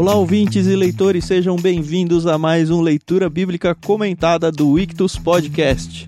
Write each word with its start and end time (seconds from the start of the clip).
Olá, 0.00 0.14
ouvintes 0.14 0.66
e 0.66 0.74
leitores, 0.74 1.26
sejam 1.26 1.56
bem-vindos 1.56 2.26
a 2.26 2.38
mais 2.38 2.70
um 2.70 2.80
Leitura 2.80 3.28
Bíblica 3.28 3.74
Comentada 3.74 4.50
do 4.50 4.78
Ictus 4.78 5.18
Podcast. 5.18 6.06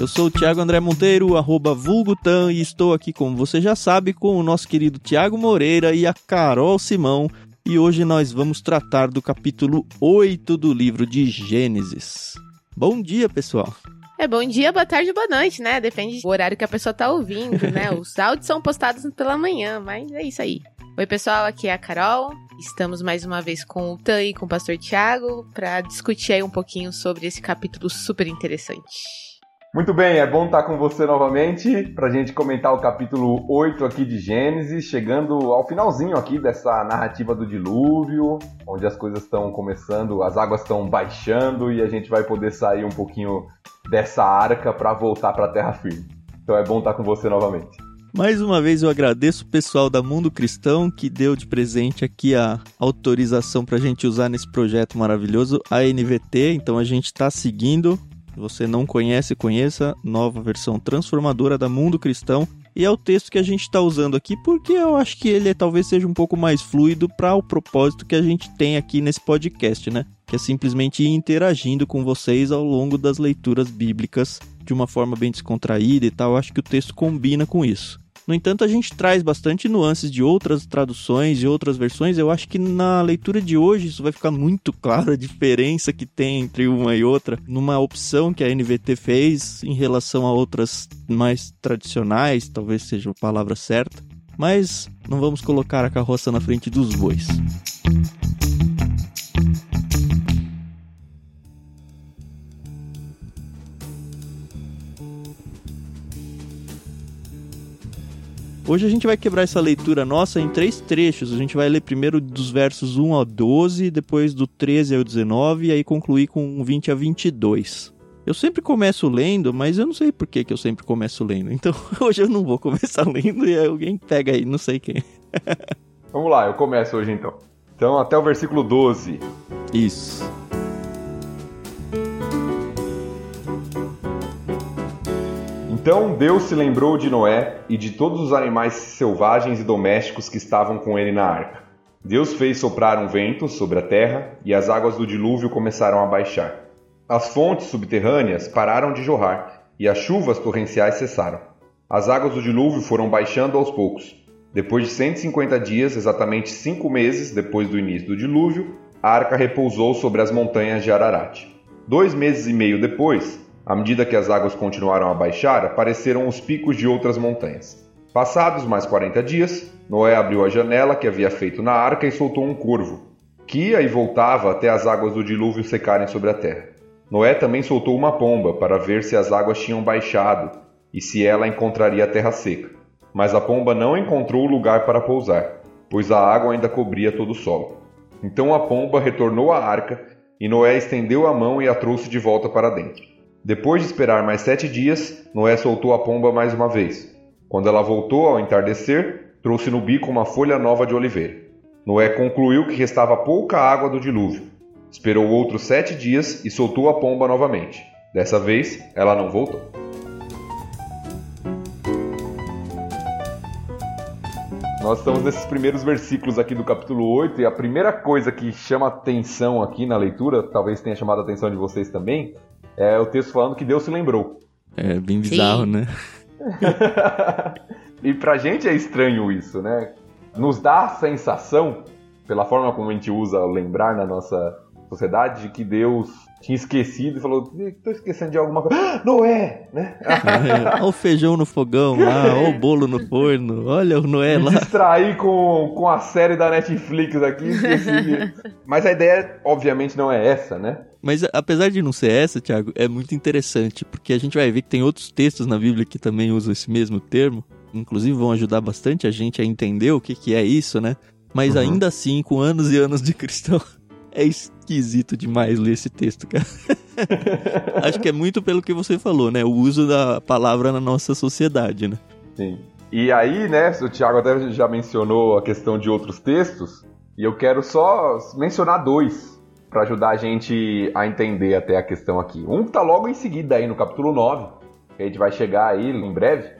Eu 0.00 0.08
sou 0.08 0.26
o 0.26 0.30
Thiago 0.32 0.60
André 0.60 0.80
Monteiro, 0.80 1.36
arroba 1.36 1.72
Vulgutan, 1.72 2.52
e 2.52 2.60
estou 2.60 2.92
aqui, 2.92 3.12
como 3.12 3.36
você 3.36 3.60
já 3.60 3.76
sabe, 3.76 4.12
com 4.12 4.36
o 4.36 4.42
nosso 4.42 4.66
querido 4.66 4.98
Tiago 4.98 5.38
Moreira 5.38 5.94
e 5.94 6.08
a 6.08 6.12
Carol 6.26 6.76
Simão. 6.80 7.30
E 7.64 7.78
hoje 7.78 8.04
nós 8.04 8.32
vamos 8.32 8.60
tratar 8.60 9.12
do 9.12 9.22
capítulo 9.22 9.86
8 10.00 10.56
do 10.56 10.74
livro 10.74 11.06
de 11.06 11.24
Gênesis. 11.24 12.32
Bom 12.76 13.00
dia, 13.00 13.28
pessoal! 13.28 13.72
É 14.20 14.26
bom 14.26 14.44
dia, 14.44 14.72
boa 14.72 14.84
tarde, 14.84 15.12
boa 15.12 15.28
noite, 15.28 15.62
né? 15.62 15.80
Depende 15.80 16.20
do 16.20 16.28
horário 16.28 16.56
que 16.56 16.64
a 16.64 16.68
pessoa 16.68 16.92
tá 16.92 17.08
ouvindo, 17.08 17.70
né? 17.70 17.92
Os 17.94 18.18
áudios 18.18 18.48
são 18.48 18.60
postados 18.60 19.04
pela 19.14 19.38
manhã, 19.38 19.78
mas 19.78 20.10
é 20.10 20.22
isso 20.22 20.42
aí. 20.42 20.60
Oi, 20.98 21.06
pessoal, 21.06 21.46
aqui 21.46 21.68
é 21.68 21.72
a 21.72 21.78
Carol. 21.78 22.32
Estamos 22.58 23.00
mais 23.00 23.24
uma 23.24 23.40
vez 23.40 23.64
com 23.64 23.92
o 23.92 23.96
Tan 23.96 24.20
e 24.24 24.34
com 24.34 24.44
o 24.44 24.48
Pastor 24.48 24.76
Tiago 24.76 25.48
para 25.54 25.82
discutir 25.82 26.32
aí 26.32 26.42
um 26.42 26.50
pouquinho 26.50 26.92
sobre 26.92 27.28
esse 27.28 27.40
capítulo 27.40 27.88
super 27.88 28.26
interessante. 28.26 29.27
Muito 29.74 29.92
bem, 29.92 30.16
é 30.16 30.26
bom 30.26 30.46
estar 30.46 30.62
com 30.62 30.78
você 30.78 31.04
novamente 31.04 31.82
para 31.94 32.06
a 32.06 32.10
gente 32.10 32.32
comentar 32.32 32.72
o 32.72 32.80
capítulo 32.80 33.44
8 33.50 33.84
aqui 33.84 34.02
de 34.02 34.18
Gênesis, 34.18 34.86
chegando 34.86 35.34
ao 35.52 35.68
finalzinho 35.68 36.16
aqui 36.16 36.38
dessa 36.38 36.82
narrativa 36.84 37.34
do 37.34 37.46
dilúvio, 37.46 38.38
onde 38.66 38.86
as 38.86 38.96
coisas 38.96 39.22
estão 39.22 39.52
começando, 39.52 40.22
as 40.22 40.38
águas 40.38 40.62
estão 40.62 40.88
baixando 40.88 41.70
e 41.70 41.82
a 41.82 41.86
gente 41.86 42.08
vai 42.08 42.24
poder 42.24 42.50
sair 42.50 42.82
um 42.82 42.88
pouquinho 42.88 43.46
dessa 43.90 44.24
arca 44.24 44.72
para 44.72 44.94
voltar 44.94 45.34
para 45.34 45.44
a 45.44 45.52
terra 45.52 45.74
firme. 45.74 46.08
Então 46.42 46.56
é 46.56 46.64
bom 46.64 46.78
estar 46.78 46.94
com 46.94 47.02
você 47.02 47.28
novamente. 47.28 47.76
Mais 48.16 48.40
uma 48.40 48.62
vez 48.62 48.82
eu 48.82 48.88
agradeço 48.88 49.44
o 49.44 49.48
pessoal 49.48 49.90
da 49.90 50.02
Mundo 50.02 50.30
Cristão 50.30 50.90
que 50.90 51.10
deu 51.10 51.36
de 51.36 51.46
presente 51.46 52.06
aqui 52.06 52.34
a 52.34 52.58
autorização 52.78 53.66
para 53.66 53.76
a 53.76 53.80
gente 53.80 54.06
usar 54.06 54.30
nesse 54.30 54.50
projeto 54.50 54.96
maravilhoso 54.96 55.60
a 55.70 55.82
NVT. 55.82 56.54
Então 56.54 56.78
a 56.78 56.84
gente 56.84 57.04
está 57.04 57.30
seguindo 57.30 58.00
se 58.38 58.40
você 58.40 58.66
não 58.68 58.86
conhece, 58.86 59.34
conheça 59.34 59.96
nova 60.02 60.40
versão 60.40 60.78
transformadora 60.78 61.58
da 61.58 61.68
Mundo 61.68 61.98
Cristão. 61.98 62.46
E 62.74 62.84
é 62.84 62.90
o 62.90 62.96
texto 62.96 63.32
que 63.32 63.38
a 63.38 63.42
gente 63.42 63.62
está 63.62 63.80
usando 63.80 64.16
aqui 64.16 64.36
porque 64.44 64.72
eu 64.72 64.94
acho 64.94 65.18
que 65.18 65.28
ele 65.28 65.52
talvez 65.52 65.88
seja 65.88 66.06
um 66.06 66.14
pouco 66.14 66.36
mais 66.36 66.62
fluido 66.62 67.08
para 67.08 67.34
o 67.34 67.42
propósito 67.42 68.06
que 68.06 68.14
a 68.14 68.22
gente 68.22 68.48
tem 68.56 68.76
aqui 68.76 69.00
nesse 69.00 69.20
podcast, 69.20 69.90
né? 69.90 70.06
Que 70.24 70.36
é 70.36 70.38
simplesmente 70.38 71.02
ir 71.02 71.08
interagindo 71.08 71.84
com 71.84 72.04
vocês 72.04 72.52
ao 72.52 72.62
longo 72.62 72.96
das 72.96 73.18
leituras 73.18 73.68
bíblicas 73.68 74.38
de 74.64 74.72
uma 74.72 74.86
forma 74.86 75.16
bem 75.16 75.32
descontraída 75.32 76.06
e 76.06 76.10
tal. 76.10 76.32
Eu 76.32 76.36
acho 76.36 76.52
que 76.52 76.60
o 76.60 76.62
texto 76.62 76.94
combina 76.94 77.44
com 77.44 77.64
isso. 77.64 77.98
No 78.28 78.34
entanto, 78.34 78.62
a 78.62 78.68
gente 78.68 78.94
traz 78.94 79.22
bastante 79.22 79.70
nuances 79.70 80.10
de 80.10 80.22
outras 80.22 80.66
traduções 80.66 81.42
e 81.42 81.46
outras 81.46 81.78
versões. 81.78 82.18
Eu 82.18 82.30
acho 82.30 82.46
que 82.46 82.58
na 82.58 83.00
leitura 83.00 83.40
de 83.40 83.56
hoje 83.56 83.88
isso 83.88 84.02
vai 84.02 84.12
ficar 84.12 84.30
muito 84.30 84.70
claro 84.70 85.12
a 85.12 85.16
diferença 85.16 85.94
que 85.94 86.04
tem 86.04 86.42
entre 86.42 86.68
uma 86.68 86.94
e 86.94 87.02
outra, 87.02 87.38
numa 87.48 87.78
opção 87.78 88.34
que 88.34 88.44
a 88.44 88.54
NVT 88.54 88.96
fez 88.96 89.64
em 89.64 89.72
relação 89.72 90.26
a 90.26 90.32
outras 90.32 90.86
mais 91.08 91.54
tradicionais, 91.62 92.50
talvez 92.50 92.82
seja 92.82 93.08
a 93.08 93.14
palavra 93.14 93.56
certa. 93.56 94.04
Mas 94.36 94.90
não 95.08 95.18
vamos 95.18 95.40
colocar 95.40 95.82
a 95.86 95.90
carroça 95.90 96.30
na 96.30 96.38
frente 96.38 96.68
dos 96.68 96.94
bois. 96.94 97.26
Hoje 108.68 108.84
a 108.84 108.90
gente 108.90 109.06
vai 109.06 109.16
quebrar 109.16 109.44
essa 109.44 109.62
leitura 109.62 110.04
nossa 110.04 110.38
em 110.38 110.46
três 110.50 110.78
trechos. 110.78 111.32
A 111.32 111.38
gente 111.38 111.56
vai 111.56 111.70
ler 111.70 111.80
primeiro 111.80 112.20
dos 112.20 112.50
versos 112.50 112.98
1 112.98 113.14
ao 113.14 113.24
12, 113.24 113.90
depois 113.90 114.34
do 114.34 114.46
13 114.46 114.94
ao 114.94 115.02
19 115.02 115.68
e 115.68 115.72
aí 115.72 115.82
concluir 115.82 116.26
com 116.26 116.62
20 116.62 116.90
a 116.90 116.94
22. 116.94 117.94
Eu 118.26 118.34
sempre 118.34 118.60
começo 118.60 119.08
lendo, 119.08 119.54
mas 119.54 119.78
eu 119.78 119.86
não 119.86 119.94
sei 119.94 120.12
por 120.12 120.26
que, 120.26 120.44
que 120.44 120.52
eu 120.52 120.58
sempre 120.58 120.84
começo 120.84 121.24
lendo. 121.24 121.50
Então 121.50 121.72
hoje 121.98 122.20
eu 122.20 122.28
não 122.28 122.44
vou 122.44 122.58
começar 122.58 123.08
lendo 123.08 123.48
e 123.48 123.58
alguém 123.58 123.96
pega 123.96 124.32
aí, 124.32 124.44
não 124.44 124.58
sei 124.58 124.78
quem. 124.78 125.02
Vamos 126.12 126.30
lá, 126.30 126.46
eu 126.46 126.52
começo 126.52 126.94
hoje 126.94 127.10
então. 127.10 127.38
Então 127.74 127.98
até 127.98 128.18
o 128.18 128.22
versículo 128.22 128.62
12. 128.62 129.18
Isso. 129.72 130.22
Então 135.80 136.16
Deus 136.16 136.42
se 136.42 136.56
lembrou 136.56 136.98
de 136.98 137.08
Noé 137.08 137.58
e 137.68 137.76
de 137.76 137.92
todos 137.92 138.20
os 138.20 138.32
animais 138.32 138.74
selvagens 138.74 139.60
e 139.60 139.64
domésticos 139.64 140.28
que 140.28 140.36
estavam 140.36 140.76
com 140.78 140.98
ele 140.98 141.12
na 141.12 141.24
arca. 141.24 141.62
Deus 142.04 142.34
fez 142.34 142.58
soprar 142.58 142.98
um 142.98 143.06
vento 143.06 143.46
sobre 143.46 143.78
a 143.78 143.82
terra 143.82 144.32
e 144.44 144.52
as 144.52 144.68
águas 144.68 144.96
do 144.96 145.06
dilúvio 145.06 145.48
começaram 145.48 146.02
a 146.02 146.06
baixar. 146.06 146.64
As 147.08 147.32
fontes 147.32 147.68
subterrâneas 147.68 148.48
pararam 148.48 148.92
de 148.92 149.04
jorrar 149.04 149.68
e 149.78 149.88
as 149.88 149.98
chuvas 149.98 150.38
torrenciais 150.40 150.96
cessaram. 150.96 151.38
As 151.88 152.08
águas 152.08 152.34
do 152.34 152.42
dilúvio 152.42 152.82
foram 152.82 153.08
baixando 153.08 153.56
aos 153.56 153.70
poucos. 153.70 154.16
Depois 154.52 154.84
de 154.84 154.90
150 154.90 155.60
dias, 155.60 155.96
exatamente 155.96 156.50
cinco 156.50 156.90
meses 156.90 157.30
depois 157.30 157.68
do 157.68 157.78
início 157.78 158.08
do 158.08 158.16
dilúvio, 158.16 158.74
a 159.00 159.10
arca 159.10 159.36
repousou 159.36 159.94
sobre 159.94 160.20
as 160.20 160.32
montanhas 160.32 160.82
de 160.82 160.90
Ararat. 160.90 161.46
Dois 161.86 162.14
meses 162.14 162.48
e 162.48 162.52
meio 162.52 162.80
depois, 162.80 163.38
à 163.68 163.76
medida 163.76 164.06
que 164.06 164.16
as 164.16 164.30
águas 164.30 164.54
continuaram 164.54 165.10
a 165.10 165.14
baixar, 165.14 165.62
apareceram 165.62 166.26
os 166.26 166.40
picos 166.40 166.74
de 166.74 166.88
outras 166.88 167.18
montanhas. 167.18 167.86
Passados 168.14 168.64
mais 168.64 168.86
40 168.86 169.22
dias, 169.22 169.70
Noé 169.90 170.16
abriu 170.16 170.42
a 170.42 170.48
janela 170.48 170.96
que 170.96 171.06
havia 171.06 171.30
feito 171.30 171.62
na 171.62 171.72
arca 171.72 172.06
e 172.06 172.10
soltou 172.10 172.44
um 172.44 172.54
corvo, 172.54 173.12
que 173.46 173.68
ia 173.68 173.82
e 173.82 173.86
voltava 173.86 174.50
até 174.50 174.70
as 174.70 174.86
águas 174.86 175.12
do 175.12 175.22
dilúvio 175.22 175.62
secarem 175.62 176.06
sobre 176.06 176.30
a 176.30 176.34
terra. 176.34 176.64
Noé 177.10 177.34
também 177.34 177.62
soltou 177.62 177.94
uma 177.94 178.12
pomba 178.12 178.54
para 178.54 178.78
ver 178.78 179.04
se 179.04 179.14
as 179.14 179.30
águas 179.30 179.58
tinham 179.58 179.82
baixado 179.82 180.58
e 180.90 181.02
se 181.02 181.26
ela 181.26 181.46
encontraria 181.46 182.04
a 182.04 182.08
terra 182.08 182.32
seca. 182.32 182.70
Mas 183.12 183.34
a 183.34 183.40
pomba 183.40 183.74
não 183.74 183.98
encontrou 183.98 184.46
lugar 184.46 184.86
para 184.86 185.02
pousar, 185.02 185.60
pois 185.90 186.10
a 186.10 186.18
água 186.18 186.54
ainda 186.54 186.70
cobria 186.70 187.12
todo 187.12 187.32
o 187.32 187.34
solo. 187.34 187.82
Então 188.22 188.54
a 188.54 188.60
pomba 188.60 188.98
retornou 188.98 189.52
à 189.52 189.62
arca 189.62 190.00
e 190.40 190.48
Noé 190.48 190.78
estendeu 190.78 191.26
a 191.26 191.34
mão 191.34 191.60
e 191.60 191.68
a 191.68 191.74
trouxe 191.74 192.08
de 192.08 192.18
volta 192.18 192.48
para 192.48 192.70
dentro. 192.70 193.17
Depois 193.44 193.82
de 193.82 193.88
esperar 193.88 194.24
mais 194.24 194.40
sete 194.40 194.68
dias, 194.68 195.28
Noé 195.32 195.56
soltou 195.56 195.94
a 195.94 196.00
pomba 196.00 196.32
mais 196.32 196.52
uma 196.52 196.68
vez. 196.68 197.14
Quando 197.48 197.68
ela 197.68 197.82
voltou 197.82 198.26
ao 198.26 198.40
entardecer, 198.40 199.36
trouxe 199.42 199.70
no 199.70 199.80
bico 199.80 200.10
uma 200.10 200.24
folha 200.24 200.58
nova 200.58 200.84
de 200.84 200.94
oliveira. 200.94 201.36
Noé 201.86 202.10
concluiu 202.10 202.66
que 202.66 202.74
restava 202.74 203.16
pouca 203.16 203.58
água 203.58 203.88
do 203.88 204.00
dilúvio. 204.00 204.42
Esperou 204.90 205.26
outros 205.28 205.62
sete 205.62 205.94
dias 205.94 206.44
e 206.44 206.50
soltou 206.50 206.88
a 206.88 207.00
pomba 207.00 207.28
novamente. 207.28 207.82
Dessa 208.12 208.38
vez, 208.38 208.82
ela 208.94 209.14
não 209.14 209.30
voltou. 209.30 209.60
Nós 214.82 214.98
estamos 215.00 215.22
nesses 215.22 215.44
primeiros 215.44 215.84
versículos 215.84 216.38
aqui 216.38 216.54
do 216.54 216.64
capítulo 216.64 217.06
8 217.06 217.40
e 217.40 217.44
a 217.44 217.50
primeira 217.50 217.92
coisa 217.92 218.32
que 218.32 218.52
chama 218.52 218.86
atenção 218.88 219.62
aqui 219.62 219.84
na 219.84 219.96
leitura, 219.96 220.42
talvez 220.42 220.80
tenha 220.80 220.96
chamado 220.96 221.20
a 221.20 221.24
atenção 221.24 221.50
de 221.50 221.56
vocês 221.56 221.90
também, 221.90 222.34
é 222.78 222.98
o 222.98 223.06
texto 223.06 223.32
falando 223.32 223.56
que 223.56 223.64
Deus 223.64 223.82
se 223.82 223.90
lembrou. 223.90 224.38
É 224.76 225.00
bem 225.00 225.20
bizarro, 225.20 225.64
Sim. 225.64 225.72
né? 225.72 225.88
e 228.02 228.14
pra 228.14 228.38
gente 228.38 228.68
é 228.68 228.74
estranho 228.74 229.32
isso, 229.32 229.60
né? 229.60 229.92
Nos 230.36 230.60
dá 230.60 230.84
a 230.84 230.88
sensação, 230.90 231.82
pela 232.26 232.44
forma 232.44 232.72
como 232.72 232.90
a 232.90 232.92
gente 232.92 233.10
usa 233.10 233.44
lembrar 233.44 233.96
na 233.96 234.06
nossa 234.06 234.56
sociedade, 234.88 235.42
de 235.42 235.48
que 235.48 235.64
Deus 235.64 236.08
tinha 236.40 236.54
esquecido 236.54 237.18
e 237.18 237.20
falou: 237.20 237.52
tô 237.82 237.90
esquecendo 237.90 238.30
de 238.30 238.38
alguma 238.38 238.62
coisa. 238.62 238.80
Ah, 238.80 239.02
Noé! 239.04 239.68
Né? 239.72 239.98
É, 240.00 240.70
olha 240.78 240.84
o 240.84 240.92
feijão 240.92 241.36
no 241.36 241.44
fogão 241.44 241.98
lá, 241.98 242.26
olha 242.32 242.50
o 242.50 242.58
bolo 242.60 242.86
no 242.86 243.04
forno, 243.08 243.66
olha 243.66 243.98
o 243.98 244.06
Noé 244.06 244.38
lá. 244.38 244.52
Me 244.52 244.58
distrair 244.58 245.16
com, 245.16 245.72
com 245.74 245.88
a 245.88 245.98
série 245.98 246.36
da 246.36 246.48
Netflix 246.50 247.20
aqui, 247.20 247.48
esqueci. 247.48 248.32
Mas 248.64 248.86
a 248.86 248.92
ideia, 248.92 249.40
obviamente, 249.44 249.98
não 249.98 250.12
é 250.12 250.24
essa, 250.24 250.56
né? 250.56 250.78
Mas 251.00 251.22
apesar 251.32 251.70
de 251.70 251.80
não 251.80 251.92
ser 251.92 252.10
essa, 252.10 252.40
Thiago, 252.40 252.72
é 252.74 252.88
muito 252.88 253.14
interessante, 253.14 253.84
porque 253.84 254.12
a 254.12 254.18
gente 254.18 254.36
vai 254.36 254.50
ver 254.50 254.62
que 254.62 254.68
tem 254.68 254.82
outros 254.82 255.10
textos 255.10 255.46
na 255.46 255.58
Bíblia 255.58 255.84
que 255.84 255.98
também 255.98 256.32
usam 256.32 256.52
esse 256.52 256.70
mesmo 256.70 256.98
termo, 256.98 257.44
inclusive 257.72 258.16
vão 258.16 258.32
ajudar 258.32 258.60
bastante 258.60 259.06
a 259.06 259.10
gente 259.10 259.40
a 259.40 259.44
entender 259.44 259.92
o 259.92 260.00
que, 260.00 260.14
que 260.14 260.34
é 260.34 260.42
isso, 260.42 260.80
né? 260.80 260.96
Mas 261.32 261.54
uhum. 261.54 261.60
ainda 261.60 261.86
assim, 261.86 262.22
com 262.22 262.40
anos 262.40 262.72
e 262.72 262.78
anos 262.78 263.00
de 263.00 263.14
cristão, 263.14 263.60
é 264.10 264.24
esquisito 264.24 265.16
demais 265.16 265.58
ler 265.58 265.72
esse 265.72 265.88
texto, 265.88 266.26
cara. 266.26 266.46
Acho 267.86 268.00
que 268.00 268.08
é 268.08 268.12
muito 268.12 268.42
pelo 268.42 268.62
que 268.62 268.74
você 268.74 268.98
falou, 268.98 269.30
né? 269.30 269.44
O 269.44 269.52
uso 269.52 269.86
da 269.86 270.20
palavra 270.20 270.72
na 270.72 270.80
nossa 270.80 271.14
sociedade, 271.14 271.86
né? 271.86 271.98
Sim. 272.34 272.58
E 272.90 273.12
aí, 273.12 273.48
né, 273.48 273.70
o 273.82 273.88
Thiago 273.88 274.18
até 274.18 274.50
já 274.50 274.66
mencionou 274.66 275.36
a 275.36 275.42
questão 275.42 275.78
de 275.78 275.90
outros 275.90 276.18
textos, 276.18 276.84
e 277.16 277.22
eu 277.22 277.36
quero 277.36 277.62
só 277.62 278.18
mencionar 278.36 278.82
dois 278.82 279.37
para 279.70 279.82
ajudar 279.82 280.10
a 280.10 280.16
gente 280.16 280.90
a 280.94 281.06
entender 281.06 281.54
até 281.54 281.76
a 281.76 281.82
questão 281.82 282.18
aqui. 282.18 282.44
Um 282.48 282.64
que 282.64 282.72
tá 282.72 282.82
logo 282.82 283.08
em 283.08 283.14
seguida 283.14 283.56
aí 283.56 283.66
no 283.66 283.74
capítulo 283.74 284.12
9, 284.12 284.46
que 284.96 285.02
a 285.02 285.06
gente 285.06 285.18
vai 285.18 285.30
chegar 285.30 285.68
aí 285.68 285.90
em 285.90 286.12
breve, 286.12 286.50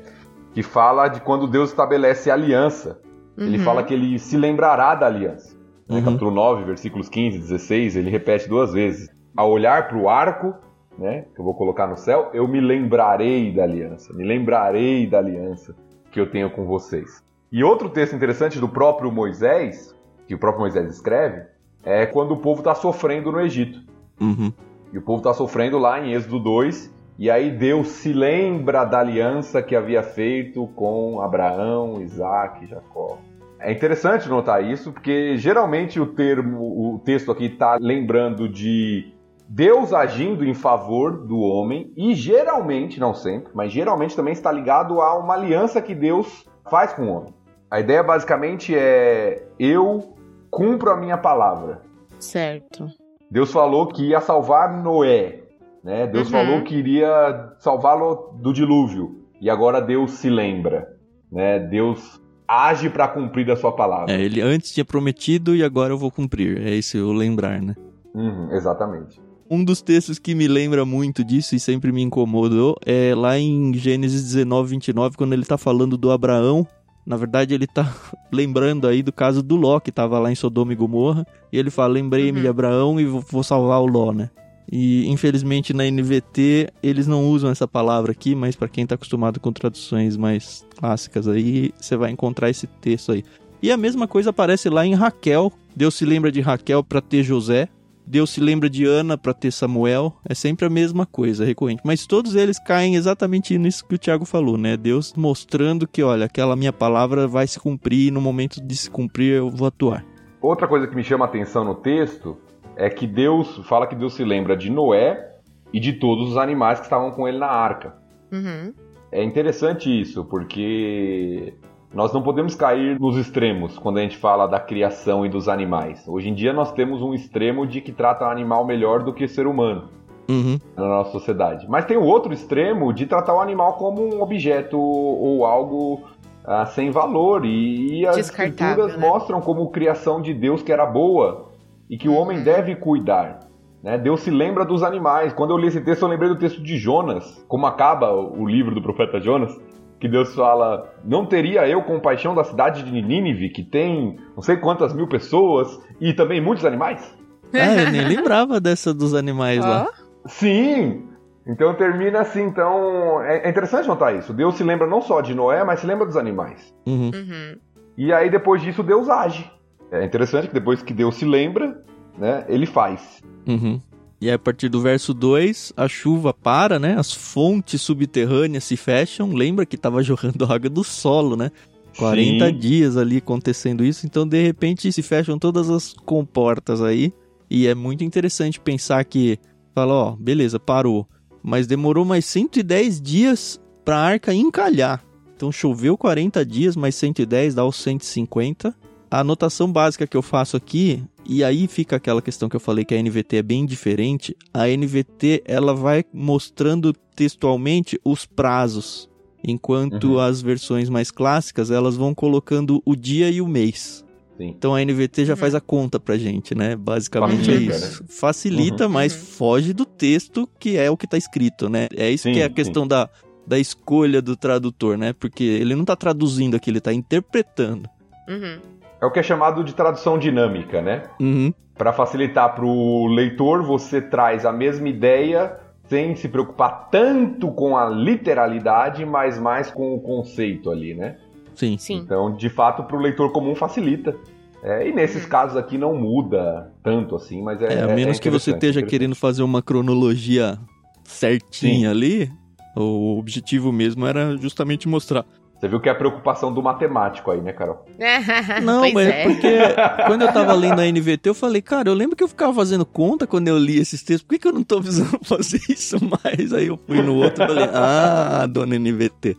que 0.53 0.63
fala 0.63 1.09
de 1.09 1.21
quando 1.21 1.47
Deus 1.47 1.71
estabelece 1.71 2.31
aliança. 2.31 3.01
Ele 3.37 3.59
Uhum. 3.59 3.65
fala 3.65 3.83
que 3.83 3.95
ele 3.95 4.19
se 4.19 4.37
lembrará 4.37 4.95
da 4.95 5.07
aliança. 5.07 5.57
No 5.89 5.97
Uhum. 5.97 6.05
capítulo 6.05 6.31
9, 6.33 6.65
versículos 6.65 7.09
15 7.09 7.37
e 7.37 7.41
16, 7.41 7.97
ele 7.97 8.11
repete 8.11 8.49
duas 8.49 8.73
vezes. 8.73 9.09
Ao 9.37 9.51
olhar 9.51 9.89
para 9.89 9.97
o 9.97 10.09
arco, 10.09 10.55
né, 10.99 11.25
que 11.35 11.41
eu 11.41 11.45
vou 11.45 11.55
colocar 11.55 11.87
no 11.87 11.97
céu, 11.97 12.29
eu 12.35 12.47
me 12.49 12.61
lembrarei 12.61 13.55
da 13.55 13.63
aliança, 13.63 14.13
me 14.13 14.25
lembrarei 14.25 15.07
da 15.07 15.19
aliança 15.19 15.75
que 16.11 16.19
eu 16.21 16.29
tenho 16.31 16.51
com 16.51 16.67
vocês. 16.67 17.23
E 17.53 17.63
outro 17.63 17.89
texto 17.89 18.17
interessante 18.17 18.59
do 18.59 18.69
próprio 18.69 19.11
Moisés, 19.13 19.95
que 20.27 20.35
o 20.35 20.39
próprio 20.39 20.63
Moisés 20.63 20.91
escreve, 20.91 21.47
é 21.89 22.05
quando 22.05 22.33
o 22.33 22.37
povo 22.37 22.61
está 22.61 22.75
sofrendo 22.75 23.33
no 23.33 23.41
Egito. 23.41 23.81
Uhum. 24.21 24.53
E 24.93 24.99
o 24.99 25.03
povo 25.03 25.19
está 25.19 25.33
sofrendo 25.33 25.79
lá 25.79 25.99
em 25.99 26.13
Êxodo 26.13 26.39
2, 26.39 26.95
e 27.19 27.31
aí 27.31 27.51
Deus 27.51 27.89
se 27.89 28.13
lembra 28.13 28.85
da 28.85 29.01
aliança 29.01 29.63
que 29.63 29.75
havia 29.75 30.03
feito 30.03 30.67
com 30.77 31.21
Abraão, 31.23 32.03
Isaac 32.03 32.63
e 32.63 32.69
Jacó. 32.69 33.19
É 33.59 33.73
interessante 33.73 34.29
notar 34.29 34.63
isso, 34.63 34.93
porque 34.93 35.37
geralmente 35.39 35.99
o 35.99 36.07
termo, 36.07 36.95
o 36.95 36.99
texto 36.99 37.33
aqui 37.33 37.47
está 37.47 37.79
lembrando 37.81 38.49
de 38.49 39.15
Deus 39.49 39.95
agindo 39.95 40.45
em 40.45 40.55
favor 40.55 41.27
do 41.27 41.41
homem, 41.41 41.91
e 41.97 42.15
geralmente, 42.15 43.01
não 43.01 43.15
sempre, 43.15 43.51
mas 43.55 43.73
geralmente 43.73 44.15
também 44.15 44.35
está 44.35 44.53
ligado 44.53 45.01
a 45.01 45.19
uma 45.19 45.35
aliança 45.35 45.81
que 45.81 45.95
Deus 45.95 46.47
faz 46.71 46.93
com 46.93 47.05
o 47.05 47.13
homem. 47.15 47.35
A 47.71 47.81
ideia 47.81 48.03
basicamente 48.03 48.75
é: 48.77 49.47
eu 49.59 50.18
cumpro 50.51 50.91
a 50.91 50.97
minha 50.97 51.17
palavra. 51.19 51.83
Certo. 52.19 52.89
Deus 53.31 53.53
falou 53.53 53.87
que 53.89 54.09
ia 54.09 54.21
salvar 54.21 54.83
Noé, 54.83 55.43
né? 55.85 56.07
Deus 56.07 56.27
Uhum. 56.27 56.33
falou 56.33 56.63
que 56.63 56.75
iria 56.75 57.53
salvá-lo 57.59 58.33
do 58.41 58.53
dilúvio. 58.53 59.25
E 59.41 59.49
agora 59.49 59.81
Deus 59.81 60.13
se 60.13 60.29
lembra, 60.29 60.89
né? 61.31 61.59
Deus 61.59 62.21
age 62.47 62.89
para 62.91 63.07
cumprir 63.07 63.49
a 63.51 63.57
sua 63.57 63.73
palavra. 63.73 64.13
É, 64.13 64.21
ele 64.21 64.41
antes 64.41 64.73
tinha 64.73 64.85
prometido 64.85 65.55
e 65.55 65.63
agora 65.63 65.93
eu 65.93 65.99
vou 65.99 66.11
cumprir. 66.11 66.61
É 66.67 66.75
esse 66.75 66.99
o 66.99 67.13
lembrar, 67.13 67.61
né? 67.63 67.75
Uhum, 68.15 68.49
exatamente. 68.53 69.21
Um 69.51 69.63
dos 69.65 69.81
textos 69.81 70.19
que 70.19 70.35
me 70.35 70.49
lembra 70.49 70.85
muito 70.85 71.23
disso 71.25 71.55
e 71.55 71.61
sempre 71.61 71.93
me 71.93 72.03
incomodou 72.03 72.77
é 72.85 73.15
lá 73.15 73.39
em 73.39 73.73
Gênesis 73.75 74.23
19, 74.25 74.71
29, 74.71 75.17
quando 75.17 75.33
ele 75.35 75.45
tá 75.45 75.57
falando 75.57 75.97
do 75.97 76.11
Abraão. 76.11 76.67
Na 77.09 77.17
verdade, 77.17 77.55
ele 77.55 77.67
tá 77.67 77.91
lembrando 78.31 78.87
aí 78.87 79.03
do 79.03 79.11
caso 79.13 79.43
do 79.43 79.57
Ló, 79.57 79.81
que 79.81 79.91
tava 79.91 80.19
lá 80.19 80.31
em 80.31 80.35
Sodoma 80.35 80.73
e 80.75 80.77
Gomorra. 80.77 81.27
E 81.51 81.59
ele 81.59 81.71
fala: 81.71 81.95
Lembrei-me 81.95 82.39
Uhum. 82.39 82.43
de 82.43 82.49
Abraão 82.49 83.01
e 83.01 83.07
vou 83.07 83.43
salvar 83.43 83.81
o 83.81 83.87
Ló, 83.87 84.13
né? 84.13 84.29
E 84.71 85.09
infelizmente 85.09 85.73
na 85.73 85.85
NVT 85.91 86.69
eles 86.83 87.07
não 87.07 87.27
usam 87.31 87.49
essa 87.51 87.67
palavra 87.67 88.13
aqui, 88.13 88.35
mas 88.35 88.55
para 88.55 88.69
quem 88.69 88.87
tá 88.87 88.97
acostumado 88.97 89.41
com 89.41 89.51
traduções 89.51 90.15
mais 90.15 90.63
clássicas 90.77 91.27
aí, 91.27 91.73
você 91.81 91.97
vai 91.97 92.11
encontrar 92.11 92.51
esse 92.51 92.67
texto 92.67 93.13
aí. 93.13 93.25
E 93.63 93.73
a 93.73 93.79
mesma 93.79 94.07
coisa 94.07 94.29
aparece 94.29 94.69
lá 94.69 94.85
em 94.85 94.93
Raquel. 94.95 95.51
Deus 95.75 95.95
se 95.95 96.05
lembra 96.05 96.31
de 96.31 96.43
Raquel 96.43 96.85
para 96.85 97.01
ter 97.01 97.23
José. 97.23 97.67
Deus 98.09 98.31
se 98.31 98.41
lembra 98.41 98.71
de 98.71 98.87
Ana 98.87 99.19
para 99.19 99.35
ter 99.35 99.51
Samuel. 99.51 100.15
É 100.27 100.35
sempre 100.35 100.65
a 100.65 100.71
mesma 100.71 101.05
coisa, 101.05 101.45
recorrente. 101.45 101.83
Mas 101.85 102.07
todos 102.07 102.35
eles 102.35 102.59
caem 102.59 102.95
exatamente 102.95 103.57
nisso 103.59 103.87
que 103.87 103.97
o 103.97 103.99
Tiago 103.99 104.25
falou, 104.25 104.57
né? 104.57 104.79
Deus 104.79 105.13
mostrando 105.15 105.87
que, 105.87 106.03
olha, 106.03 106.25
aquela 106.25 106.57
minha 106.57 106.73
palavra 106.73 107.29
vai 107.29 107.47
se 107.47 107.61
cumprir 107.61 108.09
e 108.09 108.11
no 108.11 108.21
momento 108.21 108.63
de 108.67 108.75
se 108.75 108.91
cumprir 108.91 109.35
eu 109.35 109.51
vou 109.51 109.69
atuar. 109.69 110.07
Outra 110.41 110.67
coisa 110.67 110.87
que 110.87 110.97
me 110.97 111.05
chama 111.05 111.27
a 111.27 111.29
atenção 111.29 111.65
no 111.65 111.75
texto 111.75 112.39
é 112.77 112.89
que 112.89 113.07
Deus 113.07 113.61
fala 113.69 113.87
que 113.87 113.95
Deus 113.95 114.15
se 114.15 114.25
lembra 114.25 114.57
de 114.57 114.71
Noé 114.71 115.35
e 115.71 115.79
de 115.79 115.93
todos 115.93 116.31
os 116.31 116.37
animais 116.39 116.79
que 116.79 116.87
estavam 116.87 117.11
com 117.11 117.29
ele 117.29 117.37
na 117.37 117.49
arca. 117.49 117.95
Uhum. 118.33 118.73
É 119.13 119.23
interessante 119.23 119.89
isso, 119.89 120.25
porque 120.25 121.53
nós 121.93 122.13
não 122.13 122.23
podemos 122.23 122.55
cair 122.55 122.99
nos 123.01 123.17
extremos 123.17 123.79
quando 123.79 123.99
a 123.99 124.03
gente 124.03 124.17
fala 124.17 124.47
da 124.47 124.61
criação 124.61 125.25
e 125.25 125.29
dos 125.29 125.49
animais. 125.49 126.07
Hoje 126.07 126.29
em 126.29 126.35
dia 126.35 126.53
nós 126.53 126.73
temos 126.73 127.03
um 127.03 127.15
extremo 127.15 127.67
de 127.67 127.81
que 127.81 127.93
trata 127.93 128.27
o 128.27 128.31
animal 128.31 128.67
melhor 128.67 129.03
do 129.03 129.13
que 129.13 129.25
o 129.25 129.29
ser 129.29 129.47
humano 129.47 129.89
Uhum. 130.31 130.61
na 130.77 130.87
nossa 130.87 131.11
sociedade. 131.13 131.67
Mas 131.71 131.87
tem 131.87 131.97
o 131.97 132.05
outro 132.05 132.35
extremo 132.35 132.93
de 132.93 133.07
tratar 133.07 133.35
o 133.35 133.41
animal 133.41 133.75
como 133.79 134.03
um 134.03 134.21
objeto 134.21 134.79
ou 134.79 135.47
algo 135.47 136.03
ah, 136.45 136.67
sem 136.67 136.91
valor. 136.91 137.47
E, 137.47 138.01
e 138.01 138.07
as 138.07 138.19
escrituras 138.19 138.95
né? 138.95 138.99
mostram 139.09 139.41
como 139.41 139.71
criação 139.71 140.21
de 140.21 140.35
Deus 140.35 140.63
que 140.63 140.71
era 140.71 140.85
boa 140.85 141.49
e 141.89 141.97
que 141.97 142.11
o 142.11 142.15
homem 142.15 142.43
deve 142.43 142.77
cuidar. 142.77 143.41
né? 143.83 143.97
Deus 143.97 144.21
se 144.21 144.31
lembra 144.31 144.67
dos 144.67 144.83
animais. 144.83 145.33
Quando 145.33 145.53
eu 145.53 145.57
li 145.57 145.69
esse 145.69 145.81
texto, 145.81 146.03
eu 146.03 146.09
lembrei 146.09 146.29
do 146.29 146.37
texto 146.39 146.63
de 146.63 146.77
Jonas, 146.77 147.43
como 147.49 147.65
acaba 147.67 148.13
o 148.13 148.47
livro 148.47 148.75
do 148.75 148.83
profeta 148.83 149.19
Jonas, 149.19 149.59
que 150.01 150.09
Deus 150.09 150.35
fala: 150.35 150.93
Não 151.05 151.27
teria 151.27 151.69
eu 151.69 151.83
compaixão 151.83 152.35
da 152.35 152.45
cidade 152.45 152.83
de 152.83 153.03
Nínive, 153.03 153.51
que 153.51 153.63
tem 153.63 154.17
não 154.35 154.43
sei 154.43 154.57
quantas 154.57 154.95
mil 154.95 155.09
pessoas 155.09 155.79
e 156.01 156.13
também 156.13 156.41
muitos 156.41 156.65
animais? 156.65 157.17
Ah, 157.53 157.83
eu 157.83 157.91
nem 157.91 158.07
lembrava 158.07 158.61
dessa 158.61 158.93
dos 158.93 159.15
animais 159.15 159.61
lá. 159.61 159.89
Ó, 159.89 160.29
Sim! 160.29 161.09
Então 161.47 161.75
termina 161.75 162.21
assim, 162.21 162.43
então. 162.43 163.23
É 163.23 163.47
é 163.47 163.51
interessante 163.51 163.89
notar 163.89 164.15
isso. 164.15 164.35
Deus 164.35 164.57
se 164.57 164.63
lembra 164.63 164.87
não 164.87 165.01
só 165.01 165.21
de 165.21 165.35
Noé, 165.35 165.65
mas 165.65 165.81
se 165.81 165.87
lembra 165.87 166.05
dos 166.05 166.17
animais. 166.17 166.75
Uhum. 166.87 167.11
uhum. 167.15 167.57
E 167.97 168.13
aí 168.13 168.31
depois 168.31 168.63
disso 168.63 168.83
Deus 168.83 169.09
age. 169.09 169.51
É 169.91 170.05
interessante 170.05 170.49
que 170.49 170.55
depois 170.55 170.83
que 170.83 170.93
Deus 170.93 171.17
se 171.17 171.25
lembra, 171.25 171.83
né, 172.19 172.45
ele 172.49 172.67
faz. 172.67 173.23
Uhum. 173.47 173.81
E 174.21 174.29
aí, 174.29 174.35
a 174.35 174.39
partir 174.39 174.69
do 174.69 174.81
verso 174.81 175.15
2, 175.15 175.73
a 175.77 175.87
chuva 175.87 176.35
para, 176.35 176.79
né? 176.79 176.97
As 176.99 177.13
fontes 177.13 177.81
subterrâneas 177.81 178.65
se 178.65 178.77
fecham. 178.77 179.33
Lembra 179.33 179.65
que 179.65 179.77
tava 179.77 180.03
jorrando 180.05 180.45
água 180.45 180.69
do 180.69 180.83
solo, 180.83 181.37
né? 181.37 181.53
40 181.97 182.47
Sim. 182.47 182.59
dias 182.59 182.97
ali 182.97 183.17
acontecendo 183.17 183.85
isso, 183.85 184.07
então 184.07 184.27
de 184.27 184.41
repente 184.41 184.93
se 184.93 185.03
fecham 185.03 185.37
todas 185.37 185.69
as 185.69 185.93
comportas 185.93 186.81
aí. 186.81 187.13
E 187.51 187.67
é 187.67 187.75
muito 187.75 188.05
interessante 188.05 188.61
pensar 188.61 189.05
que, 189.05 189.39
fala, 189.75 189.95
ó, 189.95 190.17
beleza, 190.17 190.61
parou. 190.61 191.09
Mas 191.43 191.67
demorou 191.67 192.05
mais 192.05 192.25
110 192.27 193.01
dias 193.01 193.61
pra 193.85 193.99
arca 193.99 194.35
encalhar. 194.35 195.03
Então 195.35 195.51
choveu 195.51 195.97
40 195.97 196.45
dias, 196.45 196.77
mais 196.77 196.95
110 196.95 197.55
dá 197.55 197.65
os 197.65 197.77
150. 197.77 198.75
A 199.11 199.21
anotação 199.21 199.71
básica 199.73 200.07
que 200.07 200.17
eu 200.17 200.23
faço 200.23 200.57
aqui, 200.57 201.03
e 201.29 201.45
aí 201.45 201.67
fica 201.69 201.97
aquela 201.97 202.23
questão 202.23 202.49
que 202.49 202.57
eu 202.57 202.61
falei 202.61 202.85
que 202.85 202.95
a 202.95 203.03
NVT 203.03 203.37
é 203.37 203.43
bem 203.43 203.67
diferente. 203.67 204.35
A 204.53 204.67
NVT 204.69 205.43
ela 205.45 205.75
vai 205.75 206.03
mostrando 206.13 206.93
textualmente 207.15 208.01
os 208.05 208.25
prazos, 208.25 209.09
enquanto 209.45 210.13
Uhum. 210.15 210.19
as 210.21 210.41
versões 210.43 210.89
mais 210.89 211.11
clássicas 211.11 211.71
elas 211.71 211.97
vão 211.97 212.15
colocando 212.15 212.83
o 212.85 212.97
dia 212.97 213.31
e 213.31 213.41
o 213.41 213.47
mês. 213.47 214.05
Sim. 214.37 214.55
Então 214.57 214.75
a 214.75 214.81
NVT 214.85 215.25
já 215.27 215.33
Uhum. 215.35 215.37
faz 215.39 215.55
a 215.55 215.61
conta 215.61 215.99
pra 216.01 216.17
gente, 216.17 216.55
né? 216.55 216.77
Basicamente 216.77 217.39
Facilita, 217.47 217.75
é 217.75 217.79
isso. 217.79 218.05
Facilita, 218.09 218.87
Uhum. 218.87 218.93
mas 218.93 219.13
Uhum. 219.13 219.19
foge 219.21 219.73
do 219.73 219.85
texto 219.85 220.49
que 220.59 220.77
é 220.77 220.89
o 220.91 220.97
que 220.97 221.07
tá 221.09 221.19
escrito, 221.19 221.69
né? 221.69 221.89
É 221.97 222.11
isso 222.11 222.23
Sim, 222.25 222.33
que 222.35 222.41
é 222.41 222.45
a 222.45 222.49
sim. 222.49 222.55
questão 222.55 222.87
da, 222.87 223.09
da 223.47 223.59
escolha 223.59 224.23
do 224.23 224.37
tradutor, 224.37 224.97
né? 224.97 225.13
Porque 225.13 225.43
ele 225.43 225.75
não 225.75 225.85
tá 225.85 225.97
traduzindo 225.97 226.55
aqui, 226.57 226.71
ele 226.71 226.81
tá 226.81 226.93
interpretando. 226.93 227.89
Uhum. 228.29 228.59
É 229.01 229.07
o 229.07 229.11
que 229.11 229.19
é 229.21 229.23
chamado 229.23 229.63
de 229.63 229.75
tradução 229.75 230.19
dinâmica, 230.19 230.83
né? 230.83 231.05
Uhum. 231.21 231.53
Para 231.77 231.93
facilitar 231.93 232.55
para 232.55 232.65
o 232.65 233.07
leitor, 233.07 233.63
você 233.63 234.01
traz 234.01 234.45
a 234.45 234.53
mesma 234.53 234.89
ideia 234.89 235.57
sem 235.89 236.17
se 236.17 236.29
preocupar 236.29 236.89
tanto 236.91 237.51
com 237.53 237.77
a 237.77 237.89
literalidade, 237.89 239.07
mas 239.07 239.39
mais 239.39 239.71
com 239.71 239.95
o 239.95 240.01
conceito 240.01 240.71
ali, 240.71 240.95
né? 240.95 241.17
Sim. 241.55 241.79
Sim. 241.79 241.97
Então, 242.05 242.35
de 242.35 242.49
fato, 242.49 242.83
para 242.83 242.97
o 242.97 243.01
leitor 243.01 243.33
comum 243.33 243.55
facilita. 243.55 244.15
É, 244.63 244.89
e 244.89 244.93
nesses 244.93 245.23
Uhum. 245.23 245.29
casos 245.31 245.57
aqui 245.57 245.79
não 245.79 245.95
muda 245.95 246.73
tanto 246.83 247.15
assim, 247.15 247.41
mas 247.43 247.63
é. 247.63 247.67
É, 247.75 247.83
a 247.85 247.89
é- 247.91 247.95
menos 247.95 248.19
é 248.19 248.21
que 248.21 248.29
você 248.29 248.51
esteja 248.51 248.81
é 248.81 248.83
querendo 248.83 249.15
fazer 249.15 249.43
uma 249.45 249.63
cronologia 249.63 250.59
certinha 251.05 251.81
Sim. 251.81 251.87
ali, 251.87 252.31
o 252.77 253.19
objetivo 253.19 253.73
mesmo 253.73 254.05
era 254.05 254.37
justamente 254.37 254.89
mostrar. 254.89 255.25
Você 255.59 255.67
viu 255.67 255.81
que 255.81 255.89
é 255.89 255.93
a 255.93 255.95
preocupação 255.95 256.55
do 256.55 256.63
matemático 256.63 257.33
aí, 257.33 257.41
né, 257.41 257.53
Carol? 257.53 257.85
Não, 258.63 258.83
pois 258.83 258.95
mas 258.95 259.09
é. 259.09 259.23
é 259.23 259.25
porque 259.25 259.59
quando 260.07 260.23
eu 260.23 260.33
tava 260.33 260.53
lendo 260.53 260.81
a 260.81 260.87
NVT, 260.87 261.31
eu 261.31 261.35
falei, 261.35 261.61
cara, 261.61 261.89
eu 261.89 261.95
lembro 261.95 262.15
que 262.15 262.23
eu 262.23 262.29
ficava 262.29 262.55
fazendo 262.55 262.87
conta 262.87 263.27
quando 263.27 263.49
eu 263.49 263.59
li 263.59 263.77
esses 263.79 264.01
textos, 264.03 264.23
por 264.23 264.35
que, 264.35 264.39
que 264.39 264.47
eu 264.47 264.53
não 264.53 264.63
tô 264.63 264.81
precisando 264.81 265.19
fazer 265.27 265.61
isso 265.69 265.97
mais? 266.01 266.53
Aí 266.53 266.69
eu 266.69 266.79
fui 266.87 267.03
no 267.03 267.17
outro 267.17 267.43
e 267.43 267.47
falei, 267.47 267.69
ah, 267.73 268.47
dona 268.49 268.79
NVT, 268.79 269.37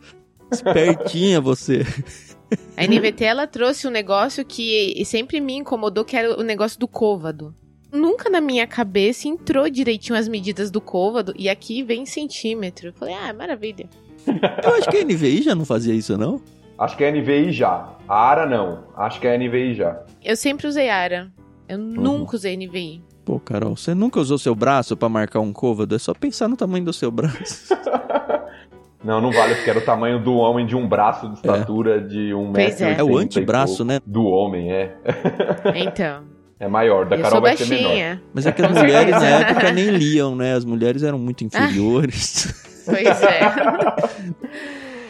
espertinha 0.52 1.40
você. 1.40 1.86
A 2.76 2.86
NVT 2.86 3.24
ela 3.24 3.46
trouxe 3.46 3.88
um 3.88 3.90
negócio 3.90 4.44
que 4.44 5.02
sempre 5.06 5.40
me 5.40 5.54
incomodou, 5.54 6.04
que 6.04 6.16
era 6.16 6.38
o 6.38 6.42
negócio 6.42 6.78
do 6.78 6.88
côvado. 6.88 7.54
Nunca 7.90 8.28
na 8.28 8.40
minha 8.40 8.66
cabeça 8.66 9.26
entrou 9.26 9.70
direitinho 9.70 10.18
as 10.18 10.28
medidas 10.28 10.70
do 10.70 10.80
côvado 10.80 11.32
e 11.36 11.48
aqui 11.48 11.82
vem 11.82 12.02
em 12.02 12.06
centímetro. 12.06 12.88
Eu 12.88 12.92
falei, 12.92 13.14
ah, 13.14 13.32
maravilha. 13.32 13.88
Eu 14.26 14.74
acho 14.74 14.88
que 14.90 14.96
a 14.98 15.04
NVI 15.04 15.42
já 15.42 15.54
não 15.54 15.64
fazia 15.64 15.94
isso, 15.94 16.16
não? 16.16 16.40
Acho 16.78 16.96
que 16.96 17.04
é 17.04 17.12
NVI 17.12 17.52
já. 17.52 17.88
A 18.08 18.16
ARA 18.16 18.46
não. 18.46 18.84
Acho 18.96 19.20
que 19.20 19.26
é 19.26 19.36
NVI 19.36 19.74
já. 19.74 20.00
Eu 20.24 20.36
sempre 20.36 20.66
usei 20.66 20.88
ARA. 20.88 21.30
Eu 21.68 21.78
nunca 21.78 22.36
usei 22.36 22.56
NVI. 22.56 23.02
Pô, 23.24 23.38
Carol, 23.38 23.76
você 23.76 23.94
nunca 23.94 24.18
usou 24.18 24.38
seu 24.38 24.54
braço 24.54 24.96
pra 24.96 25.08
marcar 25.08 25.40
um 25.40 25.52
côvado? 25.52 25.94
É 25.94 25.98
só 25.98 26.12
pensar 26.14 26.48
no 26.48 26.56
tamanho 26.56 26.84
do 26.84 26.92
seu 26.92 27.10
braço. 27.10 27.74
Não, 29.02 29.18
não 29.18 29.32
vale, 29.32 29.54
porque 29.54 29.70
era 29.70 29.78
o 29.78 29.82
tamanho 29.82 30.22
do 30.22 30.34
homem 30.34 30.66
de 30.66 30.76
um 30.76 30.86
braço 30.86 31.26
de 31.26 31.36
estatura 31.36 31.96
é. 31.96 32.00
de 32.00 32.34
um 32.34 32.52
pois 32.52 32.78
metro. 32.78 32.84
É, 32.84 33.00
é 33.00 33.02
o 33.02 33.16
antebraço, 33.16 33.82
né? 33.82 33.98
Do 34.04 34.26
homem, 34.26 34.70
é. 34.70 34.94
Então. 35.74 36.24
É 36.58 36.68
maior, 36.68 37.08
da 37.08 37.16
eu 37.16 37.22
Carol 37.22 37.36
sou 37.36 37.40
vai 37.40 37.56
baixinha. 37.56 37.78
ser 37.78 37.88
menor. 37.88 38.20
Mas 38.34 38.44
é 38.44 38.52
que 38.52 38.60
as 38.60 38.70
mulheres 38.70 39.10
na 39.16 39.26
época 39.26 39.72
nem 39.72 39.86
liam, 39.86 40.36
né? 40.36 40.52
As 40.52 40.66
mulheres 40.66 41.02
eram 41.02 41.18
muito 41.18 41.42
inferiores. 41.42 42.62
Pois 42.90 43.22
é. 43.22 43.40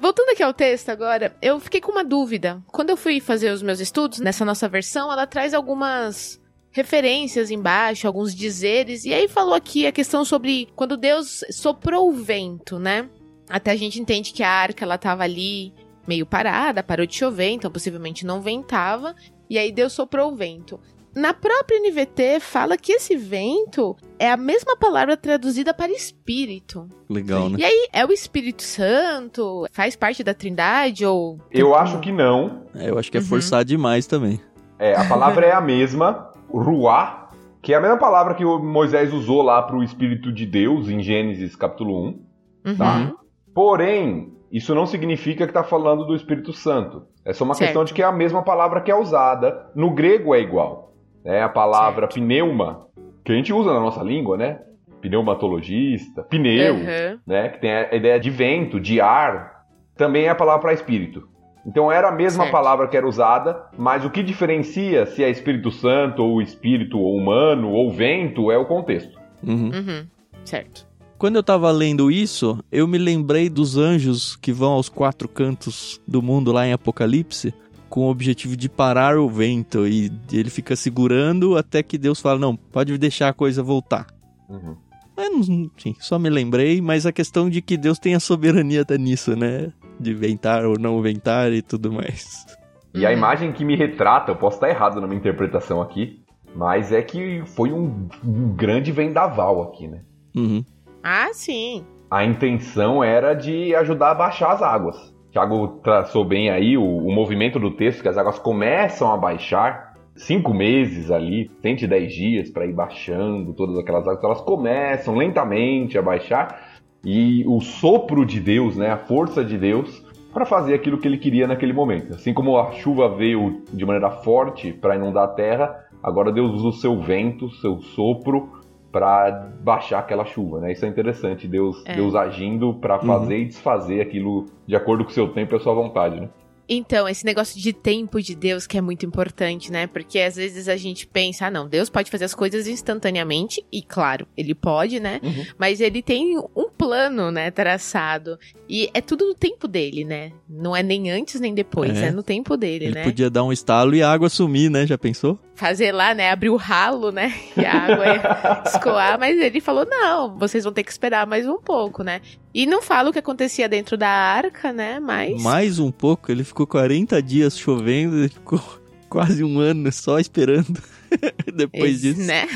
Voltando 0.00 0.30
aqui 0.30 0.42
ao 0.42 0.54
texto 0.54 0.88
agora, 0.88 1.36
eu 1.42 1.60
fiquei 1.60 1.80
com 1.80 1.92
uma 1.92 2.02
dúvida. 2.02 2.62
Quando 2.68 2.88
eu 2.88 2.96
fui 2.96 3.20
fazer 3.20 3.50
os 3.50 3.62
meus 3.62 3.80
estudos, 3.80 4.18
nessa 4.18 4.46
nossa 4.46 4.66
versão, 4.66 5.12
ela 5.12 5.26
traz 5.26 5.52
algumas 5.52 6.40
referências 6.70 7.50
embaixo, 7.50 8.06
alguns 8.06 8.34
dizeres, 8.34 9.04
e 9.04 9.12
aí 9.12 9.28
falou 9.28 9.54
aqui 9.54 9.86
a 9.86 9.92
questão 9.92 10.24
sobre 10.24 10.68
quando 10.74 10.96
Deus 10.96 11.44
soprou 11.50 12.08
o 12.08 12.12
vento, 12.12 12.78
né? 12.78 13.10
Até 13.48 13.72
a 13.72 13.76
gente 13.76 14.00
entende 14.00 14.32
que 14.32 14.42
a 14.42 14.48
arca 14.48 14.84
ela 14.84 14.96
tava 14.96 15.24
ali 15.24 15.74
meio 16.06 16.24
parada, 16.24 16.82
parou 16.82 17.04
de 17.04 17.16
chover, 17.16 17.50
então 17.50 17.70
possivelmente 17.70 18.24
não 18.24 18.40
ventava, 18.40 19.14
e 19.50 19.58
aí 19.58 19.70
Deus 19.70 19.92
soprou 19.92 20.32
o 20.32 20.36
vento. 20.36 20.80
Na 21.14 21.34
própria 21.34 21.80
NVT 21.80 22.38
fala 22.40 22.76
que 22.76 22.92
esse 22.92 23.16
vento 23.16 23.96
é 24.18 24.30
a 24.30 24.36
mesma 24.36 24.76
palavra 24.76 25.16
traduzida 25.16 25.74
para 25.74 25.90
espírito. 25.90 26.88
Legal, 27.08 27.48
né? 27.48 27.56
E 27.58 27.64
aí, 27.64 27.88
é 27.92 28.06
o 28.06 28.12
Espírito 28.12 28.62
Santo? 28.62 29.66
Faz 29.72 29.96
parte 29.96 30.22
da 30.22 30.32
Trindade 30.32 31.04
ou 31.04 31.38
Eu 31.50 31.74
acho 31.74 31.98
que 32.00 32.12
não. 32.12 32.62
É, 32.74 32.90
eu 32.90 32.98
acho 32.98 33.10
que 33.10 33.16
é 33.16 33.20
Uhum. 33.20 33.26
forçar 33.26 33.64
demais 33.64 34.06
também. 34.06 34.40
É, 34.78 34.94
a 34.94 35.04
palavra 35.08 35.44
é 35.46 35.52
a 35.52 35.60
mesma, 35.60 36.30
ruá, 36.48 37.28
que 37.60 37.74
é 37.74 37.76
a 37.76 37.80
mesma 37.80 37.98
palavra 37.98 38.34
que 38.34 38.44
o 38.44 38.58
Moisés 38.60 39.12
usou 39.12 39.42
lá 39.42 39.60
para 39.62 39.76
o 39.76 39.82
Espírito 39.82 40.32
de 40.32 40.46
Deus 40.46 40.88
em 40.88 41.02
Gênesis 41.02 41.56
capítulo 41.56 42.06
1. 42.06 42.06
Uhum. 42.06 42.76
Tá. 42.78 43.12
Porém, 43.52 44.32
isso 44.50 44.74
não 44.74 44.86
significa 44.86 45.44
que 45.44 45.50
está 45.50 45.64
falando 45.64 46.04
do 46.06 46.14
Espírito 46.14 46.52
Santo. 46.52 47.02
É 47.24 47.32
só 47.32 47.44
uma 47.44 47.54
Certo. 47.54 47.66
questão 47.68 47.84
de 47.84 47.92
que 47.92 48.00
é 48.02 48.06
a 48.06 48.12
mesma 48.12 48.42
palavra 48.42 48.80
que 48.80 48.90
é 48.90 48.94
usada. 48.96 49.66
No 49.74 49.90
grego 49.90 50.34
é 50.34 50.40
igual. 50.40 50.89
É 51.24 51.42
a 51.42 51.48
palavra 51.48 52.02
Certo. 52.02 52.14
pneuma, 52.14 52.86
que 53.24 53.32
a 53.32 53.34
gente 53.34 53.52
usa 53.52 53.72
na 53.72 53.80
nossa 53.80 54.02
língua, 54.02 54.36
né? 54.36 54.60
Pneumatologista, 55.00 56.22
pneu, 56.24 56.74
Uhum. 56.74 57.18
né? 57.26 57.48
Que 57.50 57.60
tem 57.60 57.70
a 57.72 57.94
ideia 57.94 58.18
de 58.18 58.30
vento, 58.30 58.80
de 58.80 59.00
ar. 59.00 59.64
Também 59.96 60.24
é 60.24 60.30
a 60.30 60.34
palavra 60.34 60.60
para 60.62 60.72
espírito. 60.72 61.28
Então 61.66 61.92
era 61.92 62.08
a 62.08 62.12
mesma 62.12 62.44
Certo. 62.44 62.52
palavra 62.52 62.88
que 62.88 62.96
era 62.96 63.06
usada, 63.06 63.64
mas 63.76 64.02
o 64.04 64.08
que 64.10 64.22
diferencia 64.22 65.04
se 65.06 65.22
é 65.22 65.28
Espírito 65.28 65.70
Santo 65.70 66.22
ou 66.22 66.40
espírito 66.40 66.98
ou 66.98 67.14
humano 67.16 67.70
ou 67.70 67.90
vento 67.90 68.50
é 68.50 68.56
o 68.56 68.64
contexto. 68.64 69.18
Uhum. 69.46 69.70
Uhum. 69.74 70.06
Certo. 70.44 70.88
Quando 71.18 71.36
eu 71.36 71.42
tava 71.42 71.70
lendo 71.70 72.10
isso, 72.10 72.58
eu 72.72 72.88
me 72.88 72.96
lembrei 72.96 73.50
dos 73.50 73.76
anjos 73.76 74.36
que 74.36 74.52
vão 74.52 74.72
aos 74.72 74.88
quatro 74.88 75.28
cantos 75.28 76.00
do 76.08 76.22
mundo 76.22 76.50
lá 76.50 76.66
em 76.66 76.72
Apocalipse, 76.72 77.52
com 77.90 78.02
o 78.02 78.10
objetivo 78.10 78.56
de 78.56 78.68
parar 78.70 79.18
o 79.18 79.28
vento 79.28 79.86
e 79.86 80.10
ele 80.32 80.48
fica 80.48 80.74
segurando 80.74 81.58
até 81.58 81.82
que 81.82 81.98
Deus 81.98 82.20
fala: 82.20 82.38
"Não, 82.38 82.56
pode 82.56 82.96
deixar 82.96 83.28
a 83.28 83.32
coisa 83.34 83.62
voltar". 83.62 84.06
Uhum. 84.48 84.76
É, 85.16 85.28
sim, 85.76 85.94
só 86.00 86.18
me 86.18 86.30
lembrei, 86.30 86.80
mas 86.80 87.04
a 87.04 87.12
questão 87.12 87.50
de 87.50 87.60
que 87.60 87.76
Deus 87.76 87.98
tem 87.98 88.14
a 88.14 88.20
soberania 88.20 88.84
tá 88.86 88.96
nisso, 88.96 89.36
né? 89.36 89.70
De 89.98 90.14
ventar 90.14 90.64
ou 90.64 90.78
não 90.78 91.02
ventar 91.02 91.52
e 91.52 91.60
tudo 91.60 91.92
mais. 91.92 92.46
E 92.94 93.04
a 93.04 93.10
Uhum. 93.10 93.16
imagem 93.16 93.52
que 93.52 93.64
me 93.64 93.76
retrata, 93.76 94.30
eu 94.32 94.36
posso 94.36 94.56
estar 94.56 94.70
errado 94.70 94.98
na 95.00 95.06
minha 95.06 95.18
interpretação 95.18 95.82
aqui, 95.82 96.22
mas 96.56 96.90
é 96.90 97.02
que 97.02 97.42
foi 97.54 97.70
um, 97.70 98.08
um 98.24 98.54
grande 98.54 98.90
vendaval 98.92 99.62
aqui, 99.62 99.86
né? 99.86 100.00
Uhum. 100.34 100.64
Ah, 101.02 101.28
sim. 101.34 101.84
A 102.10 102.24
intenção 102.24 103.04
era 103.04 103.34
de 103.34 103.74
ajudar 103.74 104.12
a 104.12 104.14
baixar 104.14 104.52
as 104.52 104.62
águas. 104.62 104.96
Tiago 105.30 105.80
traçou 105.82 106.24
bem 106.24 106.50
aí 106.50 106.76
o, 106.76 106.84
o 106.84 107.12
movimento 107.12 107.58
do 107.58 107.70
texto, 107.70 108.02
que 108.02 108.08
as 108.08 108.18
águas 108.18 108.38
começam 108.38 109.12
a 109.12 109.16
baixar. 109.16 109.94
Cinco 110.16 110.52
meses 110.52 111.10
ali, 111.10 111.50
110 111.62 112.12
dias 112.12 112.50
para 112.50 112.66
ir 112.66 112.72
baixando 112.72 113.54
todas 113.54 113.78
aquelas 113.78 114.06
águas, 114.06 114.22
elas 114.22 114.40
começam 114.40 115.16
lentamente 115.16 115.96
a 115.96 116.02
baixar. 116.02 116.80
E 117.04 117.44
o 117.46 117.60
sopro 117.60 118.26
de 118.26 118.40
Deus, 118.40 118.76
né, 118.76 118.90
a 118.90 118.98
força 118.98 119.44
de 119.44 119.56
Deus, 119.56 120.04
para 120.32 120.44
fazer 120.44 120.74
aquilo 120.74 120.98
que 120.98 121.08
ele 121.08 121.16
queria 121.16 121.46
naquele 121.46 121.72
momento. 121.72 122.14
Assim 122.14 122.34
como 122.34 122.58
a 122.58 122.72
chuva 122.72 123.08
veio 123.08 123.62
de 123.72 123.86
maneira 123.86 124.10
forte 124.10 124.72
para 124.72 124.96
inundar 124.96 125.24
a 125.24 125.28
terra, 125.28 125.86
agora 126.02 126.32
Deus 126.32 126.52
usa 126.52 126.68
o 126.68 126.72
seu 126.72 127.00
vento, 127.00 127.50
seu 127.52 127.80
sopro, 127.80 128.59
para 128.90 129.48
baixar 129.62 130.00
aquela 130.00 130.24
chuva, 130.24 130.60
né? 130.60 130.72
Isso 130.72 130.84
é 130.84 130.88
interessante, 130.88 131.46
Deus, 131.46 131.82
É. 131.86 131.94
Deus 131.94 132.14
agindo 132.14 132.74
para 132.74 132.98
fazer 132.98 133.38
e 133.38 133.44
desfazer 133.46 134.00
aquilo 134.00 134.46
de 134.66 134.74
acordo 134.74 135.04
com 135.04 135.10
o 135.10 135.14
seu 135.14 135.28
tempo 135.28 135.54
e 135.54 135.56
a 135.56 135.60
sua 135.60 135.74
vontade, 135.74 136.20
né? 136.20 136.28
Então, 136.72 137.08
esse 137.08 137.24
negócio 137.26 137.60
de 137.60 137.72
tempo 137.72 138.22
de 138.22 138.36
Deus 138.36 138.64
que 138.64 138.78
é 138.78 138.80
muito 138.80 139.04
importante, 139.04 139.72
né? 139.72 139.88
Porque 139.88 140.20
às 140.20 140.36
vezes 140.36 140.68
a 140.68 140.76
gente 140.76 141.04
pensa, 141.04 141.46
ah, 141.46 141.50
não, 141.50 141.68
Deus 141.68 141.90
pode 141.90 142.08
fazer 142.08 142.26
as 142.26 142.34
coisas 142.34 142.68
instantaneamente, 142.68 143.64
e 143.72 143.82
claro, 143.82 144.24
ele 144.36 144.54
pode, 144.54 145.00
né? 145.00 145.18
Uhum. 145.20 145.46
Mas 145.58 145.80
ele 145.80 146.00
tem 146.00 146.38
um 146.38 146.70
plano, 146.70 147.32
né, 147.32 147.50
traçado. 147.50 148.38
E 148.68 148.88
é 148.94 149.00
tudo 149.00 149.26
no 149.26 149.34
tempo 149.34 149.66
dele, 149.66 150.04
né? 150.04 150.30
Não 150.48 150.76
é 150.76 150.82
nem 150.82 151.10
antes 151.10 151.40
nem 151.40 151.52
depois, 151.52 151.96
É. 152.00 152.06
é, 152.06 152.10
no 152.12 152.22
tempo 152.22 152.56
dele, 152.56 152.84
Ele 152.84 152.94
né? 152.94 153.02
podia 153.02 153.28
dar 153.28 153.42
um 153.42 153.52
estalo 153.52 153.92
e 153.96 154.02
a 154.02 154.08
água 154.10 154.28
sumir, 154.28 154.70
né? 154.70 154.86
Já 154.86 154.96
pensou? 154.96 155.36
Fazer 155.56 155.92
lá, 155.92 156.14
né, 156.14 156.30
abrir 156.30 156.50
o 156.50 156.56
ralo, 156.56 157.10
né? 157.10 157.34
E 157.56 157.64
a 157.66 157.72
água 157.72 158.06
ia 158.06 158.62
escoar, 158.64 159.18
mas 159.18 159.38
ele 159.38 159.60
falou: 159.60 159.84
não, 159.84 160.38
vocês 160.38 160.62
vão 160.64 160.72
ter 160.72 160.84
que 160.84 160.90
esperar 160.92 161.26
mais 161.26 161.46
um 161.48 161.58
pouco, 161.60 162.02
né? 162.04 162.20
E 162.52 162.66
não 162.66 162.82
fala 162.82 163.10
o 163.10 163.12
que 163.12 163.18
acontecia 163.18 163.68
dentro 163.68 163.96
da 163.96 164.08
arca, 164.08 164.72
né? 164.72 164.98
Mas. 164.98 165.42
Mais 165.42 165.78
um 165.78 165.90
pouco, 165.90 166.32
ele 166.32 166.42
ficou 166.42 166.66
40 166.66 167.22
dias 167.22 167.56
chovendo, 167.56 168.18
ele 168.18 168.28
ficou 168.28 168.60
quase 169.08 169.44
um 169.44 169.58
ano 169.58 169.90
só 169.92 170.18
esperando. 170.18 170.80
Depois 171.54 172.04
esse, 172.04 172.14
disso. 172.14 172.26
né? 172.26 172.46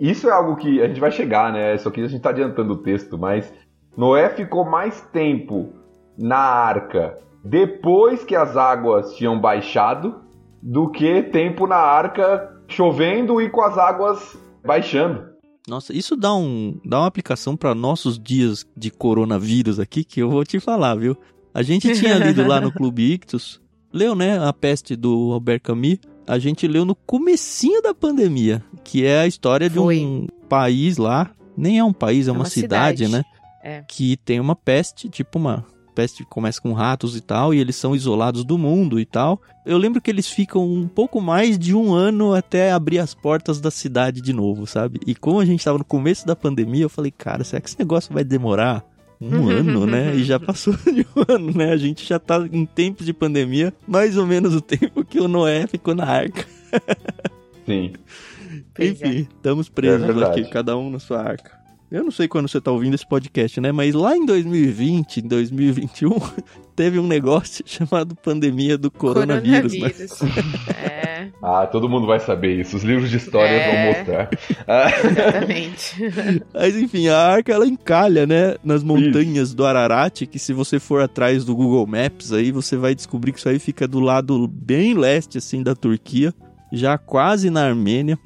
Isso 0.00 0.28
é 0.28 0.32
algo 0.32 0.56
que 0.56 0.82
a 0.82 0.88
gente 0.88 1.00
vai 1.00 1.10
chegar, 1.10 1.52
né? 1.52 1.74
Isso 1.74 1.88
aqui 1.88 2.02
a 2.02 2.08
gente 2.08 2.20
tá 2.20 2.30
adiantando 2.30 2.74
o 2.74 2.82
texto, 2.82 3.18
mas 3.18 3.52
Noé 3.96 4.28
ficou 4.30 4.64
mais 4.64 5.00
tempo 5.12 5.72
na 6.16 6.38
arca 6.38 7.16
depois 7.44 8.24
que 8.24 8.34
as 8.34 8.56
águas 8.56 9.14
tinham 9.14 9.40
baixado 9.40 10.20
do 10.62 10.90
que 10.90 11.22
tempo 11.22 11.66
na 11.66 11.76
arca 11.76 12.48
chovendo 12.66 13.40
e 13.40 13.48
com 13.48 13.62
as 13.62 13.78
águas 13.78 14.38
baixando. 14.64 15.37
Nossa, 15.68 15.92
isso 15.92 16.16
dá, 16.16 16.34
um, 16.34 16.80
dá 16.84 17.00
uma 17.00 17.06
aplicação 17.06 17.56
para 17.56 17.74
nossos 17.74 18.18
dias 18.18 18.66
de 18.76 18.90
coronavírus 18.90 19.78
aqui 19.78 20.02
que 20.02 20.20
eu 20.20 20.30
vou 20.30 20.44
te 20.44 20.58
falar, 20.58 20.94
viu? 20.94 21.16
A 21.52 21.62
gente 21.62 21.92
tinha 21.92 22.14
lido 22.14 22.46
lá 22.46 22.60
no 22.60 22.72
Clube 22.72 23.12
Ictus, 23.12 23.60
leu, 23.92 24.14
né, 24.14 24.38
A 24.38 24.52
Peste 24.52 24.96
do 24.96 25.32
Albert 25.32 25.60
Camus. 25.60 25.98
A 26.26 26.38
gente 26.38 26.66
leu 26.66 26.84
no 26.84 26.94
comecinho 26.94 27.82
da 27.82 27.94
pandemia, 27.94 28.62
que 28.84 29.04
é 29.04 29.20
a 29.20 29.26
história 29.26 29.68
de 29.68 29.76
Foi. 29.76 29.98
um 29.98 30.26
país 30.48 30.96
lá, 30.96 31.30
nem 31.56 31.78
é 31.78 31.84
um 31.84 31.92
país, 31.92 32.28
é 32.28 32.32
uma, 32.32 32.40
uma 32.40 32.44
cidade, 32.44 33.04
cidade. 33.06 33.12
né? 33.12 33.24
É. 33.62 33.84
Que 33.88 34.16
tem 34.16 34.38
uma 34.38 34.54
peste, 34.54 35.08
tipo 35.08 35.38
uma 35.38 35.64
peste 35.98 36.24
começa 36.24 36.62
com 36.62 36.72
ratos 36.72 37.16
e 37.16 37.20
tal, 37.20 37.52
e 37.52 37.58
eles 37.58 37.74
são 37.74 37.92
isolados 37.92 38.44
do 38.44 38.56
mundo 38.56 39.00
e 39.00 39.04
tal. 39.04 39.42
Eu 39.66 39.76
lembro 39.76 40.00
que 40.00 40.08
eles 40.08 40.28
ficam 40.28 40.64
um 40.64 40.86
pouco 40.86 41.20
mais 41.20 41.58
de 41.58 41.74
um 41.74 41.92
ano 41.92 42.34
até 42.34 42.70
abrir 42.70 43.00
as 43.00 43.14
portas 43.14 43.60
da 43.60 43.68
cidade 43.68 44.20
de 44.20 44.32
novo, 44.32 44.64
sabe? 44.64 45.00
E 45.04 45.12
como 45.12 45.40
a 45.40 45.44
gente 45.44 45.64
tava 45.64 45.76
no 45.76 45.84
começo 45.84 46.24
da 46.24 46.36
pandemia, 46.36 46.84
eu 46.84 46.88
falei, 46.88 47.10
cara, 47.10 47.42
será 47.42 47.60
que 47.60 47.68
esse 47.68 47.78
negócio 47.80 48.14
vai 48.14 48.22
demorar 48.22 48.84
um 49.20 49.48
ano, 49.48 49.86
né? 49.86 50.14
E 50.14 50.22
já 50.22 50.38
passou 50.38 50.72
de 50.86 51.04
um 51.16 51.34
ano, 51.34 51.52
né? 51.52 51.72
A 51.72 51.76
gente 51.76 52.06
já 52.06 52.20
tá 52.20 52.46
em 52.52 52.64
tempos 52.64 53.04
de 53.04 53.12
pandemia, 53.12 53.74
mais 53.84 54.16
ou 54.16 54.24
menos 54.24 54.54
o 54.54 54.60
tempo 54.60 55.04
que 55.04 55.18
o 55.18 55.26
Noé 55.26 55.66
ficou 55.66 55.96
na 55.96 56.04
arca. 56.04 56.46
Sim. 57.66 57.92
Pois 58.74 59.02
é. 59.02 59.08
Enfim, 59.08 59.28
estamos 59.36 59.68
presos 59.68 60.08
É 60.08 60.24
aqui, 60.24 60.48
cada 60.48 60.76
um 60.76 60.88
na 60.88 60.98
sua 60.98 61.20
arca. 61.20 61.57
Eu 61.90 62.04
não 62.04 62.10
sei 62.10 62.28
quando 62.28 62.46
você 62.48 62.60
tá 62.60 62.70
ouvindo 62.70 62.94
esse 62.94 63.06
podcast, 63.06 63.60
né? 63.62 63.72
Mas 63.72 63.94
lá 63.94 64.14
em 64.14 64.26
2020, 64.26 65.18
em 65.20 65.28
2021, 65.28 66.10
teve 66.76 66.98
um 66.98 67.06
negócio 67.06 67.64
chamado 67.66 68.14
pandemia 68.14 68.76
do 68.76 68.90
coronavírus, 68.90 69.72
né? 69.72 69.88
Coronavírus. 69.88 70.20
É, 70.68 71.28
Ah, 71.42 71.66
todo 71.66 71.88
mundo 71.88 72.06
vai 72.06 72.20
saber 72.20 72.60
isso. 72.60 72.76
Os 72.76 72.82
livros 72.84 73.08
de 73.10 73.16
história 73.16 73.48
É. 73.48 73.92
vão 73.92 73.94
mostrar. 73.94 74.30
Ah, 74.66 74.90
exatamente. 75.02 75.96
Mas 76.52 76.76
enfim, 76.76 77.08
a 77.08 77.16
arca 77.18 77.52
ela 77.52 77.66
encalha, 77.66 78.26
né, 78.26 78.56
nas 78.62 78.82
montanhas 78.84 79.54
do 79.54 79.64
Ararat, 79.64 80.26
que 80.26 80.38
se 80.38 80.52
você 80.52 80.78
for 80.78 81.00
atrás 81.00 81.42
do 81.44 81.56
Google 81.56 81.86
Maps 81.86 82.32
aí, 82.32 82.52
você 82.52 82.76
vai 82.76 82.94
descobrir 82.94 83.32
que 83.32 83.38
isso 83.38 83.48
aí 83.48 83.58
fica 83.58 83.88
do 83.88 83.98
lado 84.00 84.46
bem 84.46 84.92
leste 84.94 85.38
assim 85.38 85.62
da 85.62 85.74
Turquia, 85.74 86.34
já 86.70 86.98
quase 86.98 87.48
na 87.48 87.64
Armênia. 87.64 88.18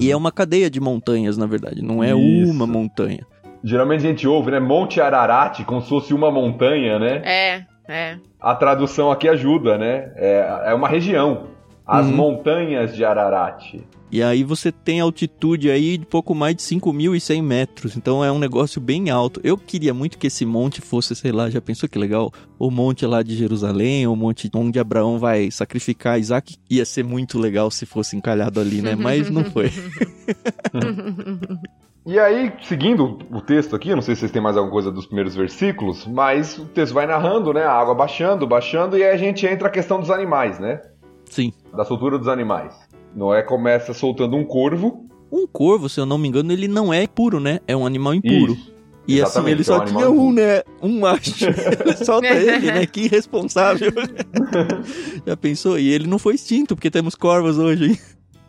E 0.00 0.10
é 0.10 0.16
uma 0.16 0.32
cadeia 0.32 0.68
de 0.70 0.80
montanhas, 0.80 1.36
na 1.36 1.46
verdade, 1.46 1.82
não 1.82 2.02
é 2.02 2.12
Isso. 2.14 2.50
uma 2.52 2.66
montanha. 2.66 3.24
Geralmente 3.62 4.04
a 4.06 4.08
gente 4.10 4.26
ouve, 4.28 4.50
né? 4.50 4.60
Monte 4.60 5.00
Ararat, 5.00 5.64
como 5.64 5.80
se 5.80 5.88
fosse 5.88 6.12
uma 6.14 6.30
montanha, 6.30 6.98
né? 6.98 7.22
É, 7.24 7.64
é. 7.88 8.16
A 8.40 8.54
tradução 8.54 9.10
aqui 9.10 9.28
ajuda, 9.28 9.76
né? 9.78 10.12
É, 10.16 10.62
é 10.66 10.74
uma 10.74 10.88
região. 10.88 11.48
As 11.86 12.06
Uhum. 12.06 12.16
montanhas 12.16 12.94
de 12.94 13.04
Ararat. 13.04 13.80
E 14.10 14.22
aí 14.22 14.44
você 14.44 14.70
tem 14.70 15.00
altitude 15.00 15.70
aí 15.70 15.98
de 15.98 16.06
pouco 16.06 16.34
mais 16.34 16.54
de 16.54 16.62
5.100 16.62 17.42
metros. 17.42 17.96
Então 17.96 18.24
é 18.24 18.30
um 18.30 18.38
negócio 18.38 18.80
bem 18.80 19.10
alto. 19.10 19.40
Eu 19.42 19.58
queria 19.58 19.92
muito 19.92 20.18
que 20.18 20.28
esse 20.28 20.46
monte 20.46 20.80
fosse, 20.80 21.14
sei 21.14 21.32
lá, 21.32 21.50
já 21.50 21.60
pensou 21.60 21.88
que 21.88 21.98
legal? 21.98 22.32
O 22.58 22.70
monte 22.70 23.04
lá 23.04 23.22
de 23.22 23.36
Jerusalém, 23.36 24.06
o 24.06 24.16
monte 24.16 24.50
onde 24.54 24.78
Abraão 24.78 25.18
vai 25.18 25.50
sacrificar 25.50 26.18
Isaac. 26.18 26.56
Ia 26.70 26.84
ser 26.84 27.04
muito 27.04 27.38
legal 27.38 27.70
se 27.70 27.84
fosse 27.84 28.16
encalhado 28.16 28.60
ali, 28.60 28.80
né? 28.80 28.94
Mas 28.94 29.28
não 29.28 29.44
foi. 29.44 29.70
E 32.08 32.20
aí, 32.20 32.52
seguindo 32.62 33.18
o 33.32 33.40
texto 33.40 33.74
aqui, 33.74 33.92
não 33.92 34.00
sei 34.00 34.14
se 34.14 34.20
vocês 34.20 34.30
têm 34.30 34.40
mais 34.40 34.56
alguma 34.56 34.72
coisa 34.72 34.92
dos 34.92 35.06
primeiros 35.06 35.34
versículos, 35.34 36.06
mas 36.06 36.56
o 36.56 36.64
texto 36.64 36.94
vai 36.94 37.04
narrando, 37.04 37.52
né? 37.52 37.64
A 37.64 37.72
água 37.72 37.96
baixando, 37.96 38.46
baixando, 38.46 38.96
e 38.96 39.02
aí 39.02 39.10
a 39.10 39.16
gente 39.16 39.44
entra 39.44 39.66
a 39.66 39.70
questão 39.70 39.98
dos 39.98 40.08
animais, 40.08 40.60
né? 40.60 40.80
Sim. 41.24 41.52
Da 41.74 41.84
soltura 41.84 42.16
dos 42.16 42.28
animais. 42.28 42.72
Noé 43.16 43.42
começa 43.42 43.94
soltando 43.94 44.36
um 44.36 44.44
corvo. 44.44 45.06
Um 45.32 45.46
corvo, 45.46 45.88
se 45.88 45.98
eu 45.98 46.04
não 46.04 46.18
me 46.18 46.28
engano, 46.28 46.52
ele 46.52 46.68
não 46.68 46.92
é 46.92 47.06
puro, 47.06 47.40
né? 47.40 47.60
É 47.66 47.74
um 47.74 47.86
animal 47.86 48.14
impuro. 48.14 48.52
Isso. 48.52 48.76
E 49.08 49.22
assim, 49.22 49.38
Exatamente, 49.40 49.52
ele 49.52 49.60
é 49.60 49.64
só 49.64 49.78
um 49.78 49.84
tinha 49.86 50.10
um, 50.10 50.32
né? 50.32 50.62
Um 50.82 51.00
macho. 51.00 51.46
Ele 51.48 51.96
Solta 52.04 52.26
ele, 52.26 52.66
né? 52.72 52.84
Que 52.86 53.02
irresponsável. 53.02 53.92
Já 55.24 55.36
pensou? 55.36 55.78
E 55.78 55.88
ele 55.88 56.08
não 56.08 56.18
foi 56.18 56.34
extinto, 56.34 56.74
porque 56.74 56.90
temos 56.90 57.14
corvos 57.14 57.56
hoje, 57.56 57.90
hein? 57.90 57.98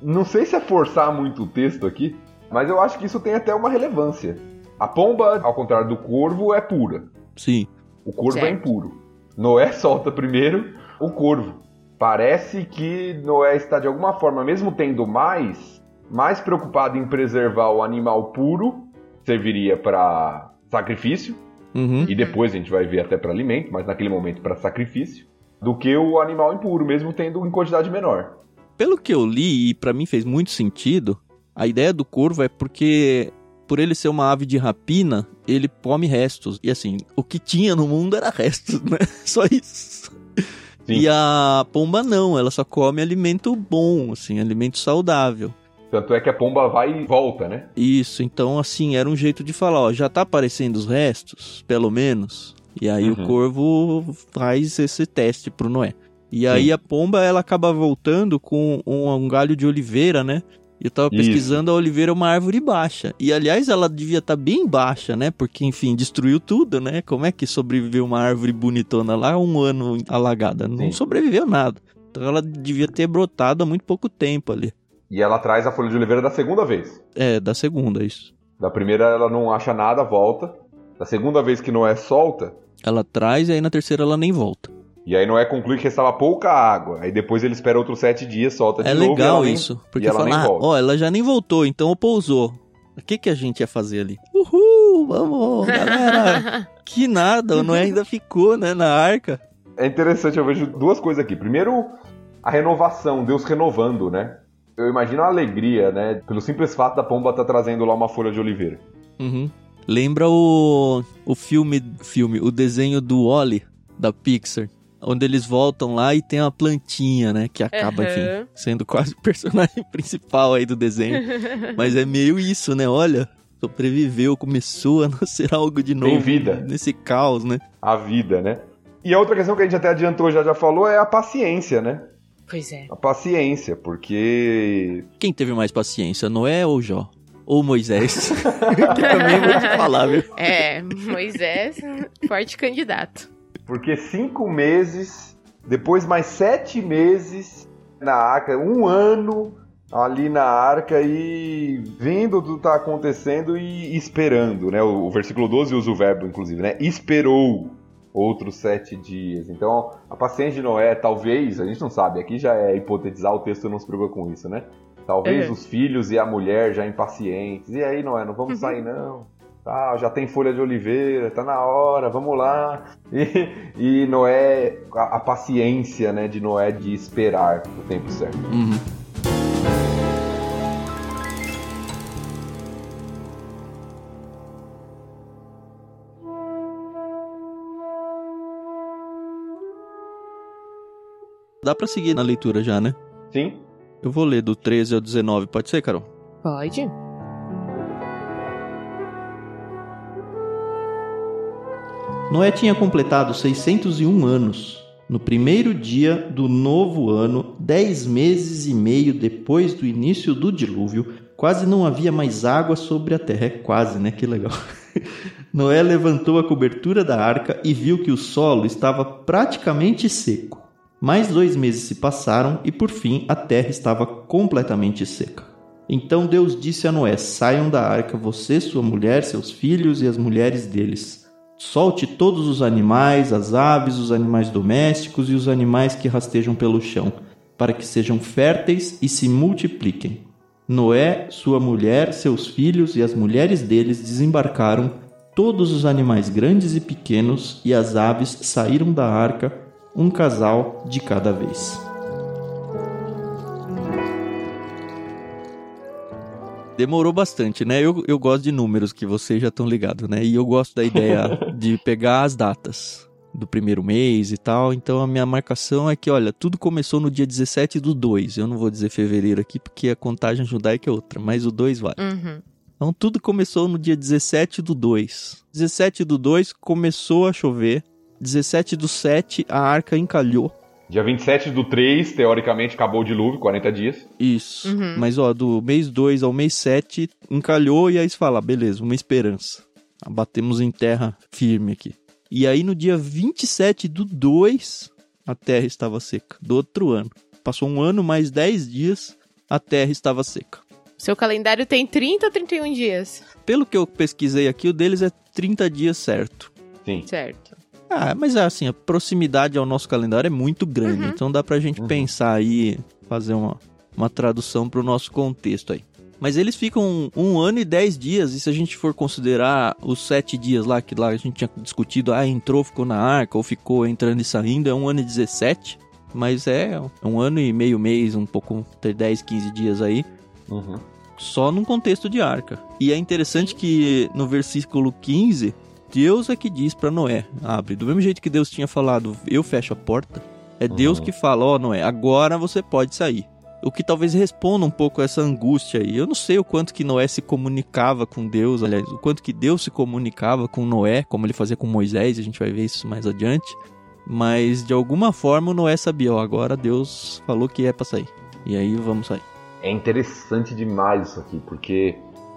Não 0.02 0.26
sei 0.26 0.46
se 0.46 0.56
é 0.56 0.60
forçar 0.60 1.14
muito 1.14 1.44
o 1.44 1.48
texto 1.48 1.86
aqui, 1.86 2.16
mas 2.52 2.70
eu 2.70 2.82
acho 2.82 2.98
que 2.98 3.06
isso 3.06 3.20
tem 3.20 3.36
até 3.36 3.54
uma 3.54 3.70
relevância. 3.70 4.38
A 4.80 4.88
pomba, 4.88 5.40
ao 5.44 5.54
contrário 5.54 5.88
do 5.88 5.98
corvo, 5.98 6.54
é 6.54 6.60
pura. 6.60 7.06
Sim. 7.36 7.68
O 8.04 8.12
corvo 8.12 8.38
é 8.40 8.42
Certo. 8.42 8.56
impuro. 8.56 9.02
Noé 9.38 9.72
solta 9.72 10.12
primeiro 10.12 10.74
o 11.00 11.10
corvo. 11.12 11.67
Parece 11.98 12.66
que 12.66 13.14
Noé 13.24 13.56
está 13.56 13.80
de 13.80 13.88
alguma 13.88 14.14
forma, 14.20 14.44
mesmo 14.44 14.72
tendo 14.72 15.06
mais, 15.08 15.82
mais 16.12 16.40
preocupado 16.40 16.98
em 16.98 17.08
preservar 17.08 17.72
o 17.72 17.82
animal 17.82 18.32
puro, 18.32 18.84
serviria 19.26 19.76
para 19.78 20.52
sacrifício, 20.70 21.36
Uhum. 21.76 22.06
e 22.08 22.16
depois 22.16 22.54
a 22.54 22.58
gente 22.58 22.72
vai 22.72 22.88
ver 22.88 23.02
até 23.02 23.18
para 23.18 23.32
alimento, 23.32 23.72
mas 23.72 23.86
naquele 23.86 24.10
momento 24.10 24.42
para 24.42 24.56
sacrifício, 24.56 25.28
do 25.62 25.76
que 25.76 25.96
o 25.96 26.20
animal 26.20 26.54
impuro, 26.54 26.86
mesmo 26.86 27.12
tendo 27.14 27.46
em 27.46 27.52
quantidade 27.52 27.90
menor. 27.92 28.38
Pelo 28.78 28.98
que 28.98 29.14
eu 29.14 29.26
li, 29.26 29.70
e 29.70 29.74
pra 29.74 29.94
mim 29.94 30.06
fez 30.06 30.24
muito 30.24 30.50
sentido, 30.50 31.18
a 31.56 31.68
ideia 31.68 31.92
do 31.94 32.06
corvo 32.06 32.42
é 32.44 32.48
porque, 32.48 33.32
por 33.68 33.80
ele 33.80 33.94
ser 33.96 34.08
uma 34.08 34.32
ave 34.32 34.46
de 34.46 34.58
rapina, 34.58 35.28
ele 35.48 35.68
come 35.68 36.08
restos. 36.08 36.60
E 36.64 36.70
assim, 36.72 36.98
o 37.16 37.24
que 37.24 37.38
tinha 37.40 37.76
no 37.76 37.88
mundo 37.88 38.16
era 38.16 38.30
restos, 38.30 38.82
né? 38.86 38.98
Só 39.26 39.44
isso. 39.46 39.97
Sim. 40.88 40.94
E 40.94 41.08
a 41.08 41.66
pomba 41.72 42.02
não, 42.02 42.40
ela 42.40 42.50
só 42.50 42.64
come 42.64 43.02
alimento 43.02 43.56
bom, 43.56 44.12
assim, 44.14 44.40
alimento 44.40 44.78
saudável. 44.80 45.54
Tanto 45.92 46.14
é 46.14 46.20
que 46.20 46.30
a 46.30 46.34
pomba 46.34 46.68
vai 46.68 47.02
e 47.02 47.06
volta, 47.06 47.48
né? 47.48 47.66
Isso, 47.76 48.24
então 48.24 48.58
assim, 48.58 48.96
era 48.96 49.08
um 49.08 49.16
jeito 49.16 49.44
de 49.44 49.54
falar, 49.54 49.80
ó, 49.82 49.94
já 49.94 50.10
tá 50.10 50.22
aparecendo 50.22 50.76
os 50.78 50.86
restos, 50.86 51.64
pelo 51.68 51.90
menos. 51.92 52.56
E 52.82 52.90
aí 52.90 53.10
Uhum. 53.10 53.24
o 53.24 53.28
corvo 53.28 54.16
faz 54.32 54.80
esse 54.80 55.06
teste 55.06 55.50
pro 55.50 55.70
Noé. 55.70 55.94
E 56.32 56.46
aí 56.48 56.66
Sim. 56.66 56.72
a 56.72 56.78
pomba, 56.78 57.24
ela 57.24 57.40
acaba 57.40 57.72
voltando 57.72 58.40
com 58.40 58.82
um, 58.86 59.10
um 59.10 59.28
galho 59.28 59.56
de 59.56 59.66
oliveira, 59.66 60.24
né? 60.24 60.42
E 60.80 60.86
eu 60.86 60.92
tava 60.92 61.10
Isso. 61.12 61.18
pesquisando, 61.24 61.72
a 61.72 61.74
oliveira 61.74 62.12
é 62.12 62.14
uma 62.14 62.30
árvore 62.30 62.60
baixa. 62.60 63.14
E 63.20 63.34
aliás, 63.34 63.68
ela 63.68 63.90
devia 63.90 64.20
estar 64.20 64.36
bem 64.36 64.68
baixa, 64.68 65.16
né? 65.16 65.32
Porque, 65.32 65.66
enfim, 65.66 65.96
destruiu 65.96 66.40
tudo, 66.40 66.80
né? 66.80 67.02
Como 67.02 67.26
é 67.26 67.32
que 67.32 67.48
sobreviveu 67.48 68.06
uma 68.06 68.20
árvore 68.20 68.54
bonitona 68.54 69.16
lá 69.16 69.38
um 69.38 69.60
ano 69.60 69.98
alagada? 70.08 70.68
Não 70.68 70.78
Sim. 70.78 70.92
sobreviveu 70.92 71.46
nada. 71.46 71.82
Então 72.12 72.24
ela 72.24 72.42
devia 72.42 72.88
ter 72.88 73.08
brotado 73.08 73.64
há 73.64 73.66
muito 73.66 73.84
pouco 73.84 74.08
tempo 74.08 74.52
ali. 74.52 74.72
E 75.10 75.22
ela 75.22 75.40
traz 75.40 75.66
a 75.66 75.72
folha 75.72 75.90
de 75.90 75.96
oliveira 75.96 76.22
da 76.22 76.30
segunda 76.30 76.66
vez. 76.66 77.02
É, 77.16 77.40
da 77.40 77.54
segunda, 77.54 78.04
isso. 78.04 78.34
Da 78.60 78.70
primeira 78.70 79.06
ela 79.06 79.30
não 79.30 79.52
acha 79.52 79.74
nada, 79.74 80.04
volta. 80.04 80.54
Da 81.00 81.06
segunda 81.06 81.42
vez 81.44 81.62
que 81.62 81.72
Noé 81.72 81.96
solta, 81.96 82.54
Ela 82.84 83.04
traz 83.04 83.50
e 83.50 83.54
aí 83.54 83.62
na 83.62 83.70
terceira 83.70 84.04
ela 84.04 84.18
nem 84.18 84.32
volta. 84.32 84.70
E 85.08 85.16
aí 85.16 85.26
Noé 85.26 85.46
conclui 85.46 85.78
que 85.78 85.86
restava 85.86 86.12
pouca 86.14 86.52
água. 86.52 87.00
Aí 87.02 87.12
depois 87.12 87.44
ele 87.44 87.54
espera 87.54 87.78
outros 87.78 88.00
sete 88.00 88.26
dias, 88.26 88.54
solta 88.54 88.84
de 88.84 88.90
É 88.90 88.94
novo. 88.94 89.06
e 89.06 89.10
legal 89.10 89.44
nem- 89.44 89.54
isso. 89.54 89.80
Porque 89.92 90.08
ela 90.08 90.24
nem 90.26 90.34
fala, 90.34 90.44
ah, 90.46 90.48
volta. 90.48 90.66
ó, 90.66 90.78
ela 90.78 90.98
já 90.98 91.10
nem 91.10 91.22
voltou, 91.24 91.66
então 91.66 91.96
pousou. 91.96 92.54
O 92.98 93.02
que, 93.02 93.18
que 93.18 93.30
a 93.30 93.36
gente 93.36 93.62
ia 93.62 93.68
fazer 93.68 94.02
ali? 94.02 94.18
Uhul, 94.34 95.08
vamos, 95.08 95.68
galera. 95.68 96.68
que 96.86 97.08
nada, 97.08 97.56
o 97.58 97.64
Noé 97.64 97.82
ainda 97.84 98.04
ficou, 98.04 98.58
né, 98.58 98.74
na 98.74 98.88
arca. 98.94 99.40
É 99.78 99.86
interessante, 99.86 100.38
eu 100.38 100.46
vejo 100.46 100.66
duas 100.66 101.00
coisas 101.00 101.24
aqui. 101.24 101.36
Primeiro, 101.36 101.86
a 102.44 102.50
renovação, 102.52 103.24
Deus 103.24 103.44
renovando, 103.44 104.10
né? 104.10 104.38
Eu 104.76 104.90
imagino 104.90 105.22
a 105.22 105.28
alegria, 105.28 105.92
né? 105.92 106.22
Pelo 106.28 106.42
simples 106.42 106.74
fato 106.76 106.96
da 106.96 107.04
pomba 107.04 107.30
estar 107.30 107.46
trazendo 107.46 107.86
lá 107.86 107.94
uma 107.94 108.10
folha 108.10 108.32
de 108.32 108.40
oliveira. 108.40 108.80
Uhum. 109.20 109.50
Lembra 109.88 110.28
o, 110.30 111.04
o 111.26 111.34
filme, 111.36 111.82
filme, 112.02 112.40
o 112.42 112.52
desenho 112.52 113.00
do 113.00 113.28
Wally, 113.30 113.64
da 113.98 114.12
Pixar. 114.12 114.68
Onde 115.02 115.26
eles 115.26 115.46
voltam 115.46 115.94
lá 115.94 116.16
e 116.16 116.22
tem 116.22 116.42
uma 116.42 116.52
plantinha, 116.52 117.32
né? 117.32 117.48
Que 117.52 117.64
acaba, 117.64 118.04
Uhum. 118.04 118.10
enfim, 118.10 118.48
sendo 118.56 118.86
quase 118.86 119.14
o 119.14 119.22
personagem 119.22 119.84
principal 119.92 120.54
aí 120.56 120.66
do 120.66 120.76
desenho. 120.76 121.22
Mas 121.78 121.96
é 121.96 122.06
meio 122.06 122.40
isso, 122.40 122.74
né? 122.76 122.88
Olha, 122.88 123.30
sobreviveu, 123.60 124.36
começou 124.36 125.04
a 125.04 125.10
nascer 125.10 125.54
algo 125.54 125.84
de 125.84 125.94
novo. 125.94 126.12
Tem 126.14 126.20
vida. 126.20 126.56
Nesse 126.68 126.94
caos, 126.94 127.44
né? 127.44 127.60
A 127.82 127.96
vida, 127.96 128.42
né? 128.42 128.60
E 129.04 129.14
a 129.14 129.20
outra 129.20 129.36
questão 129.36 129.56
que 129.56 129.62
a 129.62 129.66
gente 129.66 129.76
até 129.76 129.90
adiantou, 129.90 130.32
já 130.32 130.44
já 130.44 130.54
falou, 130.56 130.88
é 130.88 130.98
a 130.98 131.06
paciência, 131.06 131.82
né? 131.82 132.02
Pois 132.50 132.72
é. 132.72 132.88
A 132.90 132.96
paciência, 132.96 133.76
porque 133.76 135.04
Quem 135.20 135.32
teve 135.34 135.54
mais 135.54 135.72
paciência, 135.72 136.30
Noé 136.30 136.66
ou 136.66 136.82
Jó? 136.82 137.10
Ou 137.46 137.62
Moisés? 137.64 138.30
Também 138.96 139.40
vou 139.40 139.60
te 139.60 139.78
falar, 139.78 140.08
viu? 140.08 140.24
É, 140.36 140.82
Moisés, 140.82 141.78
forte 142.28 142.58
candidato. 142.58 143.30
Porque 143.68 143.96
cinco 143.98 144.50
meses, 144.50 145.38
depois 145.68 146.06
mais 146.06 146.26
sete 146.26 146.82
meses 146.82 147.70
na 148.02 148.14
arca, 148.14 148.58
um 148.58 148.88
ano 148.88 149.54
ali 149.92 150.30
na 150.30 150.44
arca 150.44 151.02
e 151.02 151.78
vendo 152.00 152.42
tudo 152.42 152.58
que 152.58 152.64
tá 152.64 152.76
acontecendo 152.76 153.58
e 153.58 153.96
esperando, 153.96 154.72
né? 154.72 154.82
O, 154.82 155.06
o 155.06 155.12
versículo 155.12 155.48
12 155.48 155.76
usa 155.76 155.92
o 155.92 155.96
verbo, 155.96 156.26
inclusive, 156.26 156.62
né? 156.62 156.78
Esperou 156.80 157.70
outros 158.14 158.56
sete 158.56 158.96
dias. 158.96 159.50
Então, 159.50 159.92
a 160.10 160.16
paciência 160.16 160.56
de 160.56 160.62
Noé, 160.62 160.96
talvez, 160.96 161.60
a 161.60 161.66
gente 161.66 161.80
não 161.82 161.90
sabe, 161.90 162.20
aqui 162.20 162.38
já 162.40 162.56
é 162.56 162.76
hipotetizar, 162.76 163.34
o 163.34 163.40
texto 163.40 163.70
não 163.70 163.78
se 163.80 163.86
preocupa 163.86 164.14
com 164.14 164.32
isso, 164.32 164.50
né? 164.50 164.64
Talvez 165.06 165.46
Uhum. 165.48 165.54
os 165.54 165.66
filhos 165.66 166.12
e 166.12 166.18
a 166.20 166.26
mulher 166.26 166.74
já 166.74 166.86
impacientes. 166.86 167.70
E 167.74 167.84
aí, 167.84 168.02
Noé, 168.04 168.26
não 168.26 168.34
vamos 168.34 168.54
Uhum. 168.54 168.60
sair 168.60 168.82
não. 168.84 169.26
Tá, 169.68 169.98
já 169.98 170.10
tem 170.10 170.30
folha 170.30 170.54
de 170.54 170.62
oliveira, 170.62 171.30
tá 171.30 171.44
na 171.44 171.60
hora, 171.60 172.10
vamos 172.10 172.38
lá. 172.38 172.86
E, 173.12 174.04
e 174.04 174.08
Noé, 174.08 174.78
a, 174.96 175.18
a 175.18 175.20
paciência, 175.20 176.14
né, 176.14 176.26
de 176.30 176.40
Noé 176.40 176.72
de 176.72 176.94
esperar 176.94 177.64
o 177.78 177.84
tempo 177.86 178.10
certo. 178.10 178.38
Uhum. 178.48 178.80
Dá 191.62 191.76
pra 191.76 191.88
seguir 191.88 192.14
na 192.14 192.22
leitura 192.22 192.64
já, 192.64 192.80
né? 192.80 192.96
Sim? 193.34 193.60
Eu 194.02 194.12
vou 194.12 194.24
ler 194.24 194.42
do 194.42 194.56
13 194.56 194.96
ao 194.96 195.02
19, 195.02 195.48
pode 195.48 195.70
ser, 195.70 195.82
Carol? 195.82 196.04
Pode? 196.42 196.90
Noé 202.30 202.52
tinha 202.52 202.76
completado 202.76 203.34
601 203.34 204.26
anos. 204.26 204.84
No 205.10 205.18
primeiro 205.18 205.74
dia 205.74 206.16
do 206.16 206.50
novo 206.50 207.10
ano, 207.10 207.56
dez 207.58 208.06
meses 208.06 208.68
e 208.68 208.74
meio 208.74 209.14
depois 209.14 209.74
do 209.74 209.86
início 209.86 210.36
do 210.36 210.52
dilúvio, 210.52 211.14
quase 211.38 211.66
não 211.66 211.86
havia 211.86 212.12
mais 212.12 212.44
água 212.44 212.76
sobre 212.76 213.16
a 213.16 213.20
terra. 213.20 213.46
É 213.46 213.50
quase, 213.50 213.98
né? 213.98 214.12
Que 214.12 214.26
legal. 214.26 214.52
Noé 215.54 215.82
levantou 215.82 216.38
a 216.38 216.44
cobertura 216.44 217.02
da 217.02 217.18
arca 217.18 217.62
e 217.64 217.74
viu 217.74 218.04
que 218.04 218.12
o 218.12 218.18
solo 218.18 218.66
estava 218.66 219.06
praticamente 219.06 220.10
seco. 220.10 220.62
Mais 221.00 221.30
dois 221.30 221.56
meses 221.56 221.84
se 221.84 221.96
passaram 221.96 222.60
e, 222.66 222.74
por 222.74 222.90
fim, 222.90 223.24
a 223.30 223.36
terra 223.36 223.70
estava 223.70 224.06
completamente 224.06 225.06
seca. 225.06 225.46
Então 225.88 226.28
Deus 226.28 226.60
disse 226.60 226.90
a 226.90 226.92
Noé: 226.92 227.16
Saiam 227.16 227.70
da 227.70 227.88
arca, 227.88 228.18
você, 228.18 228.60
sua 228.60 228.82
mulher, 228.82 229.24
seus 229.24 229.50
filhos 229.50 230.02
e 230.02 230.08
as 230.08 230.18
mulheres 230.18 230.68
deles. 230.68 231.27
Solte 231.58 232.06
todos 232.06 232.48
os 232.48 232.62
animais, 232.62 233.34
as 233.34 233.54
aves, 233.54 233.98
os 233.98 234.12
animais 234.12 234.50
domésticos 234.50 235.30
e 235.30 235.34
os 235.34 235.48
animais 235.48 235.96
que 235.96 236.08
rastejam 236.08 236.54
pelo 236.54 236.80
chão, 236.80 237.12
para 237.58 237.74
que 237.74 237.86
sejam 237.86 238.20
férteis 238.20 239.00
e 239.02 239.10
se 239.10 239.28
multipliquem. 239.28 240.22
Noé, 240.68 241.28
sua 241.32 241.60
mulher, 241.60 242.14
seus 242.14 242.46
filhos 242.46 242.96
e 242.96 243.02
as 243.02 243.14
mulheres 243.14 243.62
deles 243.62 244.00
desembarcaram, 244.00 244.92
todos 245.36 245.72
os 245.72 245.86
animais 245.86 246.30
grandes 246.30 246.76
e 246.76 246.82
pequenos 246.82 247.62
e 247.66 247.74
as 247.74 247.96
aves 247.96 248.38
saíram 248.42 248.92
da 248.92 249.08
arca, 249.08 249.52
um 249.96 250.10
casal 250.10 250.86
de 250.88 251.00
cada 251.00 251.32
vez. 251.32 251.87
Demorou 256.78 257.12
bastante, 257.12 257.66
né? 257.66 257.82
Eu, 257.82 258.04
eu 258.08 258.20
gosto 258.20 258.44
de 258.44 258.52
números 258.52 258.94
que 258.94 259.04
vocês 259.04 259.42
já 259.42 259.48
estão 259.48 259.66
ligados, 259.66 260.08
né? 260.08 260.24
E 260.24 260.36
eu 260.36 260.46
gosto 260.46 260.76
da 260.76 260.84
ideia 260.84 261.28
de 261.58 261.76
pegar 261.80 262.22
as 262.22 262.36
datas 262.36 263.10
do 263.34 263.48
primeiro 263.48 263.84
mês 263.84 264.32
e 264.32 264.38
tal. 264.38 264.72
Então 264.72 265.02
a 265.02 265.08
minha 265.08 265.26
marcação 265.26 265.90
é 265.90 265.96
que, 265.96 266.12
olha, 266.12 266.32
tudo 266.32 266.56
começou 266.56 267.00
no 267.00 267.10
dia 267.10 267.26
17 267.26 267.80
do 267.80 267.96
2. 267.96 268.38
Eu 268.38 268.46
não 268.46 268.60
vou 268.60 268.70
dizer 268.70 268.90
fevereiro 268.90 269.42
aqui 269.42 269.60
porque 269.60 269.90
a 269.90 269.96
contagem 269.96 270.46
judaica 270.46 270.88
é 270.88 270.94
outra, 270.94 271.20
mas 271.20 271.48
o 271.48 271.52
2 271.52 271.80
vale. 271.80 271.96
Uhum. 272.00 272.42
Então 272.76 272.94
tudo 272.94 273.20
começou 273.20 273.68
no 273.68 273.80
dia 273.80 273.96
17 273.96 274.62
do 274.62 274.76
2. 274.76 275.44
17 275.52 276.04
do 276.04 276.16
2 276.16 276.54
começou 276.54 277.28
a 277.28 277.34
chover. 277.34 277.84
17 278.22 278.76
do 278.76 278.88
7 278.88 279.46
a 279.50 279.60
arca 279.60 279.98
encalhou. 279.98 280.52
Dia 280.90 281.04
27 281.04 281.52
do 281.52 281.66
3, 281.66 282.14
teoricamente, 282.14 282.76
acabou 282.76 283.02
o 283.02 283.04
dilúvio, 283.04 283.40
40 283.40 283.72
dias. 283.72 284.08
Isso. 284.18 284.70
Uhum. 284.70 284.96
Mas 284.98 285.18
ó, 285.18 285.34
do 285.34 285.62
mês 285.62 285.90
2 285.90 286.24
ao 286.24 286.32
mês 286.32 286.54
7 286.54 287.10
encalhou 287.30 287.92
e 287.92 288.00
aí 288.00 288.10
você 288.10 288.16
fala, 288.16 288.40
beleza, 288.40 288.82
uma 288.82 288.96
esperança. 288.96 289.64
Batemos 290.10 290.62
em 290.62 290.72
terra 290.72 291.18
firme 291.32 291.74
aqui. 291.74 291.94
E 292.32 292.48
aí 292.48 292.64
no 292.64 292.74
dia 292.74 292.96
27 292.98 293.88
do 293.88 294.06
2, 294.06 294.90
a 295.26 295.36
terra 295.36 295.66
estava 295.66 296.00
seca. 296.00 296.38
Do 296.42 296.56
outro 296.56 296.92
ano. 296.92 297.10
Passou 297.44 297.68
um 297.68 297.82
ano 297.82 298.04
mais 298.04 298.32
10 298.32 298.72
dias, 298.72 299.18
a 299.50 299.60
terra 299.60 299.92
estava 299.92 300.24
seca. 300.24 300.60
Seu 300.98 301.16
calendário 301.16 301.66
tem 301.66 301.86
30 301.86 302.26
ou 302.26 302.32
31 302.32 302.74
dias? 302.74 303.24
Pelo 303.46 303.66
que 303.66 303.78
eu 303.78 303.86
pesquisei 303.86 304.48
aqui, 304.48 304.68
o 304.70 304.74
deles 304.74 305.02
é 305.02 305.10
30 305.34 305.70
dias 305.70 305.98
certo. 305.98 306.52
Sim. 306.84 307.04
Certo. 307.06 307.47
Ah, 307.90 308.14
mas 308.16 308.36
assim, 308.36 308.68
a 308.68 308.74
proximidade 308.74 309.58
ao 309.58 309.66
nosso 309.66 309.88
calendário 309.88 310.28
é 310.28 310.32
muito 310.32 310.66
grande, 310.66 311.04
Uhum. 311.04 311.10
então 311.10 311.32
dá 311.32 311.44
pra 311.44 311.60
gente 311.60 311.80
Uhum. 311.82 311.88
pensar 311.88 312.34
aí, 312.34 312.78
fazer 313.08 313.34
uma, 313.34 313.58
uma 313.96 314.10
tradução 314.10 314.68
pro 314.70 314.84
nosso 314.84 315.12
contexto 315.12 315.74
aí. 315.74 315.84
Mas 316.20 316.36
eles 316.36 316.56
ficam 316.56 316.82
um, 316.84 317.12
um 317.16 317.40
ano 317.40 317.60
e 317.60 317.66
dez 317.66 317.98
dias, 317.98 318.34
e 318.34 318.40
se 318.40 318.50
a 318.50 318.54
gente 318.54 318.76
for 318.76 318.92
considerar 318.94 319.76
os 319.82 320.00
sete 320.06 320.36
dias 320.38 320.66
lá, 320.66 320.82
que 320.82 320.96
lá 320.96 321.10
a 321.10 321.18
gente 321.18 321.32
tinha 321.36 321.50
discutido, 321.58 322.12
ah, 322.12 322.26
entrou, 322.28 322.64
ficou 322.64 322.86
na 322.86 322.98
arca, 322.98 323.38
ou 323.38 323.44
ficou 323.44 323.86
entrando 323.86 324.20
e 324.20 324.24
saindo, 324.24 324.68
é 324.68 324.74
um 324.74 324.90
ano 324.90 325.00
e 325.00 325.04
17, 325.04 325.78
mas 326.16 326.48
é 326.48 326.82
um 327.04 327.20
ano 327.20 327.40
e 327.40 327.54
meio 327.54 327.78
mês, 327.78 328.16
um 328.16 328.26
pouco, 328.26 328.66
ter 328.82 328.94
10, 328.96 329.22
15 329.22 329.52
dias 329.52 329.82
aí, 329.82 330.04
Uhum. 330.50 330.78
só 331.20 331.52
num 331.52 331.64
contexto 331.64 332.10
de 332.10 332.20
arca. 332.20 332.58
E 332.80 332.92
é 332.92 332.98
interessante 332.98 333.54
que 333.54 334.10
no 334.16 334.28
versículo 334.28 334.92
15, 334.92 335.54
Deus 335.94 336.30
é 336.30 336.36
que 336.36 336.50
diz 336.50 336.74
para 336.74 336.92
Noé, 336.92 337.26
abre. 337.44 337.76
Do 337.76 337.86
mesmo 337.86 338.02
jeito 338.02 338.22
que 338.22 338.30
Deus 338.30 338.50
tinha 338.50 338.68
falado, 338.68 339.16
eu 339.28 339.42
fecho 339.44 339.74
a 339.74 339.76
porta, 339.76 340.22
é 340.60 340.68
Deus 340.68 341.00
Uhum. 341.00 341.06
que 341.06 341.12
fala, 341.12 341.46
ó 341.46 341.58
Noé, 341.60 341.84
agora 341.84 342.38
você 342.38 342.62
pode 342.62 342.94
sair. 342.96 343.26
O 343.64 343.72
que 343.72 343.84
talvez 343.84 344.14
responda 344.14 344.66
um 344.66 344.70
pouco 344.70 345.02
essa 345.02 345.20
angústia 345.22 345.82
aí. 345.82 345.98
Eu 345.98 346.06
não 346.06 346.14
sei 346.14 346.38
o 346.38 346.44
quanto 346.44 346.74
que 346.74 346.84
Noé 346.84 347.08
se 347.08 347.22
comunicava 347.24 348.06
com 348.06 348.28
Deus, 348.28 348.62
aliás, 348.62 348.88
o 348.88 348.98
quanto 349.00 349.24
que 349.24 349.34
Deus 349.34 349.64
se 349.64 349.72
comunicava 349.72 350.48
com 350.48 350.64
Noé, 350.66 351.04
como 351.04 351.26
ele 351.26 351.34
fazia 351.34 351.58
com 351.58 351.66
Moisés, 351.66 352.20
a 352.20 352.22
gente 352.22 352.38
vai 352.40 352.52
ver 352.52 352.66
isso 352.66 352.88
mais 352.88 353.08
adiante. 353.08 353.48
Mas 354.06 354.64
de 354.66 354.74
alguma 354.74 355.12
forma 355.12 355.52
o 355.52 355.54
Noé 355.54 355.76
sabia, 355.76 356.14
ó, 356.14 356.20
agora 356.20 356.56
Deus 356.56 357.22
falou 357.26 357.50
que 357.50 357.66
é 357.66 357.74
pra 357.74 357.84
sair. 357.84 358.08
E 358.46 358.56
aí 358.56 358.76
vamos 358.76 359.08
sair. 359.08 359.22
É 359.64 359.72
interessante 359.72 360.54
demais 360.54 361.10
isso 361.10 361.20
aqui, 361.20 361.42
porque 361.48 361.96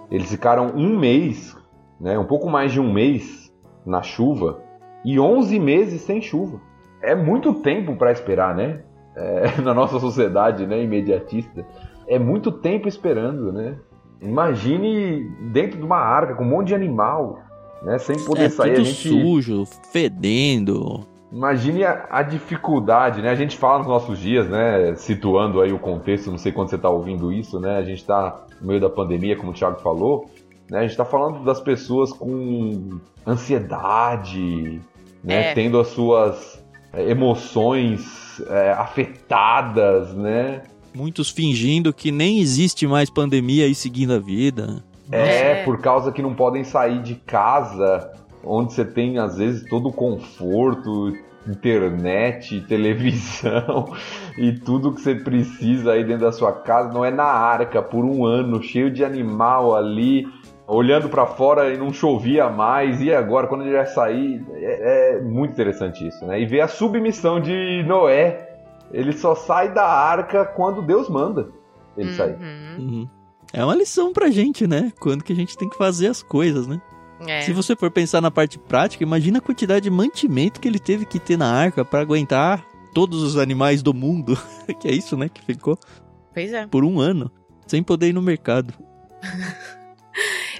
eles 0.09 0.29
ficaram 0.29 0.73
um 0.75 0.97
mês, 0.99 1.55
né, 2.01 2.17
um 2.17 2.25
pouco 2.25 2.49
mais 2.49 2.71
de 2.71 2.79
um 2.79 2.91
mês 2.91 3.53
na 3.85 4.01
chuva 4.01 4.59
e 5.05 5.19
11 5.19 5.59
meses 5.59 6.01
sem 6.01 6.21
chuva. 6.21 6.59
É 7.01 7.15
muito 7.15 7.53
tempo 7.53 7.95
para 7.95 8.11
esperar, 8.11 8.55
né? 8.55 8.81
É, 9.15 9.61
na 9.61 9.73
nossa 9.73 9.99
sociedade, 9.99 10.65
né, 10.65 10.81
imediatista, 10.83 11.65
é 12.07 12.17
muito 12.17 12.51
tempo 12.51 12.87
esperando, 12.87 13.53
né? 13.53 13.75
Imagine 14.21 15.29
dentro 15.51 15.77
de 15.77 15.83
uma 15.83 15.97
arca 15.97 16.35
com 16.35 16.43
um 16.43 16.47
monte 16.47 16.67
de 16.67 16.75
animal, 16.75 17.39
né, 17.81 17.97
sem 17.97 18.17
poder 18.23 18.45
é 18.45 18.49
sair. 18.49 18.75
tudo 18.75 18.85
gente 18.85 19.09
sujo, 19.09 19.65
fedendo. 19.91 21.01
Imagine 21.31 21.85
a, 21.85 22.07
a 22.09 22.23
dificuldade, 22.23 23.21
né? 23.21 23.29
A 23.29 23.35
gente 23.35 23.57
fala 23.57 23.79
nos 23.79 23.87
nossos 23.87 24.19
dias, 24.19 24.49
né? 24.49 24.93
Situando 24.95 25.61
aí 25.61 25.71
o 25.71 25.79
contexto, 25.79 26.29
não 26.29 26.37
sei 26.37 26.51
quando 26.51 26.69
você 26.69 26.75
está 26.75 26.89
ouvindo 26.89 27.31
isso, 27.31 27.59
né? 27.59 27.77
A 27.77 27.83
gente 27.83 27.99
está 27.99 28.43
no 28.59 28.67
meio 28.67 28.81
da 28.81 28.89
pandemia, 28.89 29.37
como 29.37 29.51
o 29.51 29.53
Thiago 29.53 29.79
falou, 29.79 30.29
né? 30.71 30.79
A 30.79 30.81
gente 30.83 30.91
está 30.91 31.03
falando 31.03 31.43
das 31.43 31.59
pessoas 31.59 32.13
com 32.13 32.97
ansiedade, 33.27 34.79
né? 35.21 35.51
É. 35.51 35.53
Tendo 35.53 35.77
as 35.77 35.87
suas 35.87 36.63
é, 36.93 37.11
emoções 37.11 38.41
é, 38.47 38.71
afetadas, 38.71 40.13
né? 40.13 40.63
Muitos 40.95 41.29
fingindo 41.29 41.93
que 41.93 42.09
nem 42.09 42.39
existe 42.39 42.87
mais 42.87 43.09
pandemia 43.09 43.67
e 43.67 43.75
seguindo 43.75 44.13
a 44.13 44.19
vida. 44.19 44.81
É, 45.11 45.61
É. 45.61 45.63
por 45.65 45.81
causa 45.81 46.09
que 46.09 46.21
não 46.21 46.33
podem 46.33 46.63
sair 46.63 47.01
de 47.01 47.15
casa, 47.15 48.09
onde 48.41 48.73
você 48.73 48.85
tem 48.85 49.19
às 49.19 49.37
vezes 49.37 49.69
todo 49.69 49.89
o 49.89 49.93
conforto, 49.93 51.13
internet, 51.45 52.61
televisão 52.67 53.93
e 54.37 54.53
tudo 54.53 54.93
que 54.93 55.01
você 55.01 55.15
precisa 55.15 55.91
aí 55.91 56.03
dentro 56.05 56.21
da 56.21 56.31
sua 56.31 56.53
casa, 56.53 56.93
não 56.93 57.03
é 57.03 57.11
na 57.11 57.25
arca 57.25 57.81
por 57.81 58.05
um 58.05 58.25
ano, 58.25 58.63
cheio 58.63 58.89
de 58.89 59.03
animal 59.03 59.75
ali, 59.75 60.25
olhando 60.71 61.09
pra 61.09 61.25
fora 61.25 61.73
e 61.73 61.77
não 61.77 61.91
chovia 61.91 62.49
mais, 62.49 63.01
e 63.01 63.13
agora 63.13 63.47
quando 63.47 63.63
ele 63.63 63.75
vai 63.75 63.85
sair, 63.85 64.43
é, 64.53 65.17
é 65.17 65.21
muito 65.21 65.51
interessante 65.51 66.07
isso, 66.07 66.25
né? 66.25 66.39
E 66.39 66.45
ver 66.45 66.61
a 66.61 66.67
submissão 66.67 67.41
de 67.41 67.83
Noé, 67.83 68.49
ele 68.91 69.11
só 69.11 69.35
sai 69.35 69.73
da 69.73 69.85
arca 69.85 70.45
quando 70.45 70.81
Deus 70.81 71.09
manda 71.09 71.49
ele 71.97 72.13
sair. 72.13 72.35
Uhum. 72.35 72.77
Uhum. 72.79 73.09
É 73.53 73.63
uma 73.65 73.75
lição 73.75 74.13
pra 74.13 74.29
gente, 74.29 74.65
né? 74.65 74.93
Quando 74.99 75.23
que 75.23 75.33
a 75.33 75.35
gente 75.35 75.57
tem 75.57 75.69
que 75.69 75.77
fazer 75.77 76.07
as 76.07 76.23
coisas, 76.23 76.67
né? 76.67 76.81
É. 77.27 77.41
Se 77.41 77.51
você 77.51 77.75
for 77.75 77.91
pensar 77.91 78.21
na 78.21 78.31
parte 78.31 78.57
prática, 78.57 79.03
imagina 79.03 79.39
a 79.39 79.41
quantidade 79.41 79.83
de 79.83 79.89
mantimento 79.89 80.59
que 80.59 80.67
ele 80.67 80.79
teve 80.79 81.05
que 81.05 81.19
ter 81.19 81.37
na 81.37 81.51
arca 81.51 81.83
pra 81.83 81.99
aguentar 81.99 82.65
todos 82.93 83.21
os 83.21 83.37
animais 83.37 83.83
do 83.83 83.93
mundo. 83.93 84.37
que 84.79 84.87
é 84.87 84.91
isso, 84.91 85.17
né? 85.17 85.27
Que 85.27 85.43
ficou 85.43 85.77
Pois 86.33 86.53
é. 86.53 86.65
por 86.65 86.85
um 86.85 86.99
ano, 86.99 87.29
sem 87.67 87.83
poder 87.83 88.07
ir 88.07 88.13
no 88.13 88.21
mercado. 88.21 88.73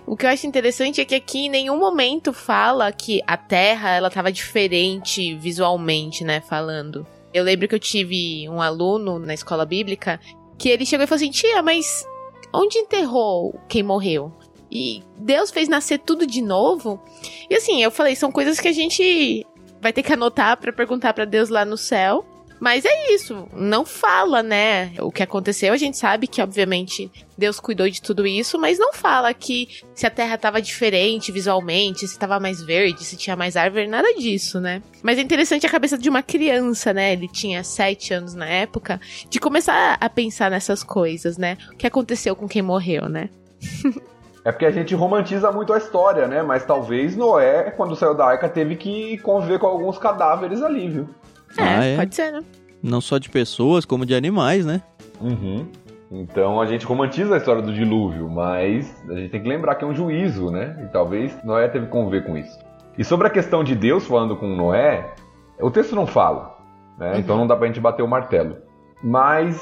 O 0.06 0.18
que 0.18 0.26
eu 0.26 0.30
acho 0.30 0.48
interessante 0.48 1.00
é 1.00 1.06
que 1.06 1.16
aqui 1.16 1.46
em 1.46 1.50
nenhum 1.50 1.78
momento 1.78 2.34
fala 2.34 2.92
que 2.92 3.22
a 3.26 3.38
Terra 3.38 3.92
ela 3.92 4.10
tava 4.10 4.32
diferente 4.32 5.36
visualmente, 5.36 6.24
né, 6.24 6.42
falando. 6.42 7.06
Eu 7.34 7.44
lembro 7.44 7.68
que 7.68 7.76
eu 7.76 7.80
tive 7.80 8.48
um 8.50 8.62
aluno 8.62 9.20
na 9.20 9.34
escola 9.34 9.66
bíblica 9.66 10.20
que 10.58 10.70
ele 10.70 10.86
chegou 10.86 11.04
e 11.04 11.08
falou 11.08 11.18
assim: 11.18 11.32
"Tia, 11.32 11.62
mas 11.62 12.06
onde 12.54 12.78
enterrou 12.78 13.60
quem 13.70 13.84
morreu?" 13.84 14.34
E 14.72 15.04
Deus 15.18 15.52
fez 15.52 15.68
nascer 15.68 16.00
tudo 16.00 16.26
de 16.26 16.42
novo. 16.42 17.02
E 17.50 17.56
assim, 17.56 17.84
eu 17.84 17.92
falei, 17.92 18.16
são 18.16 18.32
coisas 18.32 18.60
que 18.60 18.70
a 18.70 18.72
gente 18.72 19.46
vai 19.82 19.92
ter 19.92 20.02
que 20.02 20.14
anotar 20.14 20.58
pra 20.58 20.72
perguntar 20.72 21.14
pra 21.14 21.26
Deus 21.26 21.50
lá 21.50 21.66
no 21.66 21.76
céu. 21.76 22.26
Mas 22.62 22.86
é 22.86 23.12
isso, 23.12 23.48
não 23.56 23.84
fala, 23.84 24.44
né? 24.44 24.92
O 25.00 25.12
que 25.12 25.24
aconteceu, 25.24 25.74
a 25.74 25.78
gente 25.78 25.98
sabe 25.98 26.28
que, 26.28 26.40
obviamente, 26.40 27.12
Deus 27.36 27.60
cuidou 27.60 27.90
de 27.90 28.00
tudo 28.00 28.28
isso, 28.28 28.60
mas 28.60 28.78
não 28.78 28.94
fala 28.94 29.34
que 29.34 29.68
se 29.96 30.06
a 30.06 30.12
terra 30.12 30.38
tava 30.38 30.62
diferente 30.62 31.32
visualmente, 31.32 32.08
se 32.08 32.20
tava 32.20 32.40
mais 32.40 32.62
verde, 32.62 33.04
se 33.04 33.18
tinha 33.18 33.36
mais 33.36 33.58
árvore, 33.58 33.88
nada 33.88 34.14
disso, 34.14 34.62
né? 34.62 34.84
Mas 35.02 35.18
é 35.18 35.22
interessante 35.22 35.66
a 35.66 35.72
cabeça 35.72 35.98
de 35.98 36.08
uma 36.08 36.22
criança, 36.22 36.94
né? 36.94 37.14
Ele 37.14 37.28
tinha 37.28 37.64
sete 37.64 38.14
anos 38.14 38.36
na 38.36 38.46
época, 38.46 39.02
de 39.28 39.40
começar 39.40 39.98
a 40.00 40.08
pensar 40.08 40.52
nessas 40.52 40.84
coisas, 40.84 41.40
né? 41.40 41.58
O 41.74 41.76
que 41.76 41.88
aconteceu 41.88 42.36
com 42.36 42.48
quem 42.48 42.62
morreu, 42.62 43.10
né? 43.10 43.28
É 44.44 44.52
porque 44.52 44.66
a 44.66 44.72
gente 44.72 44.96
romantiza 44.96 45.52
muito 45.52 45.72
a 45.72 45.78
história, 45.78 46.28
né? 46.28 46.42
Mas 46.42 46.66
talvez 46.66 47.16
Noé, 47.16 47.70
quando 47.78 47.96
saiu 47.96 48.16
da 48.16 48.26
arca, 48.26 48.50
teve 48.50 48.76
que 48.76 49.20
conviver 49.20 49.60
com 49.60 49.68
alguns 49.68 50.00
cadáveres 50.00 50.64
ali, 50.64 50.90
viu? 50.90 51.10
É, 51.58 51.64
Ah, 51.64 51.84
é? 51.86 51.96
pode 51.98 52.16
ser, 52.16 52.32
né? 52.32 52.42
Não 52.82 53.00
só 53.02 53.18
de 53.18 53.30
pessoas, 53.30 53.86
como 53.86 54.06
de 54.06 54.16
animais, 54.16 54.66
né? 54.66 54.82
Uhum. 55.20 55.68
Então 56.12 56.60
a 56.60 56.66
gente 56.66 56.86
romantiza 56.86 57.36
a 57.36 57.38
história 57.38 57.62
do 57.62 57.74
dilúvio, 57.74 58.30
mas 58.30 58.94
a 59.10 59.14
gente 59.16 59.30
tem 59.32 59.42
que 59.42 59.48
lembrar 59.48 59.76
que 59.76 59.84
é 59.86 59.88
um 59.88 59.94
juízo, 59.96 60.52
né? 60.52 60.78
E 60.84 60.92
talvez 60.92 61.38
Noé 61.44 61.68
teve 61.70 61.86
que 61.86 61.92
conviver 61.92 62.26
com 62.26 62.38
isso. 62.38 62.58
E 62.98 63.04
sobre 63.04 63.28
a 63.28 63.30
questão 63.30 63.64
de 63.64 63.76
Deus 63.76 64.06
falando 64.06 64.36
com 64.36 64.48
Noé, 64.56 65.14
o 65.60 65.72
texto 65.72 65.96
não 65.96 66.06
fala, 66.06 66.58
né? 66.98 67.14
Uhum. 67.14 67.20
Então 67.20 67.38
não 67.38 67.48
dá 67.48 67.56
pra 67.56 67.68
gente 67.68 67.80
bater 67.80 68.02
o 68.04 68.08
martelo. 68.08 68.58
Mas 69.02 69.62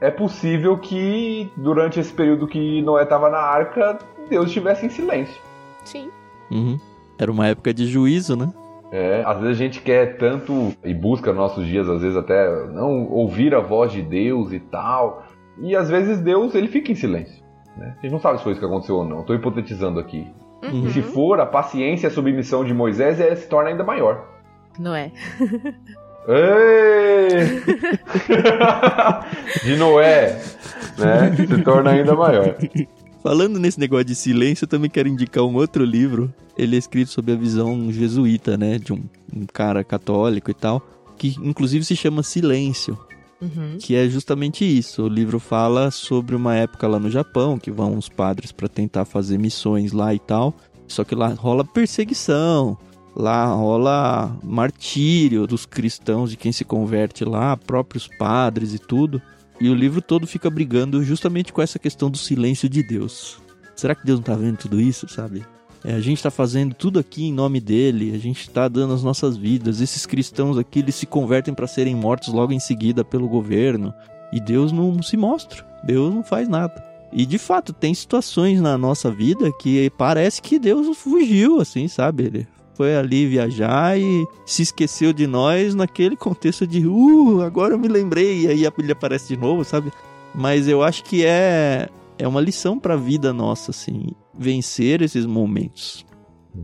é 0.00 0.10
possível 0.10 0.78
que 0.78 1.50
durante 1.56 1.98
esse 1.98 2.12
período 2.12 2.46
que 2.46 2.80
Noé 2.82 3.02
estava 3.02 3.28
na 3.28 3.38
arca, 3.38 3.98
Deus 4.30 4.46
estivesse 4.46 4.86
em 4.86 4.90
silêncio. 4.90 5.40
Sim. 5.84 6.10
Uhum. 6.50 6.78
Era 7.18 7.32
uma 7.32 7.48
época 7.48 7.74
de 7.74 7.86
juízo, 7.86 8.36
né? 8.36 8.52
É, 8.90 9.22
às 9.26 9.38
vezes 9.40 9.56
a 9.60 9.62
gente 9.64 9.82
quer 9.82 10.16
tanto 10.16 10.72
e 10.82 10.94
busca 10.94 11.30
nos 11.30 11.38
nossos 11.38 11.66
dias, 11.66 11.88
às 11.88 12.00
vezes 12.00 12.16
até 12.16 12.66
não 12.68 13.06
ouvir 13.10 13.54
a 13.54 13.60
voz 13.60 13.92
de 13.92 14.02
Deus 14.02 14.52
e 14.52 14.60
tal. 14.60 15.24
E 15.60 15.76
às 15.76 15.90
vezes 15.90 16.20
Deus 16.20 16.54
ele 16.54 16.68
fica 16.68 16.90
em 16.90 16.94
silêncio. 16.94 17.44
Né? 17.76 17.94
A 17.98 18.02
gente 18.02 18.12
não 18.12 18.18
sabe 18.18 18.38
se 18.38 18.44
foi 18.44 18.52
isso 18.52 18.60
que 18.60 18.66
aconteceu 18.66 18.96
ou 18.96 19.04
não. 19.04 19.20
Estou 19.20 19.36
hipotetizando 19.36 20.00
aqui. 20.00 20.26
Uhum. 20.62 20.86
E 20.86 20.90
se 20.90 21.02
for, 21.02 21.38
a 21.40 21.46
paciência 21.46 22.06
e 22.06 22.08
a 22.08 22.10
submissão 22.10 22.64
de 22.64 22.72
Moisés 22.74 23.20
é, 23.20 23.34
se 23.36 23.48
torna 23.48 23.70
ainda 23.70 23.84
maior. 23.84 24.24
Não 24.78 24.94
é? 24.94 25.12
Ei! 26.28 27.28
de 29.64 29.76
Noé, 29.76 30.40
né? 30.98 31.34
Se 31.36 31.62
torna 31.62 31.90
ainda 31.90 32.14
maior. 32.14 32.56
Falando 33.28 33.60
nesse 33.60 33.78
negócio 33.78 34.06
de 34.06 34.14
silêncio, 34.14 34.64
eu 34.64 34.68
também 34.68 34.88
quero 34.88 35.06
indicar 35.06 35.44
um 35.44 35.54
outro 35.56 35.84
livro. 35.84 36.32
Ele 36.56 36.76
é 36.76 36.78
escrito 36.78 37.10
sob 37.10 37.30
a 37.30 37.36
visão 37.36 37.92
jesuíta, 37.92 38.56
né? 38.56 38.78
De 38.78 38.90
um, 38.90 39.04
um 39.30 39.44
cara 39.44 39.84
católico 39.84 40.50
e 40.50 40.54
tal. 40.54 40.80
Que 41.14 41.36
inclusive 41.42 41.84
se 41.84 41.94
chama 41.94 42.22
Silêncio. 42.22 42.98
Uhum. 43.38 43.76
Que 43.78 43.94
é 43.96 44.08
justamente 44.08 44.64
isso. 44.64 45.02
O 45.02 45.08
livro 45.08 45.38
fala 45.38 45.90
sobre 45.90 46.34
uma 46.34 46.54
época 46.54 46.88
lá 46.88 46.98
no 46.98 47.10
Japão, 47.10 47.58
que 47.58 47.70
vão 47.70 47.98
os 47.98 48.08
padres 48.08 48.50
para 48.50 48.66
tentar 48.66 49.04
fazer 49.04 49.36
missões 49.36 49.92
lá 49.92 50.14
e 50.14 50.18
tal. 50.18 50.56
Só 50.86 51.04
que 51.04 51.14
lá 51.14 51.28
rola 51.28 51.66
perseguição, 51.66 52.78
lá 53.14 53.44
rola 53.44 54.34
martírio 54.42 55.46
dos 55.46 55.66
cristãos, 55.66 56.30
de 56.30 56.38
quem 56.38 56.50
se 56.50 56.64
converte 56.64 57.26
lá, 57.26 57.58
próprios 57.58 58.08
padres 58.18 58.72
e 58.72 58.78
tudo. 58.78 59.20
E 59.60 59.68
o 59.68 59.74
livro 59.74 60.00
todo 60.00 60.26
fica 60.26 60.48
brigando 60.48 61.02
justamente 61.02 61.52
com 61.52 61.60
essa 61.60 61.78
questão 61.78 62.10
do 62.10 62.16
silêncio 62.16 62.68
de 62.68 62.82
Deus. 62.82 63.38
Será 63.74 63.94
que 63.94 64.06
Deus 64.06 64.18
não 64.18 64.24
tá 64.24 64.34
vendo 64.34 64.56
tudo 64.56 64.80
isso, 64.80 65.08
sabe? 65.08 65.44
É, 65.84 65.94
a 65.94 66.00
gente 66.00 66.18
está 66.18 66.30
fazendo 66.30 66.74
tudo 66.74 66.98
aqui 66.98 67.26
em 67.26 67.32
nome 67.32 67.60
dele, 67.60 68.14
a 68.14 68.18
gente 68.18 68.40
está 68.40 68.68
dando 68.68 68.94
as 68.94 69.02
nossas 69.02 69.36
vidas. 69.36 69.80
Esses 69.80 70.06
cristãos 70.06 70.58
aqui, 70.58 70.80
eles 70.80 70.94
se 70.94 71.06
convertem 71.06 71.54
para 71.54 71.66
serem 71.66 71.94
mortos 71.94 72.32
logo 72.32 72.52
em 72.52 72.60
seguida 72.60 73.04
pelo 73.04 73.28
governo. 73.28 73.92
E 74.32 74.40
Deus 74.40 74.72
não 74.72 75.02
se 75.02 75.16
mostra, 75.16 75.64
Deus 75.84 76.12
não 76.12 76.22
faz 76.22 76.48
nada. 76.48 76.84
E 77.12 77.24
de 77.24 77.38
fato, 77.38 77.72
tem 77.72 77.94
situações 77.94 78.60
na 78.60 78.76
nossa 78.76 79.10
vida 79.10 79.50
que 79.60 79.90
parece 79.90 80.42
que 80.42 80.58
Deus 80.58 80.96
fugiu, 80.98 81.60
assim, 81.60 81.88
sabe? 81.88 82.24
Ele 82.24 82.48
foi 82.78 82.96
ali 82.96 83.26
viajar 83.26 83.98
e 83.98 84.24
se 84.46 84.62
esqueceu 84.62 85.12
de 85.12 85.26
nós 85.26 85.74
naquele 85.74 86.16
contexto 86.16 86.64
de, 86.64 86.86
uh, 86.86 87.42
agora 87.42 87.74
eu 87.74 87.78
me 87.78 87.88
lembrei, 87.88 88.42
e 88.42 88.46
aí 88.46 88.64
ele 88.78 88.92
aparece 88.92 89.34
de 89.34 89.36
novo, 89.36 89.64
sabe? 89.64 89.92
Mas 90.32 90.68
eu 90.68 90.80
acho 90.80 91.02
que 91.02 91.26
é, 91.26 91.88
é 92.16 92.28
uma 92.28 92.40
lição 92.40 92.78
para 92.78 92.94
a 92.94 92.96
vida 92.96 93.32
nossa, 93.32 93.72
assim, 93.72 94.12
vencer 94.32 95.02
esses 95.02 95.26
momentos. 95.26 96.06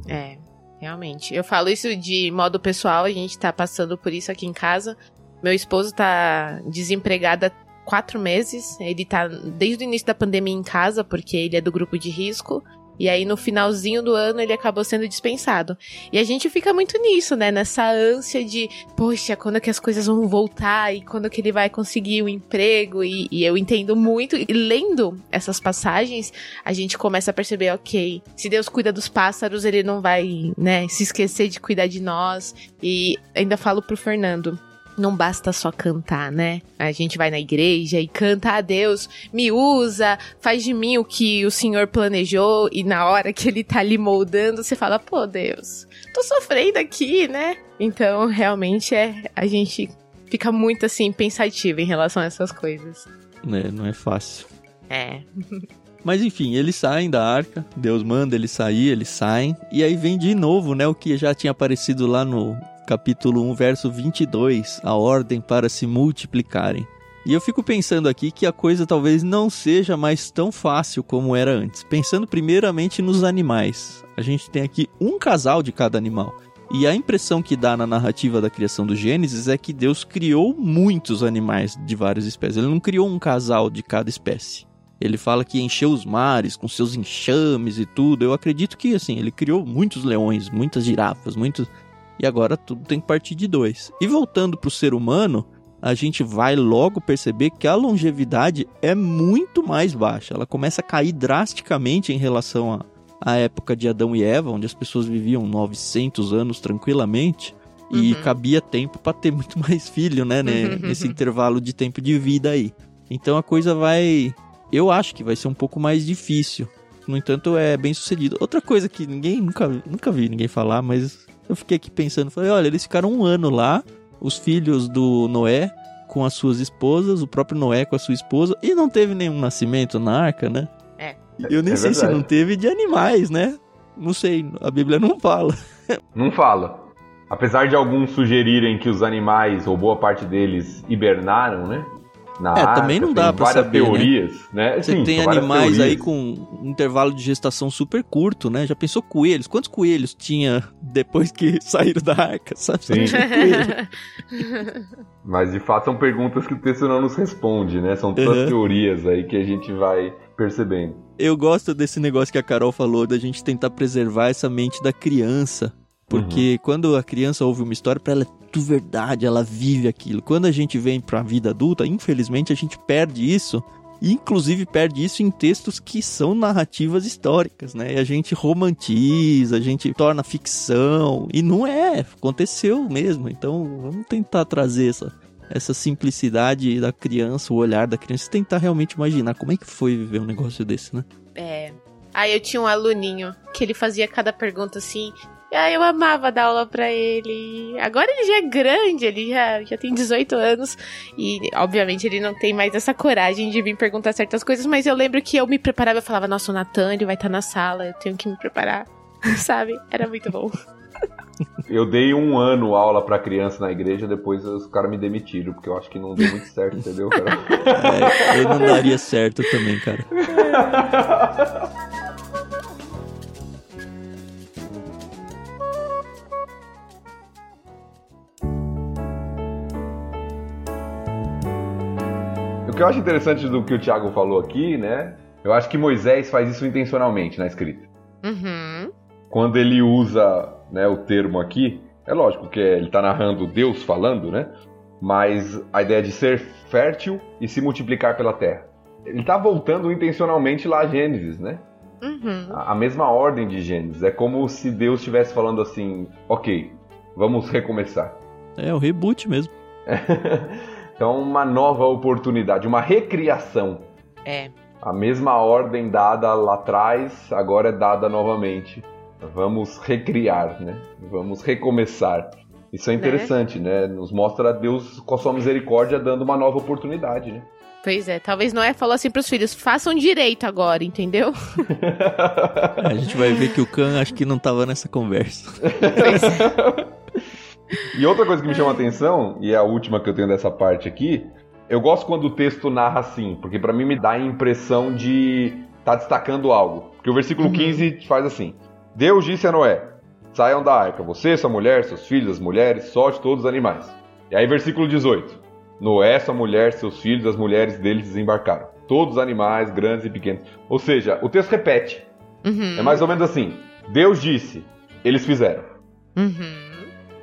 É, 0.06 0.38
realmente. 0.80 1.34
Eu 1.34 1.42
falo 1.42 1.68
isso 1.68 1.96
de 1.96 2.30
modo 2.30 2.60
pessoal, 2.60 3.06
a 3.06 3.10
gente 3.10 3.36
tá 3.36 3.52
passando 3.52 3.98
por 3.98 4.12
isso 4.12 4.30
aqui 4.30 4.46
em 4.46 4.52
casa. 4.52 4.96
Meu 5.42 5.52
esposo 5.52 5.92
tá 5.92 6.60
desempregado 6.70 7.46
há 7.46 7.50
quatro 7.84 8.20
meses. 8.20 8.78
Ele 8.78 9.04
tá 9.04 9.26
desde 9.26 9.82
o 9.82 9.86
início 9.86 10.06
da 10.06 10.14
pandemia 10.14 10.54
em 10.54 10.62
casa, 10.62 11.02
porque 11.02 11.36
ele 11.36 11.56
é 11.56 11.60
do 11.60 11.72
grupo 11.72 11.98
de 11.98 12.08
risco. 12.08 12.62
E 12.98 13.08
aí, 13.08 13.24
no 13.24 13.36
finalzinho 13.36 14.02
do 14.02 14.14
ano, 14.14 14.40
ele 14.40 14.52
acabou 14.52 14.84
sendo 14.84 15.08
dispensado. 15.08 15.76
E 16.12 16.18
a 16.18 16.24
gente 16.24 16.48
fica 16.48 16.72
muito 16.72 17.00
nisso, 17.00 17.34
né? 17.36 17.50
Nessa 17.50 17.90
ânsia 17.90 18.44
de, 18.44 18.68
poxa, 18.96 19.36
quando 19.36 19.56
é 19.56 19.60
que 19.60 19.70
as 19.70 19.80
coisas 19.80 20.06
vão 20.06 20.26
voltar 20.28 20.94
e 20.94 21.00
quando 21.00 21.26
é 21.26 21.30
que 21.30 21.40
ele 21.40 21.52
vai 21.52 21.68
conseguir 21.68 22.22
o 22.22 22.26
um 22.26 22.28
emprego. 22.28 23.02
E, 23.02 23.28
e, 23.30 23.44
eu 23.44 23.56
entendo 23.56 23.96
muito. 23.96 24.36
E 24.36 24.46
lendo 24.52 25.20
essas 25.30 25.60
passagens, 25.60 26.32
a 26.64 26.72
gente 26.72 26.96
começa 26.96 27.30
a 27.30 27.34
perceber, 27.34 27.72
ok, 27.72 28.22
se 28.36 28.48
Deus 28.48 28.68
cuida 28.68 28.92
dos 28.92 29.08
pássaros, 29.08 29.64
ele 29.64 29.82
não 29.82 30.00
vai, 30.00 30.52
né, 30.56 30.86
se 30.88 31.02
esquecer 31.02 31.48
de 31.48 31.60
cuidar 31.60 31.86
de 31.86 32.00
nós. 32.00 32.54
E 32.82 33.16
ainda 33.34 33.56
falo 33.56 33.82
pro 33.82 33.96
Fernando 33.96 34.58
não 34.96 35.14
basta 35.14 35.52
só 35.52 35.70
cantar, 35.70 36.30
né? 36.30 36.62
A 36.78 36.92
gente 36.92 37.18
vai 37.18 37.30
na 37.30 37.38
igreja 37.38 37.98
e 38.00 38.06
canta 38.06 38.52
a 38.52 38.60
Deus, 38.60 39.08
me 39.32 39.50
usa, 39.50 40.18
faz 40.40 40.62
de 40.62 40.72
mim 40.72 40.98
o 40.98 41.04
que 41.04 41.44
o 41.44 41.50
Senhor 41.50 41.86
planejou, 41.86 42.68
e 42.72 42.84
na 42.84 43.06
hora 43.06 43.32
que 43.32 43.48
ele 43.48 43.64
tá 43.64 43.80
ali 43.80 43.98
moldando, 43.98 44.62
você 44.62 44.76
fala, 44.76 44.98
pô, 44.98 45.26
Deus, 45.26 45.86
tô 46.12 46.22
sofrendo 46.22 46.78
aqui, 46.78 47.28
né? 47.28 47.56
Então, 47.78 48.26
realmente, 48.26 48.94
é 48.94 49.24
a 49.34 49.46
gente 49.46 49.90
fica 50.30 50.50
muito 50.50 50.86
assim, 50.86 51.12
pensativo 51.12 51.80
em 51.80 51.86
relação 51.86 52.22
a 52.22 52.26
essas 52.26 52.52
coisas. 52.52 53.06
É, 53.46 53.70
não 53.70 53.86
é 53.86 53.92
fácil. 53.92 54.46
É. 54.88 55.20
Mas 56.04 56.22
enfim, 56.22 56.54
eles 56.54 56.76
saem 56.76 57.08
da 57.08 57.24
arca, 57.24 57.64
Deus 57.74 58.02
manda 58.02 58.36
eles 58.36 58.50
sair, 58.50 58.90
eles 58.90 59.08
saem, 59.08 59.56
e 59.72 59.82
aí 59.82 59.96
vem 59.96 60.18
de 60.18 60.34
novo, 60.34 60.74
né, 60.74 60.86
o 60.86 60.94
que 60.94 61.16
já 61.16 61.34
tinha 61.34 61.50
aparecido 61.50 62.06
lá 62.06 62.26
no 62.26 62.54
capítulo 62.84 63.42
1, 63.50 63.54
verso 63.54 63.90
22, 63.90 64.80
a 64.84 64.94
ordem 64.94 65.40
para 65.40 65.68
se 65.68 65.86
multiplicarem. 65.86 66.86
E 67.26 67.32
eu 67.32 67.40
fico 67.40 67.62
pensando 67.62 68.06
aqui 68.06 68.30
que 68.30 68.44
a 68.44 68.52
coisa 68.52 68.86
talvez 68.86 69.22
não 69.22 69.48
seja 69.48 69.96
mais 69.96 70.30
tão 70.30 70.52
fácil 70.52 71.02
como 71.02 71.34
era 71.34 71.50
antes. 71.50 71.82
Pensando 71.82 72.26
primeiramente 72.26 73.00
nos 73.00 73.24
animais. 73.24 74.04
A 74.14 74.20
gente 74.20 74.50
tem 74.50 74.62
aqui 74.62 74.88
um 75.00 75.18
casal 75.18 75.62
de 75.62 75.72
cada 75.72 75.96
animal. 75.96 76.38
E 76.70 76.86
a 76.86 76.94
impressão 76.94 77.42
que 77.42 77.56
dá 77.56 77.76
na 77.76 77.86
narrativa 77.86 78.40
da 78.40 78.50
criação 78.50 78.86
do 78.86 78.94
Gênesis 78.94 79.48
é 79.48 79.56
que 79.56 79.72
Deus 79.72 80.04
criou 80.04 80.54
muitos 80.54 81.22
animais 81.22 81.78
de 81.86 81.96
várias 81.96 82.26
espécies. 82.26 82.58
Ele 82.58 82.66
não 82.66 82.80
criou 82.80 83.08
um 83.08 83.18
casal 83.18 83.70
de 83.70 83.82
cada 83.82 84.10
espécie. 84.10 84.66
Ele 85.00 85.16
fala 85.16 85.44
que 85.44 85.60
encheu 85.60 85.90
os 85.90 86.04
mares 86.04 86.56
com 86.56 86.68
seus 86.68 86.94
enxames 86.94 87.78
e 87.78 87.86
tudo. 87.86 88.24
Eu 88.24 88.32
acredito 88.32 88.76
que 88.76 88.94
assim, 88.94 89.18
ele 89.18 89.30
criou 89.30 89.64
muitos 89.64 90.04
leões, 90.04 90.50
muitas 90.50 90.84
girafas, 90.84 91.36
muitos 91.36 91.68
e 92.18 92.26
agora 92.26 92.56
tudo 92.56 92.82
tem 92.84 93.00
que 93.00 93.06
partir 93.06 93.34
de 93.34 93.46
dois. 93.46 93.92
E 94.00 94.06
voltando 94.06 94.56
para 94.56 94.68
o 94.68 94.70
ser 94.70 94.94
humano, 94.94 95.46
a 95.84 95.92
gente 95.94 96.22
vai 96.22 96.56
logo 96.56 97.00
perceber 97.00 97.50
que 97.50 97.68
a 97.68 97.74
longevidade 97.74 98.66
é 98.80 98.94
muito 98.94 99.62
mais 99.62 99.94
baixa. 99.94 100.34
Ela 100.34 100.46
começa 100.46 100.80
a 100.80 100.84
cair 100.84 101.12
drasticamente 101.12 102.12
em 102.12 102.16
relação 102.16 102.72
à, 102.72 102.86
à 103.20 103.36
época 103.36 103.76
de 103.76 103.88
Adão 103.88 104.16
e 104.16 104.22
Eva, 104.22 104.50
onde 104.50 104.64
as 104.64 104.72
pessoas 104.72 105.06
viviam 105.06 105.46
900 105.46 106.32
anos 106.32 106.60
tranquilamente. 106.60 107.54
E 107.90 108.14
uhum. 108.14 108.22
cabia 108.22 108.62
tempo 108.62 108.98
para 108.98 109.12
ter 109.12 109.30
muito 109.30 109.58
mais 109.58 109.88
filho, 109.88 110.24
né, 110.24 110.42
né? 110.42 110.76
Nesse 110.80 111.06
intervalo 111.06 111.60
de 111.60 111.74
tempo 111.74 112.00
de 112.00 112.18
vida 112.18 112.50
aí. 112.50 112.72
Então 113.10 113.36
a 113.36 113.42
coisa 113.42 113.74
vai. 113.74 114.34
Eu 114.72 114.90
acho 114.90 115.14
que 115.14 115.22
vai 115.22 115.36
ser 115.36 115.48
um 115.48 115.54
pouco 115.54 115.78
mais 115.78 116.06
difícil. 116.06 116.66
No 117.06 117.14
entanto, 117.14 117.58
é 117.58 117.76
bem 117.76 117.92
sucedido. 117.92 118.38
Outra 118.40 118.62
coisa 118.62 118.88
que 118.88 119.06
ninguém 119.06 119.38
nunca, 119.38 119.68
nunca 119.68 120.10
vi 120.10 120.30
ninguém 120.30 120.48
falar, 120.48 120.80
mas 120.80 121.26
eu 121.48 121.56
fiquei 121.56 121.76
aqui 121.76 121.90
pensando, 121.90 122.30
falei, 122.30 122.50
olha, 122.50 122.66
eles 122.66 122.82
ficaram 122.82 123.12
um 123.12 123.24
ano 123.24 123.50
lá, 123.50 123.82
os 124.20 124.38
filhos 124.38 124.88
do 124.88 125.28
Noé 125.28 125.70
com 126.08 126.24
as 126.24 126.34
suas 126.34 126.60
esposas, 126.60 127.22
o 127.22 127.26
próprio 127.26 127.58
Noé 127.58 127.84
com 127.84 127.96
a 127.96 127.98
sua 127.98 128.14
esposa, 128.14 128.56
e 128.62 128.74
não 128.74 128.88
teve 128.88 129.14
nenhum 129.14 129.38
nascimento 129.38 129.98
na 129.98 130.20
arca, 130.22 130.48
né? 130.48 130.68
É. 130.98 131.16
Eu 131.50 131.62
nem 131.62 131.72
é 131.72 131.76
sei 131.76 131.90
verdade. 131.90 132.12
se 132.12 132.14
não 132.14 132.22
teve 132.22 132.56
de 132.56 132.68
animais, 132.68 133.30
né? 133.30 133.58
Não 133.96 134.12
sei, 134.12 134.48
a 134.60 134.70
Bíblia 134.70 134.98
não 134.98 135.18
fala. 135.18 135.54
Não 136.14 136.32
fala. 136.32 136.82
Apesar 137.28 137.68
de 137.68 137.76
alguns 137.76 138.10
sugerirem 138.12 138.78
que 138.78 138.88
os 138.88 139.02
animais, 139.02 139.66
ou 139.66 139.76
boa 139.76 139.96
parte 139.96 140.24
deles, 140.24 140.82
hibernaram, 140.88 141.66
né? 141.66 141.84
Na 142.40 142.58
É, 142.58 142.62
arca, 142.62 142.80
também 142.80 142.98
não 142.98 143.12
dá 143.14 143.32
pra 143.32 143.46
várias 143.46 143.64
saber, 143.64 143.80
né? 143.80 143.84
teorias, 143.86 144.32
né? 144.52 144.82
Você 144.82 144.92
Sim, 144.92 145.04
tem 145.04 145.20
animais 145.20 145.78
aí 145.78 145.96
teorias. 145.96 146.00
com 146.02 146.48
um 146.62 146.68
intervalo 146.70 147.14
de 147.14 147.22
gestação 147.22 147.70
super 147.70 148.02
curto, 148.02 148.50
né? 148.50 148.66
Já 148.66 148.74
pensou 148.74 149.00
coelhos? 149.02 149.46
Quantos 149.46 149.68
coelhos 149.68 150.14
tinha 150.14 150.64
depois 150.82 151.30
que 151.30 151.58
saíram 151.62 152.02
da 152.02 152.12
arca? 152.12 152.54
Sabe? 152.56 152.82
Sim. 152.84 153.04
Mas 155.24 155.52
de 155.52 155.60
fato 155.60 155.86
são 155.86 155.96
perguntas 155.96 156.46
que 156.46 156.54
o 156.54 156.58
texto 156.58 156.86
não 156.86 157.00
nos 157.00 157.14
responde, 157.16 157.80
né? 157.80 157.96
São 157.96 158.12
todas 158.14 158.42
Uhum. 158.42 158.46
teorias 158.48 159.06
aí 159.06 159.24
que 159.24 159.36
a 159.36 159.44
gente 159.44 159.72
vai 159.72 160.12
percebendo. 160.36 160.96
Eu 161.18 161.36
gosto 161.36 161.72
desse 161.72 162.00
negócio 162.00 162.32
que 162.32 162.38
a 162.38 162.42
Carol 162.42 162.72
falou, 162.72 163.06
da 163.06 163.16
gente 163.16 163.42
tentar 163.44 163.70
preservar 163.70 164.28
essa 164.28 164.50
mente 164.50 164.82
da 164.82 164.92
criança. 164.92 165.72
Porque 166.08 166.58
quando 166.62 166.96
a 166.96 167.02
criança 167.02 167.44
ouve 167.46 167.62
uma 167.62 167.72
história, 167.72 167.98
pra 168.00 168.12
ela 168.12 168.22
é 168.24 168.26
tudo 168.54 168.64
verdade, 168.64 169.26
ela 169.26 169.42
vive 169.42 169.88
aquilo. 169.88 170.22
Quando 170.22 170.46
a 170.46 170.52
gente 170.52 170.78
vem 170.78 171.00
pra 171.00 171.22
vida 171.22 171.50
adulta, 171.50 171.84
infelizmente 171.84 172.52
a 172.52 172.56
gente 172.56 172.78
perde 172.78 173.34
isso. 173.34 173.62
E 174.00 174.12
inclusive 174.12 174.66
perde 174.66 175.02
isso 175.02 175.22
em 175.22 175.30
textos 175.30 175.80
que 175.80 176.02
são 176.02 176.34
narrativas 176.34 177.06
históricas, 177.06 177.74
né? 177.74 177.94
E 177.94 177.98
a 177.98 178.04
gente 178.04 178.34
romantiza, 178.34 179.56
a 179.56 179.60
gente 179.60 179.92
torna 179.94 180.22
ficção. 180.22 181.26
E 181.32 181.42
não 181.42 181.66
é, 181.66 182.00
aconteceu 182.00 182.88
mesmo. 182.88 183.28
Então 183.28 183.78
vamos 183.80 184.06
tentar 184.06 184.44
trazer 184.44 184.90
essa, 184.90 185.12
essa 185.48 185.72
simplicidade 185.72 186.80
da 186.80 186.92
criança, 186.92 187.52
o 187.52 187.56
olhar 187.56 187.86
da 187.86 187.96
criança, 187.96 188.30
tentar 188.30 188.58
realmente 188.58 188.92
imaginar 188.92 189.34
como 189.34 189.52
é 189.52 189.56
que 189.56 189.66
foi 189.66 189.96
viver 189.96 190.20
um 190.20 190.26
negócio 190.26 190.64
desse, 190.64 190.94
né? 190.94 191.04
É. 191.34 191.72
Aí 192.12 192.32
eu 192.32 192.40
tinha 192.40 192.60
um 192.60 192.66
aluninho 192.66 193.34
que 193.52 193.64
ele 193.64 193.74
fazia 193.74 194.06
cada 194.06 194.32
pergunta 194.32 194.78
assim. 194.78 195.12
E 195.54 195.56
aí 195.56 195.74
eu 195.74 195.82
amava 195.84 196.32
dar 196.32 196.46
aula 196.46 196.66
pra 196.66 196.90
ele. 196.90 197.78
Agora 197.78 198.10
ele 198.10 198.26
já 198.26 198.38
é 198.38 198.42
grande, 198.42 199.06
ele 199.06 199.28
já, 199.28 199.62
já 199.62 199.78
tem 199.78 199.94
18 199.94 200.34
anos. 200.34 200.76
E, 201.16 201.38
obviamente, 201.54 202.04
ele 202.04 202.18
não 202.18 202.34
tem 202.34 202.52
mais 202.52 202.74
essa 202.74 202.92
coragem 202.92 203.50
de 203.50 203.62
vir 203.62 203.76
perguntar 203.76 204.12
certas 204.12 204.42
coisas. 204.42 204.66
Mas 204.66 204.84
eu 204.84 204.96
lembro 204.96 205.22
que 205.22 205.36
eu 205.36 205.46
me 205.46 205.56
preparava, 205.56 205.98
eu 205.98 206.02
falava, 206.02 206.26
nossa, 206.26 206.50
o 206.50 206.54
Natan, 206.54 206.92
ele 206.92 207.04
vai 207.04 207.14
estar 207.14 207.28
na 207.28 207.40
sala, 207.40 207.86
eu 207.86 207.94
tenho 207.94 208.16
que 208.16 208.28
me 208.28 208.36
preparar. 208.36 208.84
Sabe? 209.38 209.78
Era 209.92 210.08
muito 210.08 210.28
bom. 210.28 210.50
Eu 211.68 211.84
dei 211.86 212.14
um 212.14 212.36
ano 212.38 212.76
aula 212.76 213.02
pra 213.02 213.18
criança 213.18 213.58
na 213.58 213.72
igreja, 213.72 214.06
depois 214.06 214.44
os 214.44 214.66
caras 214.66 214.88
me 214.88 214.98
demitiram, 214.98 215.52
porque 215.52 215.68
eu 215.68 215.76
acho 215.76 215.90
que 215.90 215.98
não 215.98 216.14
deu 216.14 216.30
muito 216.30 216.46
certo, 216.46 216.76
entendeu, 216.76 217.08
cara? 217.08 217.24
É, 218.34 218.40
eu 218.40 218.48
não 218.48 218.58
daria 218.58 218.98
certo 218.98 219.42
também, 219.50 219.80
cara. 219.80 220.04
Que 232.74 232.82
eu 232.82 232.86
acho 232.86 232.98
interessante 232.98 233.48
do 233.48 233.62
que 233.62 233.72
o 233.72 233.78
Thiago 233.78 234.10
falou 234.10 234.40
aqui, 234.40 234.76
né? 234.76 235.14
Eu 235.44 235.52
acho 235.52 235.68
que 235.68 235.78
Moisés 235.78 236.28
faz 236.28 236.48
isso 236.50 236.66
intencionalmente 236.66 237.38
na 237.38 237.46
escrita. 237.46 237.86
Uhum. 238.24 238.90
Quando 239.30 239.56
ele 239.56 239.80
usa 239.80 240.52
né, 240.72 240.86
o 240.88 240.98
termo 240.98 241.38
aqui, 241.40 241.80
é 242.06 242.12
lógico 242.12 242.48
que 242.48 242.58
ele 242.58 242.86
está 242.86 243.00
narrando 243.00 243.46
Deus 243.46 243.82
falando, 243.82 244.30
né? 244.30 244.48
Mas 245.00 245.62
a 245.72 245.82
ideia 245.82 246.02
de 246.02 246.10
ser 246.10 246.38
fértil 246.68 247.20
e 247.40 247.46
se 247.46 247.60
multiplicar 247.60 248.16
pela 248.16 248.32
terra. 248.32 248.66
Ele 249.04 249.20
está 249.20 249.36
voltando 249.36 249.92
intencionalmente 249.92 250.66
lá 250.66 250.80
a 250.80 250.86
Gênesis, 250.86 251.38
né? 251.38 251.58
Uhum. 252.02 252.48
A 252.50 252.72
a 252.72 252.74
mesma 252.74 253.10
ordem 253.10 253.46
de 253.46 253.60
Gênesis. 253.60 254.02
É 254.02 254.10
como 254.10 254.48
se 254.48 254.70
Deus 254.70 255.00
estivesse 255.00 255.32
falando 255.32 255.60
assim: 255.60 256.08
ok, 256.28 256.72
vamos 257.16 257.50
recomeçar. 257.50 258.16
É 258.56 258.72
o 258.72 258.78
reboot 258.78 259.28
mesmo. 259.28 259.52
então, 260.94 261.20
uma 261.20 261.44
nova 261.44 261.84
oportunidade, 261.86 262.66
uma 262.66 262.80
recriação. 262.80 263.80
É. 264.24 264.50
A 264.80 264.92
mesma 264.92 265.36
ordem 265.36 265.90
dada 265.90 266.32
lá 266.34 266.54
atrás, 266.54 267.32
agora 267.32 267.70
é 267.70 267.72
dada 267.72 268.08
novamente. 268.08 268.82
Vamos 269.34 269.78
recriar, 269.78 270.62
né? 270.62 270.80
Vamos 271.10 271.42
recomeçar. 271.42 272.30
Isso 272.72 272.90
é 272.90 272.94
interessante, 272.94 273.58
né? 273.58 273.86
Nos 273.86 274.12
mostra 274.12 274.52
Deus 274.52 275.00
com 275.00 275.14
a 275.14 275.18
sua 275.18 275.32
misericórdia 275.32 275.98
dando 275.98 276.22
uma 276.22 276.36
nova 276.36 276.58
oportunidade, 276.58 277.32
né? 277.32 277.42
Pois 277.84 278.08
é, 278.08 278.18
talvez 278.18 278.52
Noé 278.52 278.72
falou 278.72 278.94
assim 278.94 279.10
pros 279.10 279.28
filhos: 279.28 279.52
façam 279.54 279.94
direito 279.94 280.44
agora, 280.44 280.82
entendeu? 280.82 281.32
É, 282.76 282.88
a 282.88 282.94
gente 282.94 283.16
vai 283.16 283.32
ver 283.32 283.52
que 283.52 283.60
o 283.60 283.66
Khan 283.66 284.00
acho 284.00 284.12
que 284.14 284.24
não 284.24 284.38
tava 284.38 284.66
nessa 284.66 284.88
conversa. 284.88 285.50
Pois 285.60 286.22
é. 286.22 286.83
E 287.98 288.06
outra 288.06 288.26
coisa 288.26 288.42
que 288.42 288.48
me 288.48 288.54
chama 288.54 288.70
a 288.70 288.72
atenção, 288.74 289.38
e 289.40 289.52
é 289.52 289.56
a 289.56 289.62
última 289.62 290.00
que 290.00 290.08
eu 290.08 290.14
tenho 290.14 290.28
dessa 290.28 290.50
parte 290.50 290.88
aqui, 290.88 291.26
eu 291.68 291.80
gosto 291.80 292.06
quando 292.06 292.24
o 292.24 292.30
texto 292.30 292.70
narra 292.70 293.00
assim, 293.00 293.38
porque 293.40 293.58
pra 293.58 293.72
mim 293.72 293.84
me 293.84 293.98
dá 293.98 294.12
a 294.12 294.18
impressão 294.18 294.94
de 294.94 295.52
tá 295.84 295.94
destacando 295.94 296.52
algo. 296.52 296.92
Porque 296.96 297.10
o 297.10 297.14
versículo 297.14 297.50
15 297.50 298.00
faz 298.06 298.24
assim: 298.24 298.54
Deus 298.94 299.24
disse 299.24 299.46
a 299.46 299.52
Noé: 299.52 299.82
Saiam 300.32 300.62
da 300.62 300.74
arca, 300.74 301.02
você, 301.02 301.36
sua 301.36 301.50
mulher, 301.50 301.84
seus 301.84 302.06
filhos, 302.06 302.32
as 302.32 302.40
mulheres, 302.40 302.84
solte 302.86 303.20
todos 303.20 303.44
os 303.44 303.48
animais. 303.48 303.94
E 304.30 304.36
aí, 304.36 304.46
versículo 304.46 304.88
18: 304.88 305.38
Noé, 305.80 306.18
sua 306.18 306.34
mulher, 306.34 306.72
seus 306.72 307.00
filhos, 307.00 307.26
as 307.26 307.36
mulheres 307.36 307.78
deles 307.78 308.08
desembarcaram. 308.08 308.66
Todos 308.88 309.14
os 309.14 309.22
animais, 309.22 309.70
grandes 309.70 310.04
e 310.04 310.10
pequenos. 310.10 310.42
Ou 310.68 310.78
seja, 310.78 311.18
o 311.22 311.28
texto 311.28 311.50
repete. 311.50 312.06
Uhum. 312.44 312.78
É 312.78 312.82
mais 312.82 313.00
ou 313.00 313.08
menos 313.08 313.22
assim: 313.22 313.54
Deus 313.88 314.20
disse, 314.20 314.64
eles 315.04 315.24
fizeram. 315.24 315.62
Uhum. 316.16 316.63